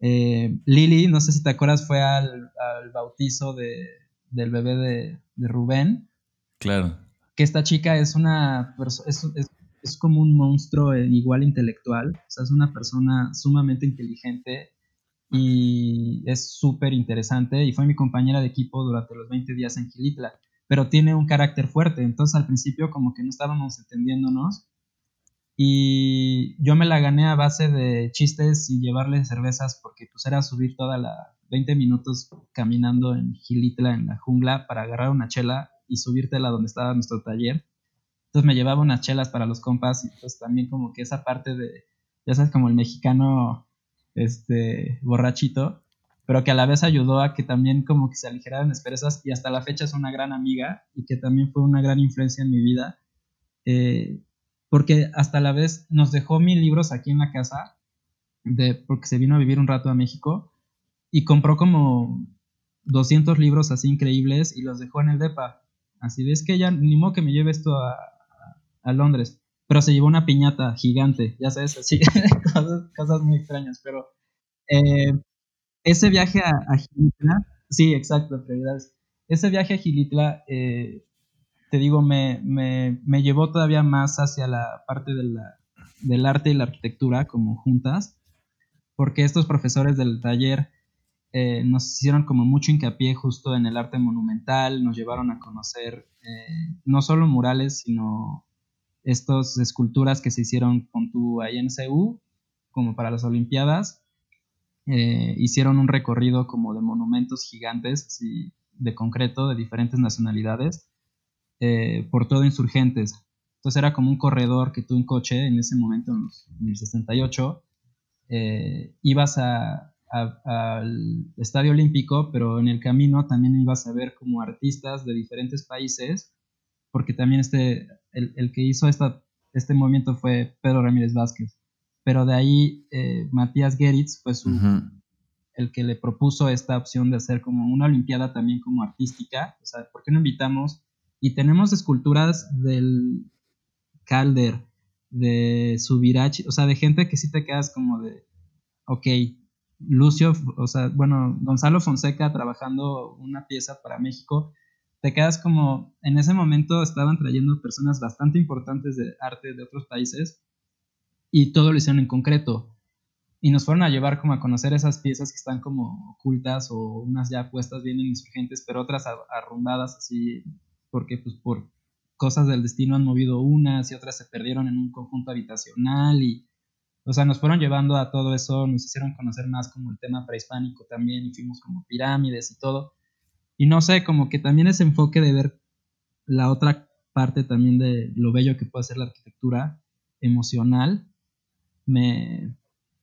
eh, 0.00 0.60
Lili, 0.64 1.08
no 1.08 1.20
sé 1.20 1.32
si 1.32 1.42
te 1.42 1.50
acuerdas, 1.50 1.86
fue 1.86 2.00
al, 2.00 2.50
bautizo 2.92 3.54
de, 3.54 3.86
del 4.30 4.50
bebé 4.50 4.76
de, 4.76 5.48
Rubén. 5.48 6.08
Claro. 6.58 6.98
Que 7.34 7.42
esta 7.42 7.62
chica 7.62 7.96
es 7.96 8.14
una 8.14 8.76
es, 8.86 9.02
es, 9.06 9.50
es, 9.82 9.96
como 9.96 10.20
un 10.20 10.36
monstruo 10.36 10.96
igual 10.96 11.42
intelectual, 11.42 12.16
o 12.16 12.30
sea, 12.30 12.44
es 12.44 12.50
una 12.50 12.72
persona 12.72 13.32
sumamente 13.34 13.86
inteligente 13.86 14.70
y 15.30 16.22
es 16.26 16.58
súper 16.58 16.92
interesante 16.92 17.64
y 17.64 17.72
fue 17.72 17.86
mi 17.86 17.94
compañera 17.94 18.40
de 18.40 18.46
equipo 18.46 18.84
durante 18.84 19.14
los 19.14 19.28
20 19.28 19.54
días 19.54 19.76
en 19.76 19.90
Gilitla, 19.90 20.32
pero 20.66 20.88
tiene 20.88 21.14
un 21.14 21.26
carácter 21.26 21.68
fuerte, 21.68 22.02
entonces 22.02 22.34
al 22.34 22.46
principio 22.46 22.90
como 22.90 23.14
que 23.14 23.22
no 23.22 23.30
estábamos 23.30 23.78
entendiéndonos 23.78 24.68
y 25.56 26.62
yo 26.62 26.76
me 26.76 26.86
la 26.86 27.00
gané 27.00 27.26
a 27.26 27.34
base 27.34 27.68
de 27.68 28.10
chistes 28.12 28.70
y 28.70 28.80
llevarle 28.80 29.24
cervezas 29.24 29.80
porque 29.82 30.06
pues 30.12 30.24
era 30.24 30.40
subir 30.42 30.76
toda 30.76 30.98
la 30.98 31.34
20 31.50 31.74
minutos 31.74 32.30
caminando 32.52 33.14
en 33.14 33.34
Gilitla, 33.34 33.94
en 33.94 34.06
la 34.06 34.18
jungla, 34.18 34.66
para 34.66 34.82
agarrar 34.82 35.10
una 35.10 35.28
chela 35.28 35.70
y 35.86 35.96
subírtela 35.96 36.50
donde 36.50 36.66
estaba 36.66 36.94
nuestro 36.94 37.22
taller. 37.22 37.64
Entonces 38.26 38.46
me 38.46 38.54
llevaba 38.54 38.82
unas 38.82 39.00
chelas 39.00 39.30
para 39.30 39.46
los 39.46 39.60
compas 39.60 40.04
y 40.04 40.10
pues 40.20 40.38
también 40.38 40.68
como 40.68 40.92
que 40.92 41.02
esa 41.02 41.24
parte 41.24 41.56
de, 41.56 41.84
ya 42.26 42.34
sabes, 42.34 42.52
como 42.52 42.68
el 42.68 42.74
mexicano 42.74 43.67
este 44.24 44.98
borrachito, 45.02 45.82
pero 46.26 46.44
que 46.44 46.50
a 46.50 46.54
la 46.54 46.66
vez 46.66 46.84
ayudó 46.84 47.20
a 47.20 47.34
que 47.34 47.42
también 47.42 47.84
como 47.84 48.10
que 48.10 48.16
se 48.16 48.28
aligeraran 48.28 48.68
las 48.68 48.82
y 49.24 49.30
hasta 49.30 49.50
la 49.50 49.62
fecha 49.62 49.84
es 49.84 49.94
una 49.94 50.10
gran 50.10 50.32
amiga 50.32 50.84
y 50.94 51.04
que 51.06 51.16
también 51.16 51.52
fue 51.52 51.62
una 51.62 51.80
gran 51.80 51.98
influencia 51.98 52.42
en 52.44 52.50
mi 52.50 52.60
vida. 52.60 52.98
Eh, 53.64 54.20
porque 54.68 55.10
hasta 55.14 55.40
la 55.40 55.52
vez 55.52 55.86
nos 55.88 56.12
dejó 56.12 56.40
mil 56.40 56.60
libros 56.60 56.92
aquí 56.92 57.10
en 57.10 57.18
la 57.18 57.32
casa, 57.32 57.76
de, 58.44 58.74
porque 58.74 59.06
se 59.06 59.18
vino 59.18 59.36
a 59.36 59.38
vivir 59.38 59.58
un 59.58 59.66
rato 59.66 59.88
a 59.88 59.94
México, 59.94 60.52
y 61.10 61.24
compró 61.24 61.56
como 61.56 62.26
200 62.84 63.38
libros 63.38 63.70
así 63.70 63.88
increíbles 63.88 64.56
y 64.56 64.62
los 64.62 64.78
dejó 64.78 65.00
en 65.00 65.10
el 65.10 65.18
DEPA. 65.18 65.62
Así 66.00 66.24
ves 66.24 66.44
que 66.44 66.58
ya 66.58 66.70
ni 66.70 66.96
modo 66.96 67.12
que 67.12 67.22
me 67.22 67.32
lleve 67.32 67.50
esto 67.50 67.76
a, 67.76 67.96
a, 68.82 68.92
Londres, 68.92 69.37
pero 69.68 69.82
se 69.82 69.92
llevó 69.92 70.06
una 70.06 70.24
piñata 70.24 70.74
gigante, 70.76 71.36
ya 71.38 71.50
sabes, 71.50 71.76
así, 71.76 72.00
cosas, 72.96 73.20
muy 73.22 73.36
extrañas, 73.36 73.80
pero 73.84 74.08
eh, 74.66 75.12
ese 75.84 76.08
viaje 76.08 76.40
a, 76.40 76.48
a, 76.48 76.78
Gilitla, 76.78 77.46
sí, 77.68 77.94
exacto, 77.94 78.44
prioridades. 78.44 78.96
Ese 79.28 79.50
viaje 79.50 79.74
a 79.74 79.78
Gilitla 79.78 80.42
eh, 80.48 81.04
te 81.70 81.76
digo, 81.76 82.00
me, 82.00 82.40
me, 82.42 83.22
llevó 83.22 83.52
todavía 83.52 83.82
más 83.82 84.16
hacia 84.16 84.48
la 84.48 84.84
parte 84.86 85.12
de 85.14 85.36
del 86.00 86.26
arte 86.26 86.50
y 86.50 86.54
la 86.54 86.64
arquitectura 86.64 87.26
como 87.26 87.56
juntas, 87.56 88.18
porque 88.96 89.24
estos 89.24 89.44
profesores 89.44 89.98
del 89.98 90.22
taller 90.22 90.70
eh, 91.32 91.62
nos 91.64 91.92
hicieron 91.92 92.24
como 92.24 92.46
mucho 92.46 92.70
hincapié 92.70 93.14
justo 93.14 93.54
en 93.54 93.66
el 93.66 93.76
arte 93.76 93.98
monumental, 93.98 94.82
nos 94.82 94.96
llevaron 94.96 95.30
a 95.30 95.38
conocer 95.38 96.08
no 96.84 97.00
solo 97.00 97.26
murales, 97.26 97.80
sino 97.80 98.47
estas 99.08 99.56
esculturas 99.56 100.20
que 100.20 100.30
se 100.30 100.42
hicieron 100.42 100.86
con 100.92 101.10
tu 101.10 101.40
ahí 101.40 101.56
en 101.56 101.68
CU, 101.68 102.20
como 102.70 102.94
para 102.94 103.10
las 103.10 103.24
Olimpiadas. 103.24 104.04
Eh, 104.86 105.34
hicieron 105.38 105.78
un 105.78 105.88
recorrido 105.88 106.46
como 106.46 106.74
de 106.74 106.82
monumentos 106.82 107.44
gigantes, 107.44 108.18
de 108.72 108.94
concreto 108.94 109.48
de 109.48 109.54
diferentes 109.54 109.98
nacionalidades 109.98 110.90
eh, 111.60 112.06
por 112.10 112.28
todo 112.28 112.44
insurgentes. 112.44 113.14
Entonces 113.56 113.78
era 113.78 113.94
como 113.94 114.10
un 114.10 114.18
corredor 114.18 114.72
que 114.72 114.82
tú 114.82 114.96
en 114.96 115.04
coche 115.04 115.46
en 115.46 115.58
ese 115.58 115.74
momento, 115.74 116.12
en, 116.12 116.68
el 116.68 116.76
68, 116.76 117.62
eh, 118.28 118.94
ibas 119.02 119.38
al 119.38 121.32
Estadio 121.38 121.72
Olímpico, 121.72 122.30
pero 122.30 122.60
en 122.60 122.68
el 122.68 122.78
camino 122.78 123.26
también 123.26 123.58
ibas 123.58 123.86
a 123.86 123.92
ver 123.94 124.14
como 124.14 124.42
artistas 124.42 125.06
de 125.06 125.14
diferentes 125.14 125.66
países, 125.66 126.34
porque 126.90 127.14
también 127.14 127.40
este, 127.40 127.88
el, 128.12 128.52
que 128.52 128.62
hizo 128.62 128.88
esta, 128.88 129.22
este 129.52 129.74
movimiento 129.74 130.16
fue 130.16 130.56
Pedro 130.62 130.82
Ramírez 130.82 131.14
Vázquez. 131.14 131.58
Pero 132.04 132.24
de 132.24 132.34
ahí 132.34 132.86
eh, 132.90 133.28
Matías 133.32 133.76
Geritz 133.76 134.22
fue 134.22 134.34
su, 134.34 134.50
el 135.54 135.72
que 135.72 135.82
le 135.82 135.96
propuso 135.96 136.48
esta 136.48 136.76
opción 136.76 137.10
de 137.10 137.16
hacer 137.16 137.40
como 137.40 137.72
una 137.72 137.86
Olimpiada 137.86 138.32
también 138.32 138.60
como 138.60 138.82
artística. 138.82 139.56
O 139.62 139.66
sea, 139.66 139.88
¿por 139.92 140.02
qué 140.02 140.12
no 140.12 140.18
invitamos? 140.18 140.82
Y 141.20 141.34
tenemos 141.34 141.72
esculturas 141.72 142.48
del 142.62 143.30
Calder, 144.04 144.64
de 145.10 145.76
Subirachi, 145.78 146.44
o 146.46 146.52
sea, 146.52 146.66
de 146.66 146.76
gente 146.76 147.08
que 147.08 147.16
sí 147.16 147.30
te 147.30 147.44
quedas 147.44 147.72
como 147.72 148.00
de, 148.00 148.26
ok, 148.86 149.06
Lucio, 149.80 150.32
o 150.56 150.66
sea, 150.66 150.88
bueno, 150.88 151.36
Gonzalo 151.40 151.80
Fonseca 151.80 152.32
trabajando 152.32 153.14
una 153.14 153.46
pieza 153.46 153.80
para 153.82 153.98
México, 153.98 154.52
te 155.00 155.14
quedas 155.14 155.38
como, 155.38 155.96
en 156.02 156.18
ese 156.18 156.34
momento 156.34 156.82
estaban 156.82 157.18
trayendo 157.18 157.60
personas 157.62 158.00
bastante 158.00 158.38
importantes 158.38 158.96
de 158.96 159.14
arte 159.20 159.54
de 159.54 159.62
otros 159.62 159.86
países 159.86 160.42
y 161.30 161.52
todo 161.52 161.72
lo 161.72 161.78
hicieron 161.78 162.00
en 162.00 162.08
concreto. 162.08 162.74
Y 163.40 163.52
nos 163.52 163.64
fueron 163.64 163.84
a 163.84 163.88
llevar 163.88 164.20
como 164.20 164.32
a 164.32 164.40
conocer 164.40 164.72
esas 164.72 164.98
piezas 164.98 165.30
que 165.30 165.36
están 165.36 165.60
como 165.60 166.16
ocultas 166.16 166.70
o 166.72 167.00
unas 167.00 167.30
ya 167.30 167.50
puestas 167.50 167.84
bien 167.84 168.00
insurgentes, 168.00 168.64
pero 168.66 168.80
otras 168.80 169.04
arrumbadas 169.30 169.96
así, 169.96 170.42
porque 170.90 171.18
pues 171.18 171.36
por 171.36 171.70
cosas 172.16 172.48
del 172.48 172.62
destino 172.62 172.96
han 172.96 173.04
movido 173.04 173.40
unas 173.40 173.92
y 173.92 173.94
otras 173.94 174.18
se 174.18 174.24
perdieron 174.24 174.66
en 174.66 174.76
un 174.76 174.90
conjunto 174.90 175.30
habitacional 175.30 176.20
y, 176.20 176.48
o 177.04 177.12
sea, 177.12 177.24
nos 177.24 177.38
fueron 177.38 177.60
llevando 177.60 177.96
a 177.96 178.10
todo 178.10 178.34
eso, 178.34 178.66
nos 178.66 178.84
hicieron 178.84 179.14
conocer 179.14 179.46
más 179.46 179.72
como 179.72 179.92
el 179.92 179.98
tema 180.00 180.26
prehispánico 180.26 180.84
también 180.90 181.26
y 181.26 181.32
fuimos 181.32 181.60
como 181.60 181.86
pirámides 181.86 182.50
y 182.50 182.58
todo. 182.58 182.97
Y 183.58 183.66
no 183.66 183.82
sé, 183.82 184.04
como 184.04 184.30
que 184.30 184.38
también 184.38 184.68
ese 184.68 184.84
enfoque 184.84 185.20
de 185.20 185.32
ver 185.34 185.60
la 186.24 186.50
otra 186.50 186.88
parte 187.12 187.42
también 187.42 187.78
de 187.78 188.12
lo 188.14 188.32
bello 188.32 188.56
que 188.56 188.64
puede 188.64 188.84
ser 188.84 188.96
la 188.96 189.06
arquitectura 189.06 189.82
emocional, 190.20 191.06
me, 191.84 192.56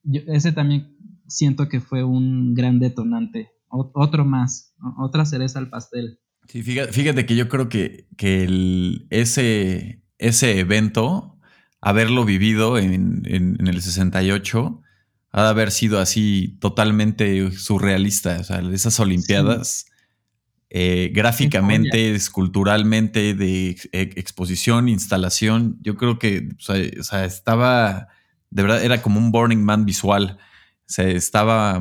ese 0.04 0.52
también 0.52 0.96
siento 1.26 1.68
que 1.68 1.80
fue 1.80 2.02
un 2.02 2.54
gran 2.54 2.78
detonante, 2.78 3.50
otro 3.68 4.24
más, 4.24 4.74
otra 4.98 5.26
cereza 5.26 5.58
al 5.58 5.68
pastel. 5.68 6.20
Sí, 6.48 6.62
fíjate, 6.62 7.26
que 7.26 7.36
yo 7.36 7.48
creo 7.48 7.68
que, 7.68 8.06
ese, 9.10 10.02
ese 10.18 10.58
evento, 10.58 11.38
haberlo 11.80 12.24
vivido 12.24 12.78
en, 12.78 13.22
el 13.26 13.82
68, 13.82 14.82
ha 15.32 15.42
de 15.42 15.48
haber 15.48 15.70
sido 15.70 16.00
así 16.00 16.56
totalmente 16.60 17.50
surrealista. 17.50 18.38
O 18.40 18.44
sea, 18.44 18.60
esas 18.72 18.98
Olimpiadas, 19.00 19.86
eh, 20.78 21.10
gráficamente, 21.10 22.14
esculturalmente, 22.14 23.34
de 23.34 23.70
exposición, 23.92 24.90
instalación, 24.90 25.78
yo 25.80 25.96
creo 25.96 26.18
que 26.18 26.50
o 26.58 27.02
sea, 27.02 27.24
estaba 27.24 28.08
de 28.50 28.62
verdad 28.62 28.84
era 28.84 29.00
como 29.00 29.18
un 29.18 29.32
Burning 29.32 29.62
Man 29.62 29.86
visual. 29.86 30.38
Se 30.84 31.16
estaba 31.16 31.78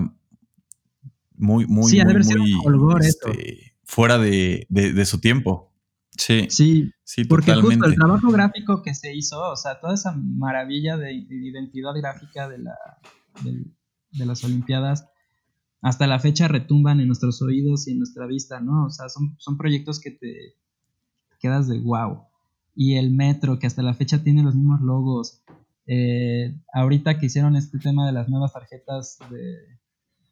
muy, 1.35 1.67
muy, 1.67 1.91
muy, 1.91 2.97
este, 3.01 3.75
fuera 3.83 4.17
de, 4.17 5.05
su 5.05 5.19
tiempo. 5.19 5.73
Sí, 6.17 6.47
sí, 6.49 6.91
sí 7.03 7.25
porque 7.25 7.53
justo 7.55 7.85
el 7.87 7.95
trabajo 7.95 8.31
gráfico 8.31 8.81
que 8.81 8.95
se 8.95 9.13
hizo, 9.13 9.41
o 9.41 9.57
sea, 9.57 9.81
toda 9.81 9.95
esa 9.95 10.13
maravilla 10.13 10.95
de, 10.95 11.13
identidad 11.13 11.91
gráfica 11.93 12.47
de, 12.47 12.59
la, 12.59 12.77
de, 13.43 14.25
las 14.25 14.41
Olimpiadas, 14.45 15.05
hasta 15.85 16.07
la 16.07 16.17
fecha 16.17 16.47
retumban 16.47 16.99
en 16.99 17.05
nuestros 17.05 17.43
oídos 17.43 17.87
y 17.87 17.91
en 17.91 17.99
nuestra 17.99 18.25
vista, 18.25 18.59
¿no? 18.59 18.87
O 18.87 18.89
sea, 18.89 19.07
son, 19.07 19.35
son 19.37 19.55
proyectos 19.55 19.99
que 19.99 20.09
te 20.09 20.55
quedas 21.39 21.67
de 21.67 21.77
wow. 21.77 22.23
Y 22.73 22.95
el 22.95 23.11
metro, 23.11 23.59
que 23.59 23.67
hasta 23.67 23.83
la 23.83 23.93
fecha 23.93 24.23
tiene 24.23 24.41
los 24.41 24.55
mismos 24.55 24.81
logos, 24.81 25.43
eh, 25.85 26.59
ahorita 26.73 27.19
que 27.19 27.27
hicieron 27.27 27.55
este 27.55 27.77
tema 27.77 28.07
de 28.07 28.13
las 28.13 28.29
nuevas 28.29 28.53
tarjetas 28.53 29.19
de, 29.29 29.57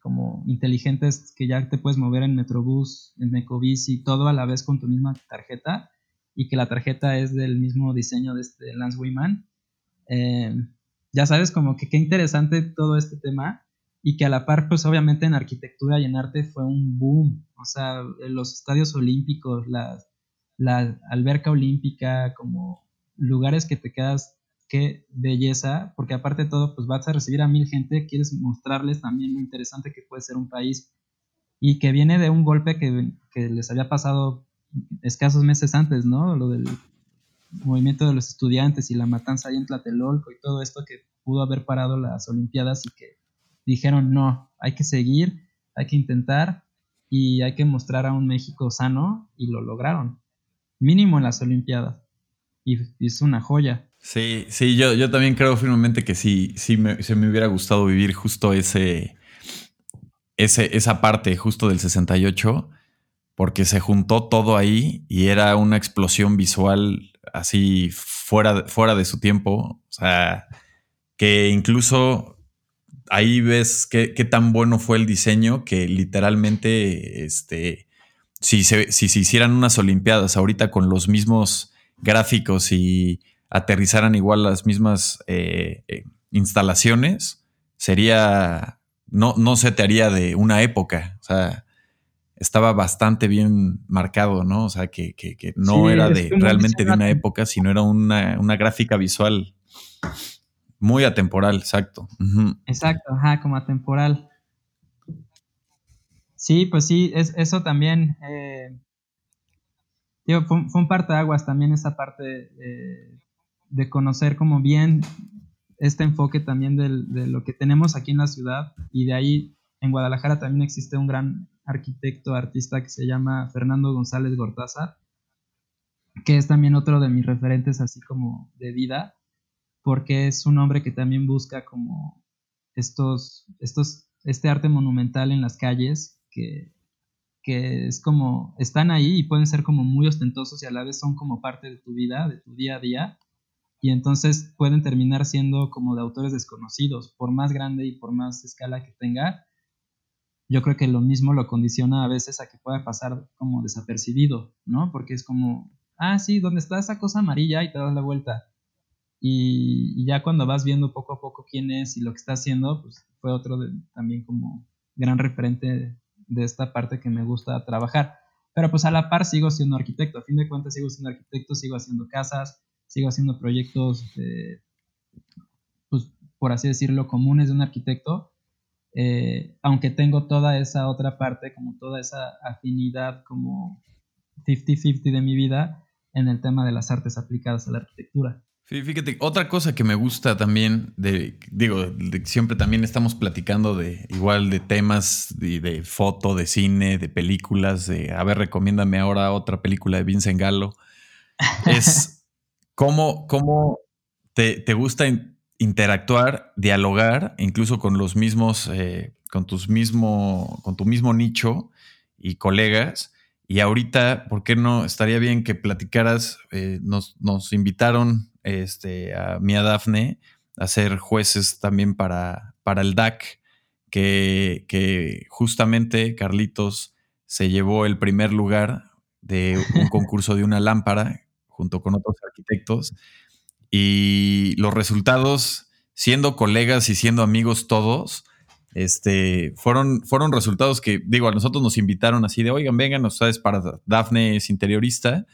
como 0.00 0.42
inteligentes 0.48 1.32
que 1.36 1.46
ya 1.46 1.68
te 1.68 1.78
puedes 1.78 1.98
mover 1.98 2.24
en 2.24 2.34
Metrobús, 2.34 3.14
en 3.20 3.30
y 3.32 4.02
todo 4.02 4.26
a 4.26 4.32
la 4.32 4.46
vez 4.46 4.64
con 4.64 4.80
tu 4.80 4.88
misma 4.88 5.14
tarjeta 5.28 5.88
y 6.34 6.48
que 6.48 6.56
la 6.56 6.68
tarjeta 6.68 7.16
es 7.20 7.32
del 7.32 7.60
mismo 7.60 7.94
diseño 7.94 8.34
de 8.34 8.40
este 8.40 8.74
Lance 8.74 8.98
Wiman. 8.98 9.48
Eh, 10.08 10.52
ya 11.12 11.26
sabes, 11.26 11.52
como 11.52 11.76
que 11.76 11.88
qué 11.88 11.96
interesante 11.96 12.60
todo 12.60 12.98
este 12.98 13.18
tema 13.18 13.64
y 14.06 14.18
que 14.18 14.26
a 14.26 14.28
la 14.28 14.44
par, 14.44 14.68
pues 14.68 14.84
obviamente 14.84 15.24
en 15.24 15.32
arquitectura 15.32 15.98
y 15.98 16.04
en 16.04 16.14
arte 16.14 16.44
fue 16.44 16.62
un 16.62 16.98
boom. 16.98 17.46
O 17.56 17.64
sea, 17.64 18.02
los 18.28 18.52
estadios 18.52 18.94
olímpicos, 18.94 19.66
la, 19.66 19.98
la 20.58 21.00
alberca 21.10 21.50
olímpica, 21.50 22.34
como 22.34 22.86
lugares 23.16 23.64
que 23.64 23.76
te 23.76 23.94
quedas 23.94 24.36
qué 24.68 25.06
belleza, 25.08 25.94
porque 25.96 26.12
aparte 26.12 26.44
de 26.44 26.50
todo, 26.50 26.74
pues 26.74 26.86
vas 26.86 27.08
a 27.08 27.14
recibir 27.14 27.40
a 27.40 27.48
mil 27.48 27.66
gente, 27.66 28.06
quieres 28.06 28.34
mostrarles 28.34 29.00
también 29.00 29.32
lo 29.32 29.40
interesante 29.40 29.90
que 29.90 30.02
puede 30.02 30.20
ser 30.20 30.36
un 30.36 30.50
país 30.50 30.92
y 31.58 31.78
que 31.78 31.90
viene 31.90 32.18
de 32.18 32.28
un 32.28 32.44
golpe 32.44 32.78
que, 32.78 33.10
les 33.48 33.70
había 33.70 33.88
pasado 33.88 34.46
escasos 35.00 35.44
meses 35.44 35.74
antes, 35.74 36.04
¿no? 36.04 36.36
Lo 36.36 36.50
del 36.50 36.68
movimiento 37.64 38.06
de 38.06 38.12
los 38.12 38.28
estudiantes 38.28 38.90
y 38.90 38.96
la 38.96 39.06
matanza 39.06 39.48
ahí 39.48 39.56
en 39.56 39.64
Tlatelolco 39.64 40.30
y 40.30 40.40
todo 40.42 40.60
esto 40.60 40.84
que 40.86 41.06
pudo 41.22 41.40
haber 41.42 41.64
parado 41.64 41.98
las 41.98 42.28
Olimpiadas 42.28 42.84
y 42.84 42.90
que 42.90 43.23
dijeron, 43.66 44.12
no, 44.12 44.52
hay 44.58 44.74
que 44.74 44.84
seguir, 44.84 45.48
hay 45.74 45.86
que 45.86 45.96
intentar 45.96 46.64
y 47.08 47.42
hay 47.42 47.54
que 47.54 47.64
mostrar 47.64 48.06
a 48.06 48.12
un 48.12 48.26
México 48.26 48.70
sano 48.70 49.30
y 49.36 49.50
lo 49.50 49.60
lograron, 49.60 50.20
mínimo 50.80 51.18
en 51.18 51.24
las 51.24 51.40
Olimpiadas. 51.42 51.96
Y 52.66 52.78
es 53.06 53.20
una 53.20 53.42
joya. 53.42 53.90
Sí, 53.98 54.46
sí, 54.48 54.76
yo, 54.76 54.94
yo 54.94 55.10
también 55.10 55.34
creo 55.34 55.56
firmemente 55.56 56.02
que 56.02 56.14
sí, 56.14 56.54
sí 56.56 56.78
me, 56.78 57.02
se 57.02 57.14
me 57.14 57.28
hubiera 57.28 57.46
gustado 57.46 57.84
vivir 57.86 58.14
justo 58.14 58.54
ese, 58.54 59.16
ese, 60.36 60.76
esa 60.76 61.00
parte 61.02 61.36
justo 61.36 61.68
del 61.68 61.78
68, 61.78 62.70
porque 63.34 63.64
se 63.64 63.80
juntó 63.80 64.28
todo 64.28 64.56
ahí 64.56 65.04
y 65.08 65.26
era 65.26 65.56
una 65.56 65.76
explosión 65.76 66.36
visual 66.36 67.12
así 67.32 67.90
fuera, 67.92 68.66
fuera 68.66 68.94
de 68.94 69.04
su 69.04 69.20
tiempo. 69.20 69.80
O 69.88 69.92
sea, 69.92 70.46
que 71.16 71.48
incluso 71.50 72.33
ahí 73.10 73.40
ves 73.40 73.86
qué, 73.86 74.14
qué 74.14 74.24
tan 74.24 74.52
bueno 74.52 74.78
fue 74.78 74.96
el 74.96 75.06
diseño 75.06 75.64
que 75.64 75.88
literalmente, 75.88 77.24
este, 77.24 77.88
si 78.40 78.64
se, 78.64 78.92
si 78.92 79.08
se 79.08 79.20
hicieran 79.20 79.52
unas 79.52 79.78
Olimpiadas 79.78 80.36
ahorita 80.36 80.70
con 80.70 80.88
los 80.88 81.08
mismos 81.08 81.72
gráficos 81.98 82.72
y 82.72 83.20
aterrizaran 83.50 84.14
igual 84.14 84.42
las 84.42 84.66
mismas 84.66 85.22
eh, 85.26 85.84
eh, 85.88 86.04
instalaciones, 86.30 87.44
sería, 87.76 88.80
no, 89.06 89.34
no 89.36 89.56
se 89.56 89.72
te 89.72 89.82
haría 89.82 90.10
de 90.10 90.34
una 90.34 90.62
época, 90.62 91.18
o 91.20 91.24
sea, 91.24 91.64
estaba 92.36 92.72
bastante 92.72 93.28
bien 93.28 93.80
marcado, 93.86 94.44
¿no? 94.44 94.64
O 94.64 94.70
sea, 94.70 94.88
que, 94.88 95.14
no 95.56 95.88
era 95.88 96.08
de 96.08 96.30
realmente 96.36 96.84
de 96.84 96.92
una 96.92 97.08
época, 97.08 97.46
sino 97.46 97.70
era 97.70 97.82
una, 97.82 98.56
gráfica 98.56 98.96
visual 98.96 99.54
muy 100.84 101.04
atemporal, 101.04 101.56
exacto. 101.56 102.08
Exacto, 102.66 103.14
ajá, 103.14 103.40
como 103.40 103.56
atemporal. 103.56 104.28
Sí, 106.36 106.66
pues 106.66 106.86
sí, 106.86 107.10
es, 107.14 107.32
eso 107.36 107.62
también. 107.62 108.18
Eh, 108.28 108.78
fue, 110.46 110.68
fue, 110.68 110.82
un 110.82 110.88
aguas 110.90 111.46
también 111.46 111.72
esa 111.72 111.96
parte 111.96 112.50
de 113.70 113.90
conocer 113.90 114.36
como 114.36 114.60
bien 114.60 115.00
este 115.78 116.04
enfoque 116.04 116.40
también 116.40 116.76
de 116.76 117.26
lo 117.26 117.44
que 117.44 117.52
tenemos 117.52 117.96
aquí 117.96 118.12
en 118.12 118.18
la 118.18 118.26
ciudad 118.26 118.72
y 118.92 119.06
de 119.06 119.14
ahí 119.14 119.56
en 119.80 119.90
Guadalajara 119.90 120.38
también 120.38 120.62
existe 120.62 120.96
un 120.96 121.06
gran 121.06 121.48
arquitecto, 121.64 122.34
artista 122.34 122.82
que 122.82 122.88
se 122.88 123.06
llama 123.06 123.50
Fernando 123.50 123.92
González 123.92 124.36
Gortázar, 124.36 124.96
que 126.24 126.36
es 126.36 126.46
también 126.46 126.74
otro 126.74 127.00
de 127.00 127.08
mis 127.08 127.26
referentes 127.26 127.80
así 127.80 128.00
como 128.00 128.52
de 128.56 128.72
vida, 128.72 129.14
porque 129.84 130.26
es 130.26 130.46
un 130.46 130.58
hombre 130.58 130.82
que 130.82 130.90
también 130.90 131.26
busca 131.26 131.64
como 131.64 132.24
estos, 132.74 133.46
estos, 133.60 134.08
este 134.24 134.48
arte 134.48 134.68
monumental 134.68 135.30
en 135.30 135.42
las 135.42 135.58
calles 135.58 136.18
que, 136.30 136.72
que 137.42 137.86
es 137.86 138.00
como, 138.00 138.56
están 138.58 138.90
ahí 138.90 139.18
y 139.18 139.22
pueden 139.24 139.46
ser 139.46 139.62
como 139.62 139.84
muy 139.84 140.08
ostentosos 140.08 140.62
y 140.62 140.66
a 140.66 140.70
la 140.70 140.84
vez 140.84 140.98
son 140.98 141.14
como 141.14 141.42
parte 141.42 141.68
de 141.68 141.76
tu 141.76 141.92
vida, 141.92 142.26
de 142.28 142.38
tu 142.38 142.54
día 142.54 142.76
a 142.76 142.80
día, 142.80 143.18
y 143.78 143.90
entonces 143.90 144.54
pueden 144.56 144.82
terminar 144.82 145.26
siendo 145.26 145.68
como 145.68 145.94
de 145.94 146.00
autores 146.00 146.32
desconocidos, 146.32 147.14
por 147.18 147.30
más 147.30 147.52
grande 147.52 147.86
y 147.86 147.92
por 147.92 148.12
más 148.12 148.42
escala 148.42 148.82
que 148.82 148.92
tenga. 148.92 149.46
yo 150.48 150.62
creo 150.62 150.76
que 150.76 150.88
lo 150.88 151.02
mismo 151.02 151.34
lo 151.34 151.46
condiciona 151.46 152.04
a 152.04 152.08
veces 152.08 152.40
a 152.40 152.48
que 152.48 152.56
pueda 152.58 152.84
pasar 152.84 153.28
como 153.36 153.62
desapercibido, 153.62 154.54
¿no? 154.64 154.90
Porque 154.92 155.12
es 155.12 155.24
como, 155.24 155.70
ah, 155.98 156.18
sí, 156.18 156.40
¿dónde 156.40 156.60
está 156.60 156.78
esa 156.78 156.98
cosa 156.98 157.18
amarilla? 157.18 157.62
Y 157.62 157.72
te 157.72 157.78
das 157.78 157.92
la 157.92 158.00
vuelta. 158.00 158.44
Y, 159.26 160.04
ya 160.04 160.22
cuando 160.22 160.44
vas 160.44 160.64
viendo 160.64 160.92
poco 160.92 161.14
a 161.14 161.20
poco 161.22 161.46
quién 161.50 161.70
es 161.70 161.96
y 161.96 162.02
lo 162.02 162.10
que 162.12 162.18
está 162.18 162.34
haciendo, 162.34 162.82
pues 162.82 163.06
fue 163.22 163.32
otro 163.32 163.58
también 163.94 164.22
como 164.22 164.68
gran 164.96 165.16
referente 165.16 165.96
de 166.26 166.44
esta 166.44 166.74
parte 166.74 167.00
que 167.00 167.08
me 167.08 167.24
gusta 167.24 167.64
trabajar. 167.64 168.18
Pero 168.52 168.70
pues 168.70 168.84
a 168.84 168.90
la 168.90 169.08
par 169.08 169.24
sigo 169.24 169.50
siendo 169.50 169.76
arquitecto, 169.76 170.18
a 170.18 170.22
fin 170.24 170.36
de 170.36 170.46
cuentas 170.46 170.74
sigo 170.74 170.90
siendo 170.90 171.08
arquitecto, 171.08 171.54
sigo 171.54 171.74
haciendo 171.74 172.06
casas, 172.06 172.62
sigo 172.86 173.08
haciendo 173.08 173.38
proyectos, 173.38 174.04
pues 175.88 176.12
por 176.38 176.52
así 176.52 176.68
decirlo, 176.68 177.08
comunes 177.08 177.48
de 177.48 177.54
un 177.54 177.62
arquitecto, 177.62 178.30
eh, 178.94 179.56
aunque 179.62 179.88
tengo 179.88 180.26
toda 180.26 180.58
esa 180.58 180.86
otra 180.86 181.16
parte, 181.16 181.54
como 181.54 181.78
toda 181.78 181.98
esa 181.98 182.34
afinidad 182.42 183.24
como 183.24 183.82
50-50 184.46 185.12
de 185.12 185.22
mi 185.22 185.34
vida 185.34 185.82
en 186.12 186.28
el 186.28 186.42
tema 186.42 186.66
de 186.66 186.72
las 186.72 186.90
artes 186.90 187.16
aplicadas 187.16 187.66
a 187.68 187.70
la 187.70 187.78
arquitectura. 187.78 188.44
Fíjate, 188.66 189.18
otra 189.20 189.48
cosa 189.50 189.74
que 189.74 189.84
me 189.84 189.94
gusta 189.94 190.38
también, 190.38 190.94
de, 190.96 191.38
digo, 191.50 191.84
siempre 192.24 192.56
también 192.56 192.82
estamos 192.82 193.14
platicando 193.14 193.76
de 193.76 194.06
igual 194.08 194.48
de 194.48 194.58
temas 194.58 195.34
de, 195.36 195.60
de, 195.60 195.82
foto, 195.82 196.34
de 196.34 196.46
cine, 196.46 196.96
de 196.96 197.10
películas, 197.10 197.86
de, 197.86 198.12
a 198.12 198.24
ver, 198.24 198.38
recomiéndame 198.38 198.98
ahora 198.98 199.32
otra 199.32 199.60
película 199.60 199.98
de 199.98 200.04
Vincent 200.04 200.40
Gallo, 200.40 200.72
es 201.66 202.24
cómo, 202.74 203.26
cómo 203.26 203.80
te, 204.32 204.60
te 204.60 204.72
gusta 204.72 205.04
interactuar, 205.58 206.52
dialogar, 206.56 207.34
incluso 207.36 207.78
con 207.78 207.98
los 207.98 208.16
mismos, 208.16 208.70
eh, 208.72 209.14
con 209.30 209.46
tus 209.46 209.68
mismo, 209.68 210.60
con 210.62 210.74
tu 210.76 210.84
mismo 210.84 211.12
nicho 211.12 211.70
y 212.16 212.36
colegas. 212.36 213.12
Y 213.46 213.60
ahorita, 213.60 214.26
¿por 214.28 214.42
qué 214.42 214.56
no? 214.56 214.84
Estaría 214.84 215.18
bien 215.18 215.44
que 215.44 215.54
platicaras, 215.54 216.38
eh, 216.50 216.78
nos, 216.82 217.16
nos, 217.20 217.52
invitaron 217.52 218.30
este, 218.44 219.14
a 219.14 219.38
mí 219.40 219.56
a 219.56 219.62
Dafne 219.62 220.20
a 220.56 220.68
ser 220.68 220.98
jueces 220.98 221.58
también 221.58 221.94
para, 221.94 222.54
para 222.62 222.82
el 222.82 222.94
DAC, 222.94 223.40
que, 223.90 224.64
que 224.68 225.26
justamente 225.28 226.14
Carlitos 226.14 226.94
se 227.26 227.50
llevó 227.50 227.86
el 227.86 227.98
primer 227.98 228.32
lugar 228.32 228.92
de 229.20 229.58
un 229.74 229.88
concurso 229.90 230.36
de 230.36 230.44
una 230.44 230.60
lámpara 230.60 231.26
junto 231.48 231.80
con 231.80 231.94
otros 231.94 232.16
arquitectos. 232.26 232.94
Y 233.70 234.54
los 234.56 234.72
resultados, 234.72 235.68
siendo 235.94 236.36
colegas 236.36 236.88
y 236.88 236.94
siendo 236.94 237.22
amigos 237.22 237.66
todos, 237.66 238.24
este, 238.74 239.54
fueron, 239.56 240.02
fueron 240.02 240.32
resultados 240.32 240.80
que, 240.80 241.00
digo, 241.06 241.28
a 241.28 241.32
nosotros 241.32 241.62
nos 241.62 241.78
invitaron 241.78 242.24
así 242.24 242.42
de, 242.42 242.50
oigan, 242.50 242.76
vengan, 242.76 243.08
sabes, 243.10 243.38
para 243.38 243.62
Dafne 243.86 244.36
es 244.36 244.50
interiorista, 244.50 245.26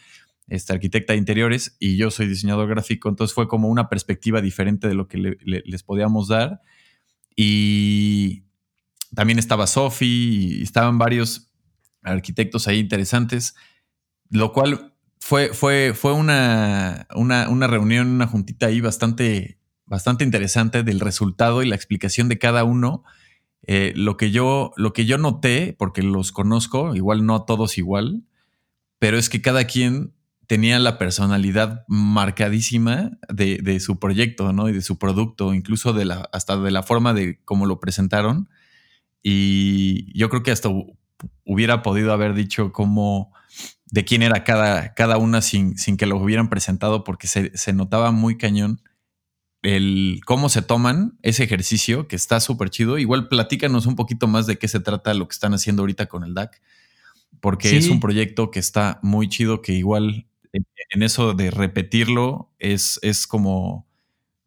este, 0.50 0.72
arquitecta 0.72 1.12
de 1.14 1.18
interiores, 1.18 1.76
y 1.78 1.96
yo 1.96 2.10
soy 2.10 2.26
diseñador 2.26 2.68
gráfico, 2.68 3.08
entonces 3.08 3.32
fue 3.34 3.48
como 3.48 3.68
una 3.68 3.88
perspectiva 3.88 4.42
diferente 4.42 4.88
de 4.88 4.94
lo 4.94 5.06
que 5.06 5.36
les 5.44 5.82
podíamos 5.84 6.28
dar. 6.28 6.60
Y 7.36 8.42
también 9.14 9.38
estaba 9.38 9.68
Sofi, 9.68 10.58
y 10.58 10.62
estaban 10.62 10.98
varios 10.98 11.52
arquitectos 12.02 12.66
ahí 12.66 12.80
interesantes, 12.80 13.54
lo 14.28 14.52
cual 14.52 14.92
fue, 15.20 15.54
fue, 15.54 15.92
fue 15.94 16.12
una, 16.14 17.06
una, 17.14 17.66
reunión, 17.68 18.08
una 18.08 18.26
juntita 18.26 18.66
ahí 18.66 18.80
bastante, 18.80 19.60
bastante 19.86 20.24
interesante 20.24 20.82
del 20.82 20.98
resultado 20.98 21.62
y 21.62 21.68
la 21.68 21.76
explicación 21.76 22.28
de 22.28 22.38
cada 22.38 22.64
uno. 22.64 23.04
Eh, 23.66 23.92
lo, 23.94 24.16
que 24.16 24.32
yo, 24.32 24.72
lo 24.76 24.92
que 24.92 25.06
yo 25.06 25.16
noté, 25.16 25.76
porque 25.78 26.02
los 26.02 26.32
conozco, 26.32 26.96
igual 26.96 27.24
no 27.24 27.36
a 27.36 27.46
todos 27.46 27.78
igual, 27.78 28.24
pero 28.98 29.16
es 29.16 29.28
que 29.28 29.42
cada 29.42 29.64
quien 29.64 30.12
tenía 30.50 30.80
la 30.80 30.98
personalidad 30.98 31.84
marcadísima 31.86 33.12
de, 33.28 33.78
su 33.78 34.00
proyecto, 34.00 34.52
¿no? 34.52 34.68
Y 34.68 34.72
de 34.72 34.82
su 34.82 34.98
producto, 34.98 35.54
incluso 35.54 35.92
de 35.92 36.04
la, 36.04 36.28
hasta 36.32 36.56
de 36.56 36.72
la 36.72 36.82
forma 36.82 37.14
de 37.14 37.40
cómo 37.44 37.66
lo 37.66 37.78
presentaron. 37.78 38.48
Y 39.22 40.12
yo 40.18 40.28
creo 40.28 40.42
que 40.42 40.50
hasta 40.50 40.68
hubiera 41.44 41.84
podido 41.84 42.12
haber 42.12 42.34
dicho 42.34 42.72
cómo 42.72 43.32
de 43.92 44.04
quién 44.04 44.22
era 44.22 44.42
cada, 44.42 44.92
cada 44.94 45.18
una 45.18 45.40
sin, 45.40 45.78
sin 45.78 45.96
que 45.96 46.06
lo 46.06 46.16
hubieran 46.16 46.50
presentado, 46.50 47.04
porque 47.04 47.28
se, 47.28 47.72
notaba 47.72 48.10
muy 48.10 48.36
cañón 48.36 48.82
el 49.62 50.20
cómo 50.26 50.48
se 50.48 50.62
toman 50.62 51.16
ese 51.22 51.44
ejercicio, 51.44 52.08
que 52.08 52.16
está 52.16 52.40
súper 52.40 52.70
chido. 52.70 52.98
Igual 52.98 53.28
platícanos 53.28 53.86
un 53.86 53.94
poquito 53.94 54.26
más 54.26 54.48
de 54.48 54.58
qué 54.58 54.66
se 54.66 54.80
trata 54.80 55.14
lo 55.14 55.28
que 55.28 55.34
están 55.34 55.54
haciendo 55.54 55.82
ahorita 55.82 56.06
con 56.06 56.24
el 56.24 56.34
DAC, 56.34 56.60
porque 57.38 57.76
es 57.76 57.88
un 57.88 58.00
proyecto 58.00 58.50
que 58.50 58.58
está 58.58 58.98
muy 59.04 59.28
chido, 59.28 59.62
que 59.62 59.74
igual 59.74 60.26
en, 60.52 61.02
eso 61.02 61.34
de 61.34 61.50
repetirlo 61.50 62.52
es, 62.58 62.98
es 63.02 63.26
como 63.26 63.86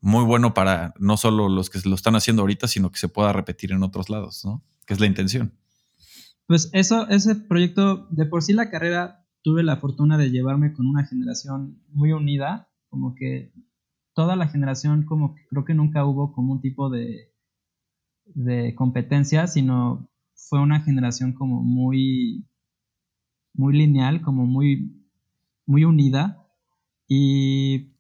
muy 0.01 0.25
bueno 0.25 0.53
para 0.53 0.93
no 0.99 1.17
solo 1.17 1.47
los 1.49 1.69
que 1.69 1.79
lo 1.87 1.95
están 1.95 2.15
haciendo 2.15 2.41
ahorita, 2.41 2.67
sino 2.67 2.91
que 2.91 2.99
se 2.99 3.07
pueda 3.07 3.31
repetir 3.31 3.71
en 3.71 3.83
otros 3.83 4.09
lados, 4.09 4.43
¿no? 4.43 4.61
Que 4.85 4.93
es 4.93 4.99
la 4.99 5.05
intención. 5.05 5.53
Pues 6.45 6.69
eso, 6.73 7.07
ese 7.07 7.35
proyecto, 7.35 8.07
de 8.09 8.25
por 8.25 8.43
sí 8.43 8.53
la 8.53 8.69
carrera 8.69 9.25
tuve 9.43 9.63
la 9.63 9.77
fortuna 9.77 10.17
de 10.17 10.29
llevarme 10.29 10.73
con 10.73 10.87
una 10.87 11.05
generación 11.05 11.81
muy 11.87 12.11
unida, 12.11 12.69
como 12.89 13.15
que 13.15 13.53
toda 14.13 14.35
la 14.35 14.47
generación, 14.47 15.05
como 15.05 15.35
que 15.35 15.45
creo 15.49 15.65
que 15.65 15.73
nunca 15.73 16.05
hubo 16.05 16.33
como 16.33 16.53
un 16.53 16.61
tipo 16.61 16.89
de, 16.89 17.33
de 18.25 18.75
competencia, 18.75 19.47
sino 19.47 20.09
fue 20.35 20.59
una 20.59 20.81
generación 20.81 21.33
como 21.33 21.61
muy, 21.61 22.45
muy 23.53 23.73
lineal, 23.73 24.21
como 24.21 24.45
muy, 24.45 25.02
muy 25.65 25.85
unida. 25.85 26.47
Y 27.07 27.93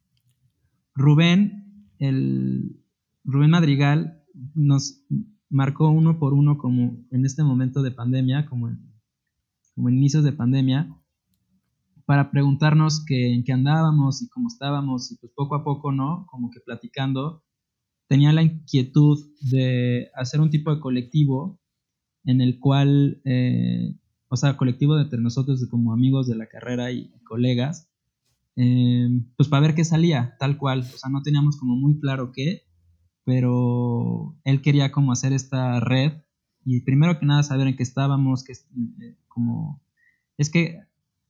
Rubén, 0.95 1.87
el 1.99 2.79
Rubén 3.23 3.51
Madrigal, 3.51 4.23
nos 4.55 5.05
marcó 5.49 5.89
uno 5.89 6.19
por 6.19 6.33
uno 6.33 6.57
como 6.57 7.05
en 7.11 7.25
este 7.25 7.43
momento 7.43 7.81
de 7.81 7.91
pandemia, 7.91 8.45
como 8.47 8.69
en, 8.69 8.79
como 9.75 9.89
inicios 9.89 10.23
de 10.23 10.33
pandemia, 10.33 10.95
para 12.05 12.31
preguntarnos 12.31 13.03
qué, 13.05 13.33
en 13.33 13.43
qué 13.43 13.53
andábamos 13.53 14.21
y 14.21 14.29
cómo 14.29 14.47
estábamos 14.47 15.11
y 15.11 15.17
pues 15.17 15.31
poco 15.35 15.55
a 15.55 15.63
poco, 15.63 15.91
¿no? 15.91 16.25
Como 16.29 16.49
que 16.49 16.59
platicando, 16.59 17.43
tenía 18.07 18.33
la 18.33 18.43
inquietud 18.43 19.17
de 19.41 20.09
hacer 20.15 20.41
un 20.41 20.49
tipo 20.49 20.73
de 20.73 20.81
colectivo 20.81 21.59
en 22.25 22.41
el 22.41 22.59
cual, 22.59 23.21
eh, 23.25 23.95
o 24.33 24.35
sea, 24.35 24.57
colectivo 24.57 24.97
entre 24.99 25.21
nosotros 25.21 25.63
como 25.69 25.93
amigos 25.93 26.27
de 26.27 26.35
la 26.35 26.47
carrera 26.47 26.91
y, 26.91 27.13
colegas, 27.23 27.87
eh, 28.55 29.07
pues 29.37 29.47
para 29.47 29.61
ver 29.61 29.75
qué 29.75 29.85
salía, 29.85 30.35
tal 30.39 30.57
cual, 30.57 30.79
o 30.79 30.97
sea, 30.97 31.11
no 31.11 31.21
teníamos 31.21 31.55
como 31.55 31.75
muy 31.75 31.99
claro 31.99 32.31
qué, 32.31 32.63
pero 33.25 34.35
él 34.43 34.63
quería 34.63 34.91
como 34.91 35.11
hacer 35.11 35.33
esta 35.33 35.79
red 35.79 36.13
y 36.65 36.81
primero 36.81 37.19
que 37.19 37.27
nada 37.27 37.43
saber 37.43 37.67
en 37.67 37.75
qué 37.75 37.83
estábamos, 37.83 38.43
que 38.43 38.53
eh, 38.53 39.19
como 39.27 39.83
es 40.39 40.49
que 40.49 40.79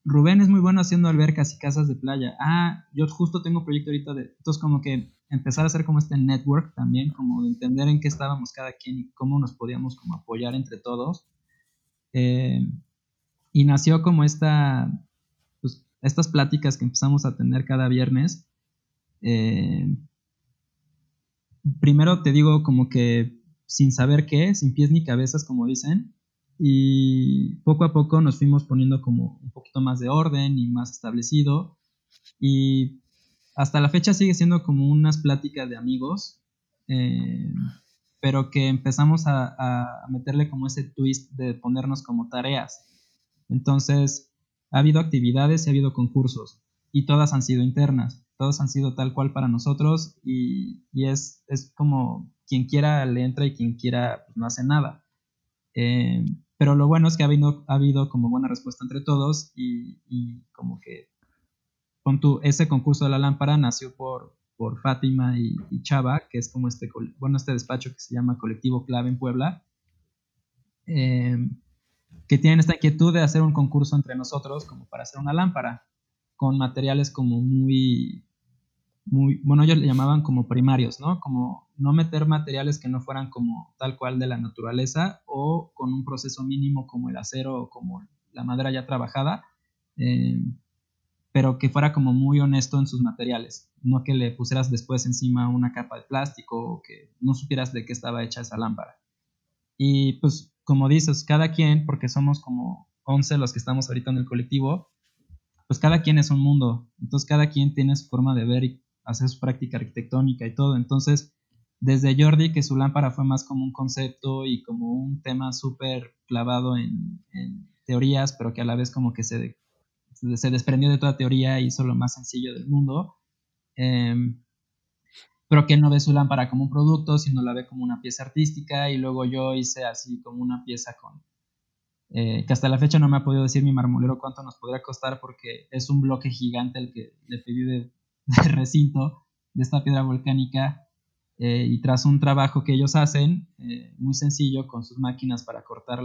Rubén 0.06 0.40
es 0.40 0.48
muy 0.48 0.62
bueno 0.62 0.80
haciendo 0.80 1.10
albercas 1.10 1.54
y 1.54 1.60
casas 1.60 1.90
de 1.90 1.96
playa. 1.96 2.38
Ah, 2.40 2.86
yo 2.94 3.06
justo 3.10 3.42
tengo 3.42 3.66
proyecto 3.66 3.92
ahorita 3.92 4.14
de... 4.14 4.34
Entonces 4.38 4.62
como 4.62 4.80
que 4.80 5.12
empezar 5.30 5.66
a 5.66 5.68
hacer 5.68 5.84
como 5.84 6.00
este 6.00 6.18
network 6.18 6.74
también, 6.74 7.12
como 7.12 7.44
de 7.44 7.50
entender 7.50 7.90
en 7.90 8.00
qué 8.00 8.08
estábamos 8.08 8.54
cada 8.54 8.72
quien 8.72 8.98
y 8.98 9.12
cómo 9.12 9.40
nos 9.40 9.52
podíamos 9.52 9.98
como 9.98 10.16
apoyar 10.16 10.56
entre 10.56 10.78
todos. 10.78 11.28
Eh, 12.14 12.62
y 13.54 13.64
nació 13.66 14.02
como 14.02 14.24
esta, 14.24 14.92
pues, 15.62 15.86
estas 16.02 16.28
pláticas 16.28 16.78
que 16.78 16.86
empezamos 16.86 17.26
a 17.26 17.38
tener 17.38 17.64
cada 17.64 17.88
viernes. 17.88 18.50
Eh, 19.22 19.96
primero 21.80 22.24
te 22.24 22.34
digo 22.34 22.64
como 22.64 22.90
que 22.90 23.40
sin 23.66 23.92
saber 23.92 24.26
qué, 24.26 24.54
sin 24.56 24.74
pies 24.74 24.92
ni 24.92 25.04
cabezas, 25.04 25.46
como 25.46 25.66
dicen, 25.66 26.14
y 26.60 27.56
poco 27.64 27.86
a 27.86 27.94
poco 27.94 28.22
nos 28.22 28.38
fuimos 28.38 28.66
poniendo 28.66 29.02
como 29.02 29.40
un 29.42 29.52
poquito 29.52 29.80
más 29.80 30.00
de 30.00 30.10
orden 30.10 30.58
y 30.58 30.68
más 30.68 30.92
establecido 30.92 31.78
y 32.40 33.02
hasta 33.56 33.80
la 33.82 33.90
fecha 33.90 34.14
sigue 34.14 34.34
siendo 34.34 34.64
como 34.64 34.90
unas 34.90 35.18
pláticas 35.20 35.70
de 35.70 35.78
amigos, 35.78 36.42
eh, 36.88 37.54
pero 38.20 38.50
que 38.50 38.68
empezamos 38.68 39.28
a, 39.28 39.56
a, 39.58 40.08
meterle 40.10 40.50
como 40.50 40.68
ese 40.68 40.84
twist 40.84 41.32
de 41.34 41.54
ponernos 41.54 42.04
como 42.04 42.30
tareas. 42.30 42.93
Entonces, 43.54 44.34
ha 44.72 44.80
habido 44.80 45.00
actividades 45.00 45.66
y 45.66 45.70
ha 45.70 45.72
habido 45.72 45.94
concursos 45.94 46.64
y 46.92 47.06
todas 47.06 47.34
han 47.34 47.44
sido 47.44 47.62
internas, 47.64 48.26
todas 48.38 48.60
han 48.60 48.68
sido 48.68 48.96
tal 48.96 49.14
cual 49.14 49.32
para 49.32 49.48
nosotros 49.48 50.18
y, 50.24 50.88
y 50.92 51.06
es, 51.06 51.44
es, 51.48 51.72
como 51.76 52.34
quien 52.48 52.66
quiera 52.66 53.06
le 53.06 53.24
entra 53.24 53.46
y 53.46 53.56
quien 53.56 53.76
quiera 53.76 54.24
pues, 54.26 54.36
no 54.36 54.48
hace 54.48 54.64
nada. 54.64 55.06
Eh, 55.76 56.26
pero 56.58 56.76
lo 56.76 56.88
bueno 56.88 57.08
es 57.08 57.16
que 57.16 57.24
ha 57.24 57.28
habido, 57.28 57.64
ha 57.68 57.76
habido 57.76 58.10
como 58.10 58.30
buena 58.30 58.48
respuesta 58.48 58.84
entre 58.84 59.02
todos 59.02 59.52
y, 59.56 60.02
y 60.08 60.42
como 60.52 60.80
que 60.82 61.10
con 62.02 62.20
tu, 62.20 62.40
ese 62.42 62.68
concurso 62.68 63.06
de 63.06 63.12
la 63.12 63.20
lámpara 63.20 63.56
nació 63.58 63.96
por, 63.96 64.36
por 64.58 64.82
Fátima 64.82 65.38
y, 65.40 65.56
Chava, 65.84 66.24
que 66.28 66.40
es 66.40 66.52
como 66.52 66.68
este, 66.68 66.90
bueno, 67.20 67.38
este 67.38 67.54
despacho 67.54 67.92
que 67.92 68.00
se 68.00 68.16
llama 68.16 68.40
Colectivo 68.40 68.86
Clave 68.86 69.10
en 69.10 69.20
Puebla. 69.20 69.64
em, 70.88 71.63
que 72.28 72.38
tienen 72.38 72.60
esta 72.60 72.76
inquietud 72.76 73.14
de 73.14 73.22
hacer 73.22 73.42
un 73.42 73.54
concurso 73.54 73.96
entre 73.96 74.16
nosotros 74.16 74.66
como 74.66 74.86
para 74.86 75.04
hacer 75.04 75.20
una 75.20 75.34
lámpara 75.34 75.86
con 76.36 76.58
materiales 76.58 77.12
como 77.12 77.42
muy, 77.42 78.26
muy, 79.06 79.42
bueno, 79.44 79.64
ellos 79.64 79.78
le 79.78 79.88
llamaban 79.88 80.22
como 80.22 80.48
primarios, 80.48 81.00
¿no? 81.00 81.20
Como 81.20 81.70
no 81.78 81.94
meter 81.94 82.26
materiales 82.26 82.80
que 82.80 82.90
no 82.90 83.02
fueran 83.02 83.30
como 83.30 83.76
tal 83.78 83.98
cual 83.98 84.20
de 84.20 84.28
la 84.28 84.38
naturaleza 84.38 85.22
o 85.26 85.72
con 85.74 85.94
un 85.94 86.06
proceso 86.06 86.44
mínimo 86.44 86.88
como 86.88 87.10
el 87.10 87.18
acero 87.18 87.64
o 87.64 87.70
como 87.70 88.08
la 88.32 88.44
madera 88.44 88.72
ya 88.72 88.86
trabajada, 88.86 89.44
em, 89.96 90.58
pero 91.32 91.58
que 91.58 91.70
fuera 91.70 91.94
como 91.94 92.14
muy 92.14 92.40
honesto 92.40 92.80
en 92.80 92.88
sus 92.88 93.02
materiales, 93.02 93.72
no 93.82 94.04
que 94.04 94.14
le 94.14 94.32
pusieras 94.32 94.70
después 94.70 95.06
encima 95.06 95.50
una 95.50 95.72
capa 95.74 95.98
de 95.98 96.04
plástico 96.04 96.58
o 96.58 96.82
que 96.82 97.12
no 97.20 97.34
supieras 97.34 97.74
de 97.74 97.86
qué 97.86 97.94
estaba 97.94 98.24
hecha 98.24 98.42
esa 98.42 98.58
lámpara. 98.58 98.96
Y 99.78 100.14
pues 100.14 100.53
como 100.64 100.88
dices, 100.88 101.24
cada 101.26 101.52
quien, 101.52 101.86
porque 101.86 102.10
somos 102.10 102.42
como 102.42 102.90
11 103.04 103.38
los 103.38 103.54
que 103.54 103.60
estamos 103.60 103.90
ahorita 103.90 104.12
en 104.12 104.18
el 104.18 104.26
colectivo, 104.26 104.90
pues 105.68 105.80
cada 105.80 106.02
quien 106.02 106.18
es 106.18 106.32
un 106.32 106.40
mundo, 106.40 106.90
entonces 107.00 107.28
cada 107.28 107.50
quien 107.50 107.74
tiene 107.74 107.96
su 107.96 108.08
forma 108.08 108.36
de 108.36 108.46
ver 108.46 108.64
y 108.64 108.84
hacer 109.04 109.30
su 109.30 109.40
práctica 109.40 109.78
arquitectónica 109.78 110.46
y 110.46 110.56
todo, 110.56 110.76
entonces 110.76 111.34
desde 111.80 112.16
Jordi, 112.18 112.54
que 112.54 112.64
su 112.64 112.78
lámpara 112.78 113.12
fue 113.12 113.26
más 113.26 113.44
como 113.44 113.66
un 113.66 113.74
concepto 113.74 114.46
y 114.46 114.64
como 114.64 114.94
un 114.94 115.22
tema 115.22 115.52
súper 115.52 116.16
clavado 116.28 116.78
en, 116.78 117.22
teorías, 117.86 118.32
pero 118.38 118.54
que 118.54 118.62
a 118.62 118.66
la 118.66 118.76
vez 118.76 118.90
como 118.90 119.12
que 119.12 119.24
se 119.24 119.58
se 120.14 120.50
desprendió 120.50 120.90
de 120.90 120.98
toda 120.98 121.18
teoría 121.18 121.60
y 121.60 121.66
hizo 121.66 121.84
lo 121.84 121.96
más 121.96 122.14
sencillo 122.14 122.54
del 122.54 122.68
mundo. 122.68 123.16
Em, 123.76 124.43
pero 125.54 125.68
que 125.68 125.78
no 125.78 125.92
ve 125.92 126.00
su 126.00 126.14
lámpara 126.14 126.50
como 126.50 126.64
un 126.64 126.72
producto, 126.72 127.20
sino 127.20 127.44
la 127.44 127.54
ve 127.54 127.68
como 127.68 127.84
una 127.84 128.02
pieza 128.02 128.24
artística. 128.24 128.90
Y 128.90 128.98
luego 128.98 129.24
yo 129.24 129.54
hice 129.54 129.86
así 129.86 130.20
como 130.20 130.42
una 130.42 130.64
pieza 130.66 130.96
con. 131.00 131.22
Eh, 132.10 132.44
que 132.48 132.54
hasta 132.54 132.70
la 132.70 132.80
fecha 132.80 132.98
no 132.98 133.08
me 133.08 133.18
ha 133.18 133.24
podido 133.24 133.44
decir 133.44 133.64
mi 133.64 133.72
marmolero 133.72 134.18
cuánto 134.18 134.42
nos 134.42 134.56
podría 134.56 134.82
costar, 134.82 135.20
porque 135.20 135.68
es 135.70 135.92
un 135.92 136.02
bloque 136.02 136.32
gigante 136.32 136.80
el 136.80 136.92
que 136.92 137.20
le 137.28 137.38
pedí 137.38 137.66
de, 137.66 137.94
recinto 138.56 139.28
de 139.54 139.62
esta 139.62 139.84
piedra 139.84 140.02
volcánica. 140.02 140.88
Eh, 141.38 141.68
y 141.70 141.82
tras 141.82 142.08
un 142.08 142.20
trabajo 142.20 142.64
que 142.64 142.74
ellos 142.74 142.96
hacen, 142.96 143.48
eh, 143.60 143.94
muy 144.00 144.16
sencillo, 144.16 144.66
con 144.66 144.84
sus 144.84 144.98
máquinas 144.98 145.44
para 145.44 145.64
cortar 145.64 146.02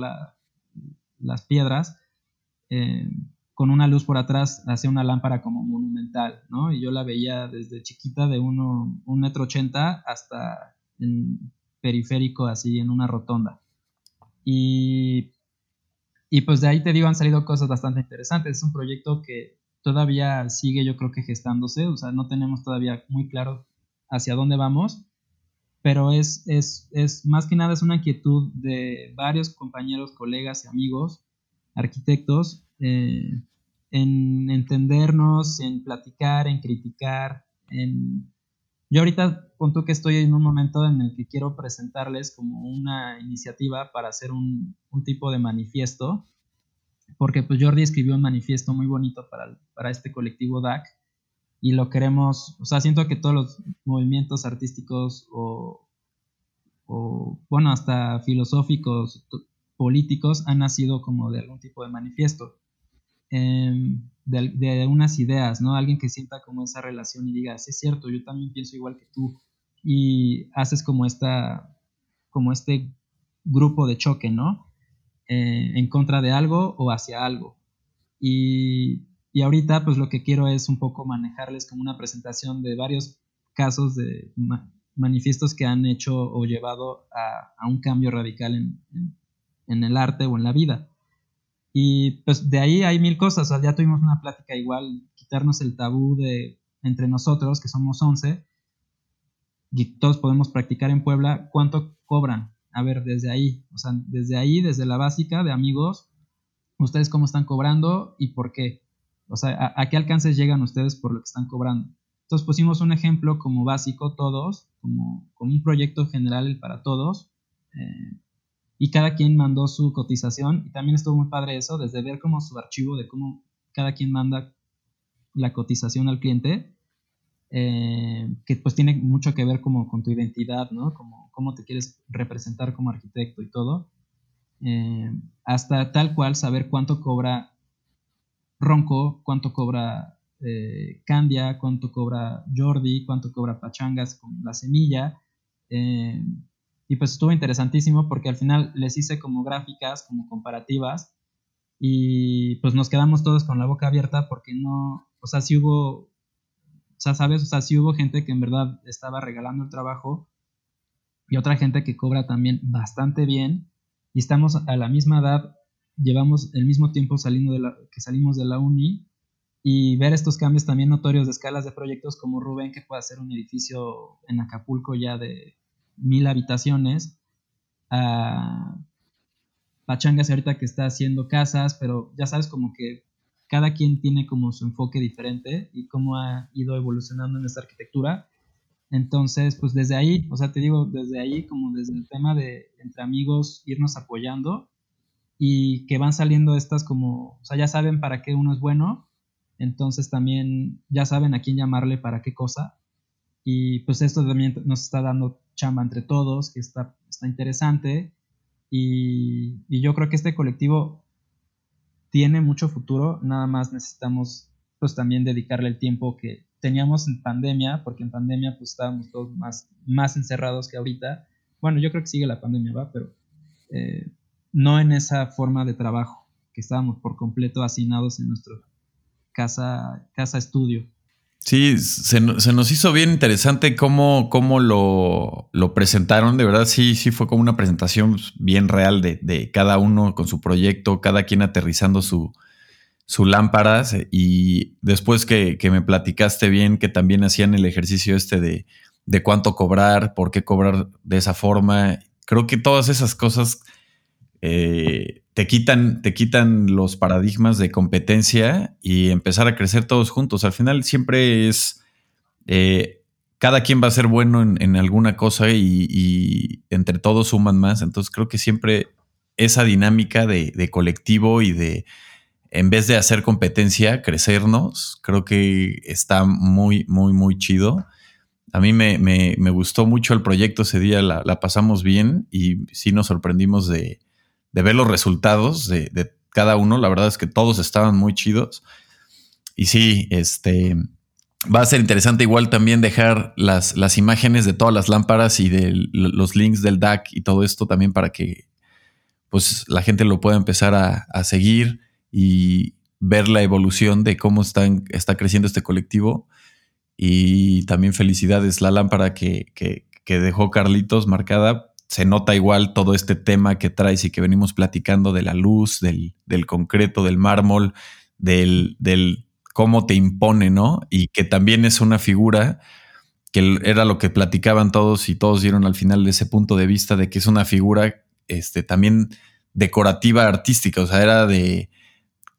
las 1.16 1.46
piedras, 1.46 1.96
con 3.58 3.70
una 3.70 3.88
luz 3.88 4.04
por 4.04 4.16
atrás 4.18 4.62
hacía 4.68 4.88
una 4.88 5.02
lámpara 5.02 5.42
como 5.42 5.64
monumental, 5.64 6.42
¿no? 6.48 6.70
Y 6.70 6.80
yo 6.80 6.92
la 6.92 7.02
veía 7.02 7.48
desde 7.48 7.82
chiquita 7.82 8.28
de 8.28 8.38
uno, 8.38 9.02
un 9.04 9.18
metro 9.18 9.42
ochenta 9.42 10.00
hasta 10.06 10.76
en 11.00 11.52
periférico, 11.80 12.46
así 12.46 12.78
en 12.78 12.88
una 12.88 13.08
rotonda. 13.08 13.60
Y, 14.44 15.32
y 16.30 16.42
pues 16.42 16.60
de 16.60 16.68
ahí 16.68 16.84
te 16.84 16.92
digo, 16.92 17.08
han 17.08 17.16
salido 17.16 17.44
cosas 17.44 17.66
bastante 17.66 17.98
interesantes. 17.98 18.58
Es 18.58 18.62
un 18.62 18.72
proyecto 18.72 19.22
que 19.22 19.58
todavía 19.82 20.48
sigue, 20.50 20.84
yo 20.84 20.96
creo 20.96 21.10
que 21.10 21.24
gestándose, 21.24 21.88
o 21.88 21.96
sea, 21.96 22.12
no 22.12 22.28
tenemos 22.28 22.62
todavía 22.62 23.02
muy 23.08 23.28
claro 23.28 23.66
hacia 24.08 24.36
dónde 24.36 24.56
vamos, 24.56 25.04
pero 25.82 26.12
es, 26.12 26.46
es, 26.46 26.88
es 26.92 27.26
más 27.26 27.48
que 27.48 27.56
nada 27.56 27.72
es 27.72 27.82
una 27.82 27.96
inquietud 27.96 28.52
de 28.54 29.12
varios 29.16 29.50
compañeros, 29.50 30.12
colegas 30.12 30.64
y 30.64 30.68
amigos, 30.68 31.24
arquitectos, 31.78 32.66
eh, 32.80 33.40
en 33.90 34.50
entendernos, 34.50 35.60
en 35.60 35.82
platicar, 35.82 36.46
en 36.46 36.60
criticar, 36.60 37.44
en... 37.70 38.32
Yo 38.90 39.00
ahorita 39.00 39.48
punto 39.58 39.84
que 39.84 39.92
estoy 39.92 40.16
en 40.16 40.32
un 40.32 40.42
momento 40.42 40.86
en 40.86 41.00
el 41.02 41.14
que 41.14 41.26
quiero 41.26 41.56
presentarles 41.56 42.34
como 42.34 42.62
una 42.62 43.20
iniciativa 43.20 43.90
para 43.92 44.08
hacer 44.08 44.30
un, 44.32 44.76
un 44.90 45.04
tipo 45.04 45.30
de 45.30 45.38
manifiesto, 45.38 46.24
porque 47.18 47.42
pues 47.42 47.62
Jordi 47.62 47.82
escribió 47.82 48.14
un 48.14 48.22
manifiesto 48.22 48.72
muy 48.72 48.86
bonito 48.86 49.28
para, 49.28 49.58
para 49.74 49.90
este 49.90 50.12
colectivo 50.12 50.60
DAC 50.60 50.86
y 51.60 51.72
lo 51.72 51.90
queremos, 51.90 52.56
o 52.60 52.64
sea, 52.64 52.80
siento 52.80 53.08
que 53.08 53.16
todos 53.16 53.34
los 53.34 53.62
movimientos 53.84 54.46
artísticos 54.46 55.26
o, 55.32 55.88
o 56.86 57.38
bueno, 57.50 57.72
hasta 57.72 58.20
filosóficos, 58.20 59.26
políticos 59.78 60.42
han 60.46 60.58
nacido 60.58 61.00
como 61.00 61.30
de 61.30 61.38
algún 61.38 61.60
tipo 61.60 61.82
de 61.84 61.90
manifiesto. 61.90 62.58
Em, 63.30 64.10
de, 64.26 64.86
unas 64.86 65.18
ideas, 65.18 65.62
¿no? 65.62 65.74
Alguien 65.74 65.98
que 65.98 66.10
sienta 66.10 66.42
como 66.44 66.64
esa 66.64 66.82
relación 66.82 67.28
y 67.28 67.32
diga, 67.32 67.56
sí 67.56 67.70
es 67.70 67.78
cierto, 67.78 68.10
yo 68.10 68.22
también 68.24 68.52
pienso 68.52 68.76
igual 68.76 68.98
que 68.98 69.06
tú. 69.06 69.40
Y 69.82 70.50
haces 70.52 70.82
como 70.82 71.06
esta, 71.06 71.74
como 72.28 72.52
este 72.52 72.92
grupo 73.44 73.86
de 73.86 73.96
choque, 73.96 74.30
¿no? 74.30 74.66
Eh, 75.28 75.72
en 75.76 75.88
contra 75.88 76.20
de 76.20 76.32
algo 76.32 76.74
o 76.76 76.90
hacia 76.90 77.24
algo. 77.24 77.56
Y, 78.20 79.06
y, 79.32 79.42
ahorita 79.42 79.84
pues 79.84 79.96
lo 79.96 80.08
que 80.08 80.24
quiero 80.24 80.48
es 80.48 80.68
un 80.68 80.78
poco 80.78 81.04
manejarles 81.04 81.68
como 81.68 81.82
una 81.82 81.96
presentación 81.96 82.62
de 82.62 82.74
varios 82.74 83.20
casos 83.54 83.94
de 83.94 84.32
manifiestos 84.96 85.54
que 85.54 85.64
han 85.64 85.86
hecho 85.86 86.14
o 86.16 86.44
llevado 86.44 87.06
a, 87.12 87.68
un 87.68 87.80
cambio 87.80 88.10
radical 88.10 88.54
en, 88.56 88.84
en 88.92 89.16
el 89.68 89.96
arte 89.96 90.26
o 90.26 90.36
en 90.36 90.44
la 90.44 90.52
vida. 90.52 90.88
Y 91.72 92.22
pues 92.22 92.50
de 92.50 92.58
ahí 92.58 92.82
hay 92.82 92.98
mil 92.98 93.16
cosas, 93.16 93.50
ya 93.62 93.74
tuvimos 93.74 94.02
una 94.02 94.20
plática 94.20 94.56
igual, 94.56 95.02
quitarnos 95.14 95.60
el 95.60 95.76
tabú 95.76 96.16
de 96.16 96.58
entre 96.82 97.08
nosotros, 97.08 97.60
que 97.60 97.68
somos 97.68 98.00
11, 98.02 98.44
y 99.72 99.98
todos 99.98 100.18
podemos 100.18 100.48
practicar 100.48 100.90
en 100.90 101.04
Puebla, 101.04 101.50
¿cuánto 101.52 101.94
cobran? 102.06 102.52
A 102.72 102.82
ver, 102.82 103.04
desde 103.04 103.30
ahí, 103.30 103.64
o 103.72 103.78
sea, 103.78 103.92
desde 104.06 104.36
ahí, 104.36 104.60
desde 104.60 104.86
la 104.86 104.96
básica 104.96 105.44
de 105.44 105.52
amigos, 105.52 106.08
ustedes 106.78 107.08
cómo 107.08 107.24
están 107.24 107.44
cobrando 107.44 108.14
y 108.18 108.28
por 108.28 108.52
qué. 108.52 108.82
O 109.28 109.36
sea, 109.36 109.74
¿a, 109.76 109.88
qué 109.90 109.96
alcances 109.96 110.36
llegan 110.36 110.62
ustedes 110.62 110.96
por 110.96 111.12
lo 111.12 111.20
que 111.20 111.24
están 111.24 111.48
cobrando? 111.48 111.90
Entonces 112.22 112.46
pusimos 112.46 112.80
un 112.80 112.92
ejemplo 112.92 113.38
como 113.38 113.64
básico 113.64 114.14
todos, 114.14 114.68
como, 114.80 115.28
como 115.34 115.52
un 115.52 115.62
proyecto 115.62 116.06
general 116.06 116.58
para 116.60 116.82
todos, 116.82 117.30
eh, 117.74 118.20
y 118.78 118.90
cada 118.90 119.16
quien 119.16 119.36
mandó 119.36 119.66
su 119.66 119.92
cotización 119.92 120.62
y 120.66 120.70
también 120.70 120.94
estuvo 120.94 121.16
muy 121.16 121.28
padre 121.28 121.56
eso, 121.56 121.78
desde 121.78 122.00
ver 122.02 122.20
como 122.20 122.40
su 122.40 122.56
archivo 122.56 122.96
de 122.96 123.08
cómo 123.08 123.42
cada 123.72 123.92
quien 123.92 124.12
manda 124.12 124.54
la 125.34 125.52
cotización 125.52 126.08
al 126.08 126.20
cliente, 126.20 126.74
eh, 127.50 128.28
que 128.46 128.56
pues 128.56 128.74
tiene 128.74 128.94
mucho 128.96 129.34
que 129.34 129.44
ver 129.44 129.60
como 129.60 129.88
con 129.88 130.02
tu 130.02 130.10
identidad, 130.10 130.70
¿no? 130.70 130.94
Como 130.94 131.30
cómo 131.32 131.54
te 131.54 131.64
quieres 131.64 132.00
representar 132.08 132.72
como 132.72 132.90
arquitecto 132.90 133.42
y 133.42 133.50
todo, 133.50 133.90
eh, 134.60 135.12
hasta 135.44 135.92
tal 135.92 136.14
cual 136.14 136.36
saber 136.36 136.68
cuánto 136.68 137.00
cobra 137.00 137.52
Ronco, 138.60 139.22
cuánto 139.24 139.52
cobra 139.52 140.18
eh, 140.40 141.02
Candia, 141.04 141.58
cuánto 141.58 141.90
cobra 141.90 142.44
Jordi, 142.54 143.04
cuánto 143.06 143.32
cobra 143.32 143.60
Pachangas 143.60 144.16
con 144.16 144.40
la 144.44 144.54
semilla, 144.54 145.20
y 146.88 146.96
pues 146.96 147.12
estuvo 147.12 147.30
interesantísimo 147.32 148.08
porque 148.08 148.30
al 148.30 148.36
final 148.36 148.72
les 148.74 148.96
hice 148.96 149.18
como 149.18 149.44
gráficas, 149.44 150.06
como 150.08 150.26
comparativas, 150.26 151.14
y 151.78 152.56
pues 152.56 152.74
nos 152.74 152.88
quedamos 152.88 153.22
todos 153.22 153.44
con 153.44 153.58
la 153.58 153.66
boca 153.66 153.86
abierta 153.86 154.28
porque 154.28 154.52
no, 154.54 155.08
o 155.20 155.26
sea, 155.26 155.42
sí 155.42 155.58
hubo, 155.58 156.00
o 156.00 156.10
sea, 156.96 157.14
sabes, 157.14 157.42
o 157.42 157.46
sea, 157.46 157.60
sí 157.60 157.78
hubo 157.78 157.92
gente 157.92 158.24
que 158.24 158.32
en 158.32 158.40
verdad 158.40 158.80
estaba 158.84 159.20
regalando 159.20 159.64
el 159.64 159.70
trabajo 159.70 160.28
y 161.28 161.36
otra 161.36 161.56
gente 161.56 161.84
que 161.84 161.96
cobra 161.96 162.26
también 162.26 162.60
bastante 162.62 163.26
bien 163.26 163.70
y 164.14 164.20
estamos 164.20 164.56
a 164.56 164.76
la 164.76 164.88
misma 164.88 165.20
edad, 165.20 165.54
llevamos 165.96 166.52
el 166.54 166.64
mismo 166.64 166.90
tiempo 166.90 167.18
saliendo 167.18 167.52
de 167.52 167.60
la, 167.60 167.76
que 167.92 168.00
salimos 168.00 168.36
de 168.36 168.46
la 168.46 168.58
uni 168.58 169.06
y 169.62 169.96
ver 169.98 170.14
estos 170.14 170.38
cambios 170.38 170.64
también 170.64 170.88
notorios 170.88 171.26
de 171.26 171.32
escalas 171.32 171.64
de 171.64 171.72
proyectos 171.72 172.16
como 172.16 172.40
Rubén 172.40 172.72
que 172.72 172.80
puede 172.80 173.00
hacer 173.00 173.18
un 173.18 173.30
edificio 173.30 174.20
en 174.26 174.40
Acapulco 174.40 174.94
ya 174.94 175.18
de 175.18 175.58
mil 176.00 176.26
habitaciones, 176.26 177.18
a 177.90 178.76
Pachangas 179.86 180.28
ahorita 180.28 180.58
que 180.58 180.64
está 180.64 180.86
haciendo 180.86 181.28
casas, 181.28 181.74
pero 181.74 182.12
ya 182.16 182.26
sabes 182.26 182.46
como 182.46 182.72
que 182.72 183.04
cada 183.48 183.72
quien 183.72 184.00
tiene 184.00 184.26
como 184.26 184.52
su 184.52 184.66
enfoque 184.66 185.00
diferente 185.00 185.70
y 185.72 185.88
cómo 185.88 186.16
ha 186.16 186.50
ido 186.52 186.76
evolucionando 186.76 187.38
en 187.38 187.46
esta 187.46 187.62
arquitectura. 187.62 188.28
Entonces, 188.90 189.56
pues 189.56 189.74
desde 189.74 189.96
ahí, 189.96 190.26
o 190.30 190.36
sea, 190.36 190.52
te 190.52 190.60
digo, 190.60 190.86
desde 190.86 191.20
ahí, 191.20 191.46
como 191.46 191.72
desde 191.72 191.94
el 191.94 192.08
tema 192.08 192.34
de 192.34 192.66
entre 192.78 193.02
amigos 193.02 193.62
irnos 193.66 193.96
apoyando 193.96 194.68
y 195.38 195.86
que 195.86 195.98
van 195.98 196.12
saliendo 196.12 196.56
estas 196.56 196.84
como, 196.84 197.38
o 197.40 197.44
sea, 197.44 197.56
ya 197.56 197.68
saben 197.68 198.00
para 198.00 198.22
qué 198.22 198.34
uno 198.34 198.52
es 198.52 198.60
bueno, 198.60 199.08
entonces 199.58 200.10
también 200.10 200.82
ya 200.88 201.04
saben 201.04 201.34
a 201.34 201.40
quién 201.40 201.56
llamarle 201.56 201.98
para 201.98 202.22
qué 202.22 202.34
cosa. 202.34 202.76
Y 203.44 203.80
pues 203.80 204.02
esto 204.02 204.26
también 204.26 204.54
nos 204.64 204.82
está 204.82 205.00
dando 205.00 205.40
chamba 205.58 205.82
entre 205.82 206.00
todos, 206.00 206.50
que 206.50 206.60
está, 206.60 206.94
está 207.10 207.26
interesante. 207.26 208.14
Y, 208.70 209.58
yo 209.68 209.94
creo 209.94 210.08
que 210.08 210.16
este 210.16 210.34
colectivo 210.34 211.04
tiene 212.10 212.40
mucho 212.40 212.68
futuro, 212.68 213.20
nada 213.22 213.46
más 213.46 213.72
necesitamos 213.72 214.48
pues 214.78 214.94
también 214.94 215.24
dedicarle 215.24 215.68
el 215.68 215.78
tiempo 215.78 216.16
que 216.16 216.46
teníamos 216.60 217.08
en 217.08 217.20
pandemia, 217.20 217.82
porque 217.84 218.04
en 218.04 218.10
pandemia 218.10 218.56
pues 218.56 218.70
estábamos 218.70 219.10
todos 219.10 219.36
más, 219.36 219.68
más 219.84 220.16
encerrados 220.16 220.68
que 220.68 220.76
ahorita. 220.76 221.26
Bueno, 221.60 221.80
yo 221.80 221.90
creo 221.90 222.02
que 222.02 222.08
sigue 222.08 222.26
la 222.26 222.40
pandemia, 222.40 222.72
¿va? 222.72 222.92
Pero, 222.92 223.12
eh, 223.70 224.10
no 224.52 224.80
en 224.80 224.92
esa 224.92 225.26
forma 225.26 225.64
de 225.64 225.74
trabajo, 225.74 226.26
que 226.52 226.60
estábamos 226.60 226.98
por 227.00 227.16
completo 227.16 227.62
hacinados 227.62 228.20
en 228.20 228.28
nuestra 228.28 228.54
casa, 229.32 230.08
casa 230.14 230.38
estudio. 230.38 230.86
Sí, 231.40 231.78
se, 231.78 232.20
nos 232.20 232.70
hizo 232.70 232.92
bien 232.92 233.10
interesante 233.10 233.74
cómo, 233.74 234.28
cómo 234.30 234.60
lo, 234.60 235.72
presentaron. 235.74 236.36
De 236.36 236.44
verdad, 236.44 236.66
sí, 236.66 236.94
sí 236.94 237.10
fue 237.10 237.26
como 237.26 237.40
una 237.40 237.56
presentación 237.56 238.18
bien 238.36 238.68
real 238.68 239.00
de, 239.00 239.50
cada 239.52 239.78
uno 239.78 240.14
con 240.14 240.28
su 240.28 240.40
proyecto, 240.40 241.00
cada 241.00 241.22
quien 241.22 241.40
aterrizando 241.40 242.02
su, 242.02 242.32
su 243.06 243.24
lámpara. 243.24 243.82
Y 244.10 244.76
después 244.82 245.24
que, 245.24 245.58
me 245.70 245.80
platicaste 245.80 246.50
bien 246.50 246.76
que 246.76 246.88
también 246.88 247.24
hacían 247.24 247.54
el 247.54 247.64
ejercicio 247.64 248.14
este 248.14 248.40
de, 248.40 248.66
de 249.06 249.22
cuánto 249.22 249.54
cobrar, 249.54 250.12
por 250.14 250.30
qué 250.30 250.44
cobrar 250.44 250.88
de 251.02 251.16
esa 251.16 251.32
forma. 251.32 251.98
Creo 252.26 252.46
que 252.46 252.58
todas 252.58 252.90
esas 252.90 253.14
cosas 253.14 253.60
eh, 254.42 255.22
te, 255.38 255.46
quitan, 255.46 256.02
te 256.02 256.14
quitan 256.14 256.74
los 256.74 256.96
paradigmas 256.96 257.58
de 257.58 257.70
competencia 257.70 258.76
y 258.82 259.10
empezar 259.10 259.46
a 259.46 259.54
crecer 259.54 259.84
todos 259.84 260.10
juntos. 260.10 260.42
Al 260.42 260.50
final 260.50 260.82
siempre 260.82 261.46
es, 261.46 261.80
eh, 262.48 263.04
cada 263.38 263.62
quien 263.62 263.80
va 263.80 263.86
a 263.86 263.92
ser 263.92 264.08
bueno 264.08 264.42
en, 264.42 264.74
alguna 264.74 265.16
cosa 265.16 265.48
y, 265.50 266.64
entre 266.70 266.98
todos 266.98 267.28
suman 267.28 267.56
más. 267.56 267.82
Entonces 267.82 268.10
creo 268.10 268.26
que 268.26 268.36
siempre 268.36 268.88
esa 269.36 269.62
dinámica 269.62 270.26
de, 270.26 270.70
colectivo 270.72 271.40
y 271.40 271.52
de, 271.52 271.84
en 272.50 272.68
vez 272.68 272.88
de 272.88 272.96
hacer 272.96 273.22
competencia, 273.22 274.02
crecernos, 274.02 274.98
creo 275.04 275.24
que 275.24 275.82
está 275.84 276.24
muy, 276.24 276.84
muy, 276.88 277.12
muy 277.12 277.38
chido. 277.38 277.86
A 278.52 278.58
mí 278.58 278.72
me, 278.72 279.36
gustó 279.52 279.86
mucho 279.86 280.14
el 280.14 280.22
proyecto 280.22 280.62
ese 280.62 280.80
día, 280.80 281.00
la, 281.00 281.22
la, 281.24 281.38
pasamos 281.38 281.84
bien 281.84 282.26
y 282.32 282.66
sí 282.72 282.90
nos 282.90 283.06
sorprendimos 283.06 283.68
de, 283.68 284.00
de 284.52 284.62
ver 284.62 284.74
los 284.74 284.88
resultados 284.88 285.68
de, 285.68 286.12
cada 286.30 286.56
uno. 286.56 286.78
La 286.78 286.88
verdad 286.88 287.08
es 287.08 287.18
que 287.18 287.26
todos 287.26 287.58
estaban 287.58 287.96
muy 287.96 288.14
chidos. 288.14 288.62
Y 289.56 289.66
sí, 289.66 290.06
este 290.10 290.76
va 291.52 291.60
a 291.60 291.66
ser 291.66 291.80
interesante 291.80 292.24
igual 292.24 292.50
también 292.50 292.80
dejar 292.80 293.32
las, 293.36 293.74
imágenes 293.98 294.44
de 294.44 294.52
todas 294.52 294.74
las 294.74 294.88
lámparas 294.88 295.40
y 295.40 295.48
de 295.48 295.72
los 295.92 296.36
links 296.36 296.62
del 296.62 296.78
DAC 296.78 297.08
y 297.12 297.22
todo 297.22 297.42
esto 297.42 297.66
también 297.66 297.92
para 297.92 298.10
que 298.10 298.48
pues 299.30 299.64
la 299.68 299.82
gente 299.82 300.04
lo 300.04 300.20
pueda 300.20 300.36
empezar 300.36 300.74
a, 300.74 301.24
seguir 301.24 301.80
y 302.10 302.74
ver 303.00 303.28
la 303.28 303.42
evolución 303.42 304.04
de 304.04 304.16
cómo 304.16 304.42
están, 304.42 304.84
está 304.90 305.16
creciendo 305.16 305.46
este 305.46 305.62
colectivo. 305.62 306.28
Y 306.96 307.64
también 307.66 307.94
felicidades 307.94 308.60
la 308.60 308.70
lámpara 308.70 309.14
que 309.14 309.52
dejó 310.06 310.50
Carlitos 310.50 311.06
marcada 311.06 311.68
se 311.88 312.04
nota 312.04 312.34
igual 312.34 312.74
todo 312.74 312.94
este 312.94 313.14
tema 313.14 313.58
que 313.58 313.70
traes 313.70 314.04
y 314.04 314.10
que 314.10 314.20
venimos 314.20 314.52
platicando 314.52 315.12
de 315.12 315.22
la 315.22 315.34
luz, 315.34 315.80
del, 315.80 316.14
concreto, 316.46 317.02
del 317.02 317.16
mármol, 317.16 317.72
del, 318.18 318.76
del, 318.78 319.26
cómo 319.54 319.86
te 319.86 319.94
impone, 319.94 320.50
¿no? 320.50 320.80
Y 320.90 321.08
que 321.08 321.24
también 321.24 321.64
es 321.64 321.80
una 321.80 321.98
figura 321.98 322.60
que 323.32 323.58
era 323.64 323.86
lo 323.86 323.98
que 323.98 324.10
platicaban 324.10 324.70
todos 324.70 325.08
y 325.08 325.14
todos 325.14 325.40
dieron 325.40 325.64
al 325.64 325.74
final 325.74 326.04
de 326.04 326.10
ese 326.10 326.26
punto 326.26 326.56
de 326.56 326.66
vista 326.66 326.94
de 326.96 327.08
que 327.08 327.18
es 327.18 327.26
una 327.26 327.44
figura 327.44 328.04
este, 328.28 328.62
también 328.62 329.08
decorativa 329.54 330.28
artística, 330.28 330.82
o 330.82 330.86
sea, 330.86 331.02
era 331.02 331.26
de 331.26 331.70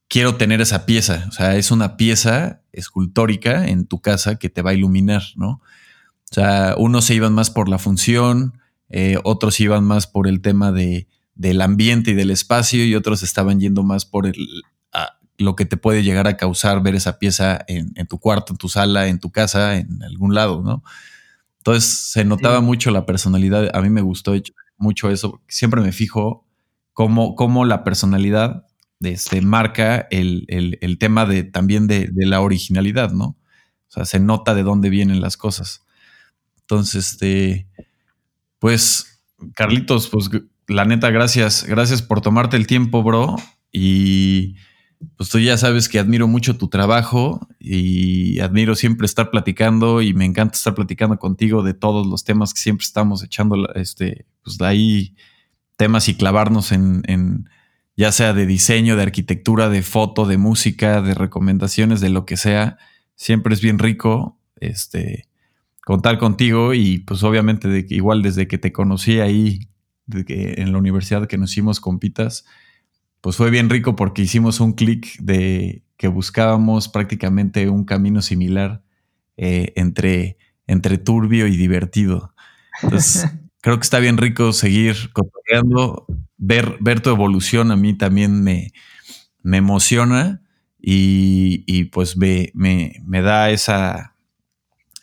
quiero 0.08 0.36
tener 0.36 0.62
esa 0.62 0.86
pieza, 0.86 1.26
o 1.28 1.32
sea, 1.32 1.56
es 1.56 1.72
una 1.72 1.98
pieza 1.98 2.62
escultórica 2.72 3.68
en 3.68 3.88
tu 3.88 4.00
casa 4.00 4.38
que 4.38 4.50
te 4.50 4.62
va 4.62 4.72
a 4.72 4.76
iluminar, 4.76 5.24
¿no? 5.36 5.50
O 6.32 6.34
sea, 6.34 6.76
unos 6.78 7.06
se 7.06 7.16
iban 7.16 7.34
más 7.34 7.50
por 7.50 7.68
la 7.68 7.80
función, 7.80 8.59
eh, 8.90 9.18
otros 9.24 9.60
iban 9.60 9.84
más 9.84 10.08
por 10.08 10.28
el 10.28 10.42
tema 10.42 10.72
de, 10.72 11.08
del 11.36 11.62
ambiente 11.62 12.12
y 12.12 12.14
del 12.16 12.32
espacio 12.32 12.86
y 12.86 12.96
otros 12.96 13.24
estaban 13.24 13.60
yendo 13.60 13.84
más 13.84 14.06
por 14.06 14.28
el, 14.28 14.36
lo 15.40 15.56
que 15.56 15.66
te 15.66 15.78
puede 15.78 16.04
llegar 16.04 16.28
a 16.28 16.38
causar 16.38 16.84
ver 16.84 16.96
esa 16.96 17.18
pieza 17.18 17.64
en, 17.68 17.94
tu 18.08 18.20
cuarto, 18.20 18.54
en 18.54 18.58
tu 18.58 18.68
sala, 18.68 19.08
en 19.08 19.20
tu 19.20 19.32
casa, 19.32 19.78
en 19.78 20.04
algún 20.04 20.36
lado, 20.36 20.62
¿no? 20.62 20.84
Entonces 21.60 21.90
se 21.90 22.26
notaba 22.26 22.60
mucho 22.60 22.92
la 22.92 23.06
personalidad, 23.06 23.74
a 23.74 23.82
mí 23.82 23.90
me 23.90 24.02
gustó 24.02 24.34
mucho 24.78 25.10
eso, 25.10 25.42
siempre 25.48 25.82
me 25.82 25.94
fijo 25.94 26.46
cómo, 26.92 27.36
cómo 27.36 27.64
la 27.64 27.86
personalidad 27.86 28.66
este, 29.00 29.42
marca 29.42 30.08
el, 30.12 30.46
el, 30.50 30.98
tema 30.98 31.26
de, 31.26 31.44
también 31.44 31.88
de, 31.88 32.10
de, 32.12 32.26
la 32.26 32.42
originalidad, 32.42 33.12
¿no? 33.12 33.38
O 33.88 33.92
sea, 33.92 34.04
se 34.04 34.20
nota 34.20 34.54
de 34.56 34.64
dónde 34.64 34.90
vienen 34.90 35.22
las 35.22 35.38
cosas. 35.38 35.86
Entonces, 36.60 37.14
este, 37.14 37.69
pues, 38.60 39.22
Carlitos, 39.56 40.10
pues 40.10 40.30
la 40.68 40.86
neta, 40.86 41.10
gracias. 41.10 41.66
Gracias 41.66 42.02
por 42.02 42.22
tomarte 42.22 42.58
el 42.58 42.68
tiempo, 42.68 43.04
bro. 43.04 43.36
Y 43.72 44.56
pues 45.16 45.30
tú 45.30 45.40
ya 45.40 45.58
sabes 45.58 45.88
que 45.88 46.00
admiro 46.00 46.28
mucho 46.28 46.58
tu 46.58 46.68
trabajo 46.68 47.48
y 47.58 48.40
admiro 48.40 48.76
siempre 48.76 49.06
estar 49.06 49.32
platicando 49.32 50.02
y 50.02 50.14
me 50.14 50.26
encanta 50.26 50.58
estar 50.58 50.76
platicando 50.76 51.18
contigo 51.18 51.64
de 51.64 51.74
todos 51.74 52.06
los 52.06 52.26
temas 52.26 52.54
que 52.54 52.62
siempre 52.62 52.84
estamos 52.84 53.24
echando, 53.24 53.74
este, 53.76 54.26
pues 54.44 54.58
de 54.58 54.66
ahí 54.66 55.16
temas 55.78 56.10
y 56.10 56.16
clavarnos 56.16 56.74
en, 56.74 57.04
en 57.08 57.50
ya 57.96 58.12
sea 58.12 58.34
de 58.34 58.46
diseño, 58.46 58.98
de 58.98 59.04
arquitectura, 59.04 59.70
de 59.70 59.84
foto, 59.84 60.26
de 60.26 60.38
música, 60.38 61.02
de 61.02 61.14
recomendaciones, 61.14 62.02
de 62.02 62.10
lo 62.10 62.26
que 62.26 62.36
sea. 62.36 62.78
Siempre 63.16 63.54
es 63.54 63.62
bien 63.62 63.80
rico, 63.80 64.38
este, 64.60 65.29
contar 65.90 66.20
contigo 66.20 66.76
y 66.76 67.00
pues 67.00 67.24
obviamente 67.24 67.68
de 67.68 67.88
que 67.88 67.96
igual 67.96 68.22
desde 68.22 68.48
que 68.48 68.60
te 68.60 68.72
conocí 68.72 69.22
ahí 69.22 69.72
de 70.06 70.24
que 70.24 70.62
en 70.62 70.72
la 70.72 70.78
universidad 70.78 71.26
que 71.26 71.40
nos 71.40 71.50
hicimos 71.50 71.80
compitas, 71.80 72.46
pues 73.22 73.38
fue 73.38 73.50
bien 73.50 73.72
rico 73.72 73.96
porque 73.96 74.22
hicimos 74.22 74.60
un 74.60 74.74
clic 74.74 75.18
de 75.18 75.84
que 75.98 76.08
buscábamos 76.08 76.90
prácticamente 76.90 77.70
un 77.70 77.86
camino 77.86 78.22
similar 78.22 78.84
eh, 79.36 79.74
entre, 79.76 80.38
entre 80.68 81.00
turbio 81.00 81.48
y 81.48 81.58
divertido. 81.58 82.36
Entonces, 82.84 83.26
creo 83.62 83.80
que 83.80 83.84
está 83.84 83.98
bien 83.98 84.18
rico 84.18 84.54
seguir 84.54 85.12
cotorreando, 85.12 86.06
ver, 86.38 86.78
ver 86.82 87.00
tu 87.00 87.10
evolución 87.10 87.72
a 87.72 87.76
mí 87.76 87.98
también 87.98 88.44
me, 88.44 88.74
me 89.42 89.58
emociona 89.58 90.44
y, 90.80 91.64
y 91.66 91.86
pues 91.86 92.16
me, 92.16 92.52
me, 92.54 93.02
me 93.08 93.24
da 93.24 93.50
esa, 93.50 94.09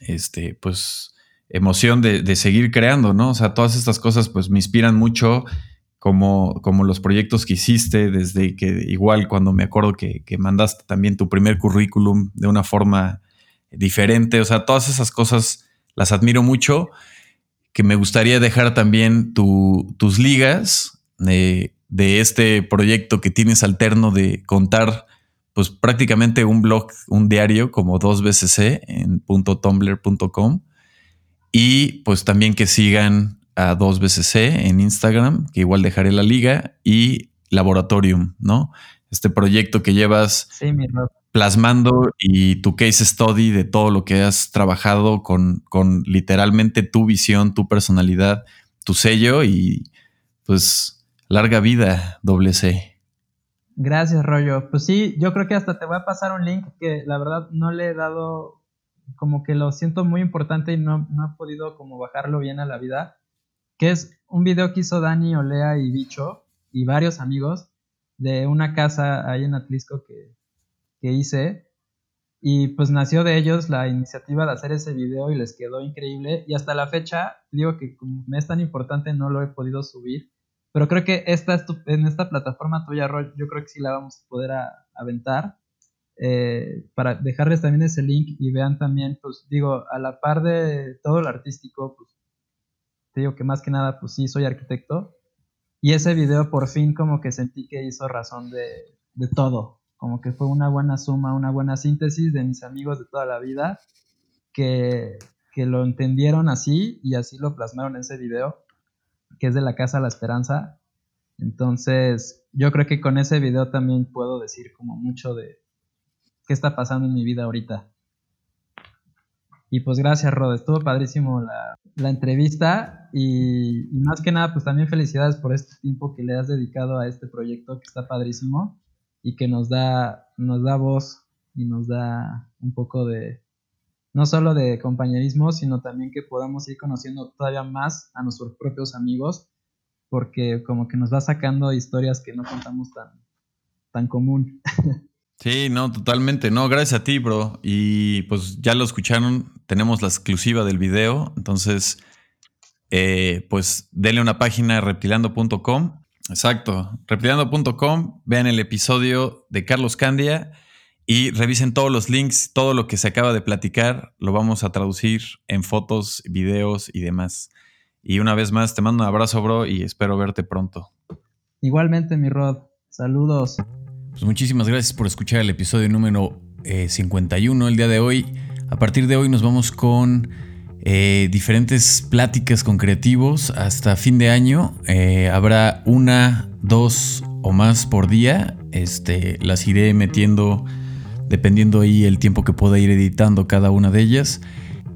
este, 0.01 0.55
pues, 0.55 1.15
emoción 1.49 2.03
de, 2.03 2.37
seguir 2.37 2.71
creando, 2.71 3.15
¿no? 3.15 3.31
O 3.31 3.35
sea, 3.35 3.55
todas 3.55 3.77
estas 3.77 3.99
cosas, 3.99 4.29
pues, 4.29 4.51
me 4.51 4.59
inspiran 4.59 4.97
mucho, 4.97 5.45
como, 5.99 6.61
como 6.63 6.85
los 6.85 7.01
proyectos 7.01 7.47
que 7.47 7.55
hiciste, 7.55 8.11
desde 8.11 8.55
que 8.57 8.85
igual 8.87 9.29
cuando 9.29 9.53
me 9.53 9.65
acuerdo 9.65 9.93
que, 9.93 10.23
mandaste 10.39 10.85
también 10.87 11.17
tu 11.17 11.29
primer 11.29 11.59
currículum 11.59 12.31
de 12.35 12.49
una 12.49 12.63
forma 12.63 13.21
diferente, 13.71 14.41
o 14.41 14.45
sea, 14.45 14.65
todas 14.65 14.89
esas 14.89 15.11
cosas 15.11 15.65
las 15.95 16.13
admiro 16.13 16.43
mucho, 16.43 16.91
que 17.73 17.83
me 17.83 17.95
gustaría 17.95 18.41
dejar 18.41 18.75
también 18.75 19.35
tus 19.35 20.19
ligas 20.19 20.99
de, 21.19 21.75
de 21.89 22.21
este 22.21 22.63
proyecto 22.63 23.21
que 23.21 23.31
tienes 23.31 23.63
alterno 23.63 24.11
de 24.11 24.43
contar 24.45 25.07
pues 25.57 25.71
prácticamente 25.71 26.45
un 26.45 26.61
blog, 26.61 26.89
un 27.09 27.31
diario 27.31 27.71
como 27.71 27.99
2BCC 27.99 28.83
en 28.89 29.23
.tumblr.com 29.23 30.61
y 31.51 32.03
pues 32.03 32.27
también 32.27 32.53
que 32.53 32.67
sigan 32.67 33.41
a 33.55 33.75
2BCC 33.75 34.67
en 34.67 34.81
Instagram, 34.81 35.47
que 35.55 35.61
igual 35.61 35.81
dejaré 35.81 36.13
la 36.13 36.23
liga, 36.23 36.77
y 36.85 37.31
Laboratorium, 37.49 38.35
¿no? 38.39 38.71
Este 39.11 39.31
proyecto 39.31 39.83
que 39.83 39.95
llevas 39.95 40.51
plasmando 41.33 42.11
y 42.19 42.57
tu 42.57 42.77
case 42.77 43.07
study 43.07 43.51
de 43.51 43.65
todo 43.65 43.91
lo 43.91 44.05
que 44.05 44.21
has 44.21 44.51
trabajado 44.51 45.23
con, 45.23 45.63
con 45.71 46.03
literalmente 46.03 46.83
tu 46.83 47.07
visión, 47.07 47.55
tu 47.55 47.67
personalidad, 47.67 48.45
tu 48.85 48.93
sello 48.93 49.43
y 49.43 49.91
pues 50.45 51.07
larga 51.31 51.61
vida, 51.61 52.21
doble 52.23 52.53
C. 52.53 52.96
Gracias, 53.79 54.25
Rollo. 54.25 54.71
Pues 54.71 54.87
sí, 54.87 55.17
yo 55.19 55.35
creo 55.35 55.47
que 55.47 55.55
hasta 55.55 55.79
te 55.79 55.85
voy 55.85 55.97
a 55.97 56.07
pasar 56.07 56.33
un 56.33 56.47
link 56.47 56.67
que 56.81 57.05
la 57.07 57.19
verdad 57.19 57.51
no 57.51 57.71
le 57.71 57.89
he 57.89 57.95
dado, 57.95 58.63
como 59.17 59.43
que 59.43 59.55
lo 59.55 59.71
siento 59.71 60.03
muy 60.03 60.23
importante 60.23 60.73
y 60.73 60.79
no, 60.79 61.07
no 61.11 61.27
he 61.27 61.37
podido 61.37 61.77
como 61.77 61.99
bajarlo 61.99 62.39
bien 62.39 62.59
a 62.59 62.65
la 62.65 62.79
vida, 62.79 63.19
que 63.77 63.91
es 63.91 64.19
un 64.29 64.45
video 64.45 64.73
que 64.73 64.81
hizo 64.81 65.03
Dani, 65.03 65.37
Olea 65.37 65.77
y 65.77 65.91
Bicho 65.91 66.47
y 66.73 66.87
varios 66.87 67.21
amigos 67.21 67.69
de 68.17 68.47
una 68.47 68.75
casa 68.75 69.31
ahí 69.31 69.45
en 69.45 69.55
Atlisco 69.55 70.05
que, 70.05 70.35
que 71.03 71.13
hice. 71.13 71.71
Y 72.41 72.69
pues 72.69 72.91
nació 72.91 73.25
de 73.25 73.37
ellos 73.37 73.69
la 73.69 73.89
iniciativa 73.89 74.47
de 74.47 74.53
hacer 74.53 74.73
ese 74.73 74.95
video 74.95 75.31
y 75.31 75.35
les 75.37 75.55
quedó 75.55 75.83
increíble. 75.83 76.45
Y 76.49 76.55
hasta 76.55 76.75
la 76.75 76.87
fecha, 76.87 77.37
digo 77.51 77.77
que 77.77 77.95
como 77.95 78.25
me 78.27 78.39
es 78.39 78.47
tan 78.47 78.61
importante, 78.61 79.13
no 79.13 79.29
lo 79.29 79.43
he 79.43 79.49
podido 79.49 79.83
subir 79.83 80.31
pero 80.77 80.89
creo 80.89 81.05
que 81.05 81.25
esta 81.27 81.65
en 81.87 82.07
esta 82.07 82.29
plataforma 82.29 82.85
tuya, 82.85 83.09
Roy, 83.09 83.33
yo 83.39 83.47
creo 83.49 83.63
que 83.63 83.71
sí 83.71 83.81
la 83.81 83.93
vamos 83.93 84.21
a 84.21 84.29
poder 84.29 84.51
aventar. 84.95 85.57
Eh, 86.19 86.91
para 86.95 87.15
dejarles 87.15 87.63
también 87.63 87.81
ese 87.81 88.03
link 88.03 88.37
y 88.39 88.53
vean 88.53 88.77
también, 88.77 89.19
pues 89.23 89.47
digo, 89.49 89.87
a 89.91 89.99
la 89.99 90.21
par 90.21 90.43
de 90.43 90.97
todo 91.03 91.23
lo 91.23 91.29
artístico, 91.31 91.97
pues 91.97 92.11
te 93.15 93.23
digo 93.23 93.35
que 93.35 93.43
más 93.43 93.63
que 93.63 93.71
nada, 93.71 93.99
pues 94.01 94.17
sí, 94.17 94.29
soy 94.29 94.45
arquitecto. 94.45 95.17
Y 95.81 95.95
ese 95.95 96.13
video 96.13 96.51
por 96.51 96.69
fin 96.69 96.93
como 96.93 97.23
que 97.23 97.33
sentí 97.33 97.69
que 97.69 97.83
hizo 97.83 98.07
razón 98.07 98.51
de, 98.51 98.69
de 99.15 99.29
todo, 99.29 99.81
como 99.97 100.21
que 100.21 100.35
fue 100.35 100.47
una 100.47 100.69
buena 100.69 100.99
suma, 100.99 101.35
una 101.35 101.51
buena 101.51 101.79
síntesis 101.79 102.35
de 102.35 102.45
mis 102.45 102.63
amigos 102.63 102.99
de 102.99 103.07
toda 103.11 103.25
la 103.25 103.39
vida 103.39 103.81
que, 104.53 105.17
que 105.55 105.65
lo 105.65 105.87
entendieron 105.87 106.51
así 106.51 107.01
y 107.03 107.15
así 107.15 107.39
lo 107.39 107.57
plasmaron 107.57 107.95
en 107.95 108.01
ese 108.01 108.19
video, 108.19 108.66
que 109.39 109.49
es 109.49 109.55
de 109.55 109.61
la 109.61 109.75
Casa 109.75 110.01
La 110.01 110.09
Esperanza. 110.09 110.81
Entonces, 111.39 112.47
yo 112.53 112.73
creo 112.73 112.87
que 112.87 113.01
con 113.01 113.19
ese 113.19 113.41
video 113.41 113.71
también 113.71 114.11
puedo 114.11 114.41
decir 114.41 114.73
como 114.77 114.97
mucho 114.97 115.35
de 115.35 115.59
qué 116.47 116.55
está 116.55 116.75
pasando 116.75 117.07
en 117.07 117.15
mi 117.15 117.25
vida 117.25 117.45
ahorita. 117.45 117.91
Y 119.71 119.81
pues 119.81 119.99
gracias, 119.99 120.33
Rod. 120.33 120.55
Estuvo 120.55 120.81
padrísimo 120.81 121.43
la, 121.43 122.09
entrevista. 122.09 123.11
Y, 123.13 123.89
más 123.93 124.21
que 124.23 124.33
nada, 124.33 124.53
pues 124.53 124.65
también 124.65 124.89
felicidades 124.89 125.37
por 125.37 125.53
este 125.53 125.75
tiempo 125.81 126.15
que 126.15 126.23
le 126.23 126.37
has 126.37 126.49
dedicado 126.49 126.99
a 126.99 127.09
este 127.09 127.27
proyecto 127.27 127.79
que 127.79 127.85
está 127.87 128.07
padrísimo 128.07 128.81
y 129.23 129.37
que 129.37 129.49
nos 129.49 129.69
da, 129.69 130.29
nos 130.37 130.63
da 130.63 130.77
voz 130.77 131.27
y 131.55 131.65
nos 131.65 131.89
da 131.89 132.49
un 132.61 132.75
poco 132.75 133.07
de, 133.07 133.43
no 134.17 134.25
solo 134.25 134.55
de 134.55 134.79
compañerismo, 134.79 135.53
sino 135.53 135.83
también 135.83 136.11
que 136.11 136.23
podamos 136.23 136.67
ir 136.71 136.79
conociendo 136.79 137.35
todavía 137.37 137.63
más 137.63 138.11
a 138.15 138.23
nuestros 138.23 138.55
propios 138.59 138.95
amigos, 138.95 139.51
porque 140.09 140.63
como 140.63 140.89
que 140.89 140.97
nos 140.97 141.13
va 141.13 141.21
sacando 141.21 141.71
historias 141.71 142.23
que 142.25 142.33
no 142.33 142.43
contamos 142.43 142.91
tan, 142.93 143.11
tan 143.93 144.09
común. 144.09 144.63
Sí, 145.39 145.69
no, 145.71 145.93
totalmente. 145.93 146.51
No, 146.51 146.67
gracias 146.71 146.99
a 146.99 147.05
ti, 147.05 147.19
bro. 147.19 147.61
Y 147.63 148.23
pues 148.23 148.59
ya 148.63 148.75
lo 148.75 148.85
escucharon, 148.85 149.53
tenemos 149.67 150.01
la 150.01 150.09
exclusiva 150.09 150.65
del 150.65 150.79
video. 150.79 151.35
Entonces, 151.37 151.99
eh, 152.91 153.47
pues 153.51 153.91
denle 153.93 154.23
una 154.23 154.39
página 154.39 154.81
reptilando.com. 154.81 156.03
Exacto, 156.31 156.99
reptilando.com. 157.07 158.23
Vean 158.25 158.47
el 158.47 158.59
episodio 158.59 159.47
de 159.51 159.67
Carlos 159.67 159.95
Candia 159.99 160.53
y 161.07 161.31
revisen 161.31 161.73
todos 161.73 161.91
los 161.91 162.11
links, 162.11 162.53
todo 162.53 162.75
lo 162.75 162.89
que 162.89 162.97
se 162.97 163.09
acaba 163.09 163.33
de 163.33 163.41
platicar. 163.41 164.13
Lo 164.19 164.33
vamos 164.33 164.65
a 164.65 164.73
traducir 164.73 165.23
en 165.47 165.63
fotos, 165.63 166.23
videos 166.29 166.91
y 166.93 167.01
demás. 167.01 167.51
Y 168.03 168.19
una 168.19 168.35
vez 168.35 168.51
más, 168.51 168.75
te 168.75 168.83
mando 168.83 169.05
un 169.05 169.09
abrazo, 169.09 169.41
bro, 169.41 169.67
y 169.67 169.83
espero 169.83 170.19
verte 170.19 170.43
pronto. 170.43 170.91
Igualmente, 171.61 172.17
mi 172.17 172.29
Rod. 172.29 172.59
Saludos. 172.89 173.57
Pues 174.11 174.25
muchísimas 174.25 174.69
gracias 174.69 174.93
por 174.93 175.07
escuchar 175.07 175.41
el 175.41 175.51
episodio 175.51 175.89
número 175.89 176.41
51 176.65 177.65
eh, 177.65 177.69
el 177.69 177.77
día 177.77 177.89
de 177.89 178.01
hoy. 178.01 178.27
A 178.69 178.79
partir 178.79 179.07
de 179.07 179.17
hoy 179.17 179.29
nos 179.29 179.43
vamos 179.43 179.71
con 179.71 180.29
eh, 180.81 181.29
diferentes 181.31 182.03
pláticas 182.03 182.65
con 182.65 182.79
creativos 182.79 183.51
hasta 183.51 183.95
fin 183.97 184.19
de 184.19 184.31
año. 184.31 184.75
Eh, 184.87 185.29
habrá 185.29 185.83
una, 185.85 186.49
dos 186.63 187.23
o 187.43 187.53
más 187.53 187.87
por 187.87 188.09
día. 188.09 188.57
Este, 188.73 189.39
las 189.41 189.69
iré 189.69 189.95
metiendo 189.95 190.65
dependiendo 191.29 191.81
ahí 191.81 192.05
el 192.05 192.19
tiempo 192.19 192.45
que 192.45 192.53
pueda 192.53 192.79
ir 192.79 192.91
editando 192.91 193.47
cada 193.47 193.71
una 193.71 193.91
de 193.91 194.01
ellas. 194.01 194.41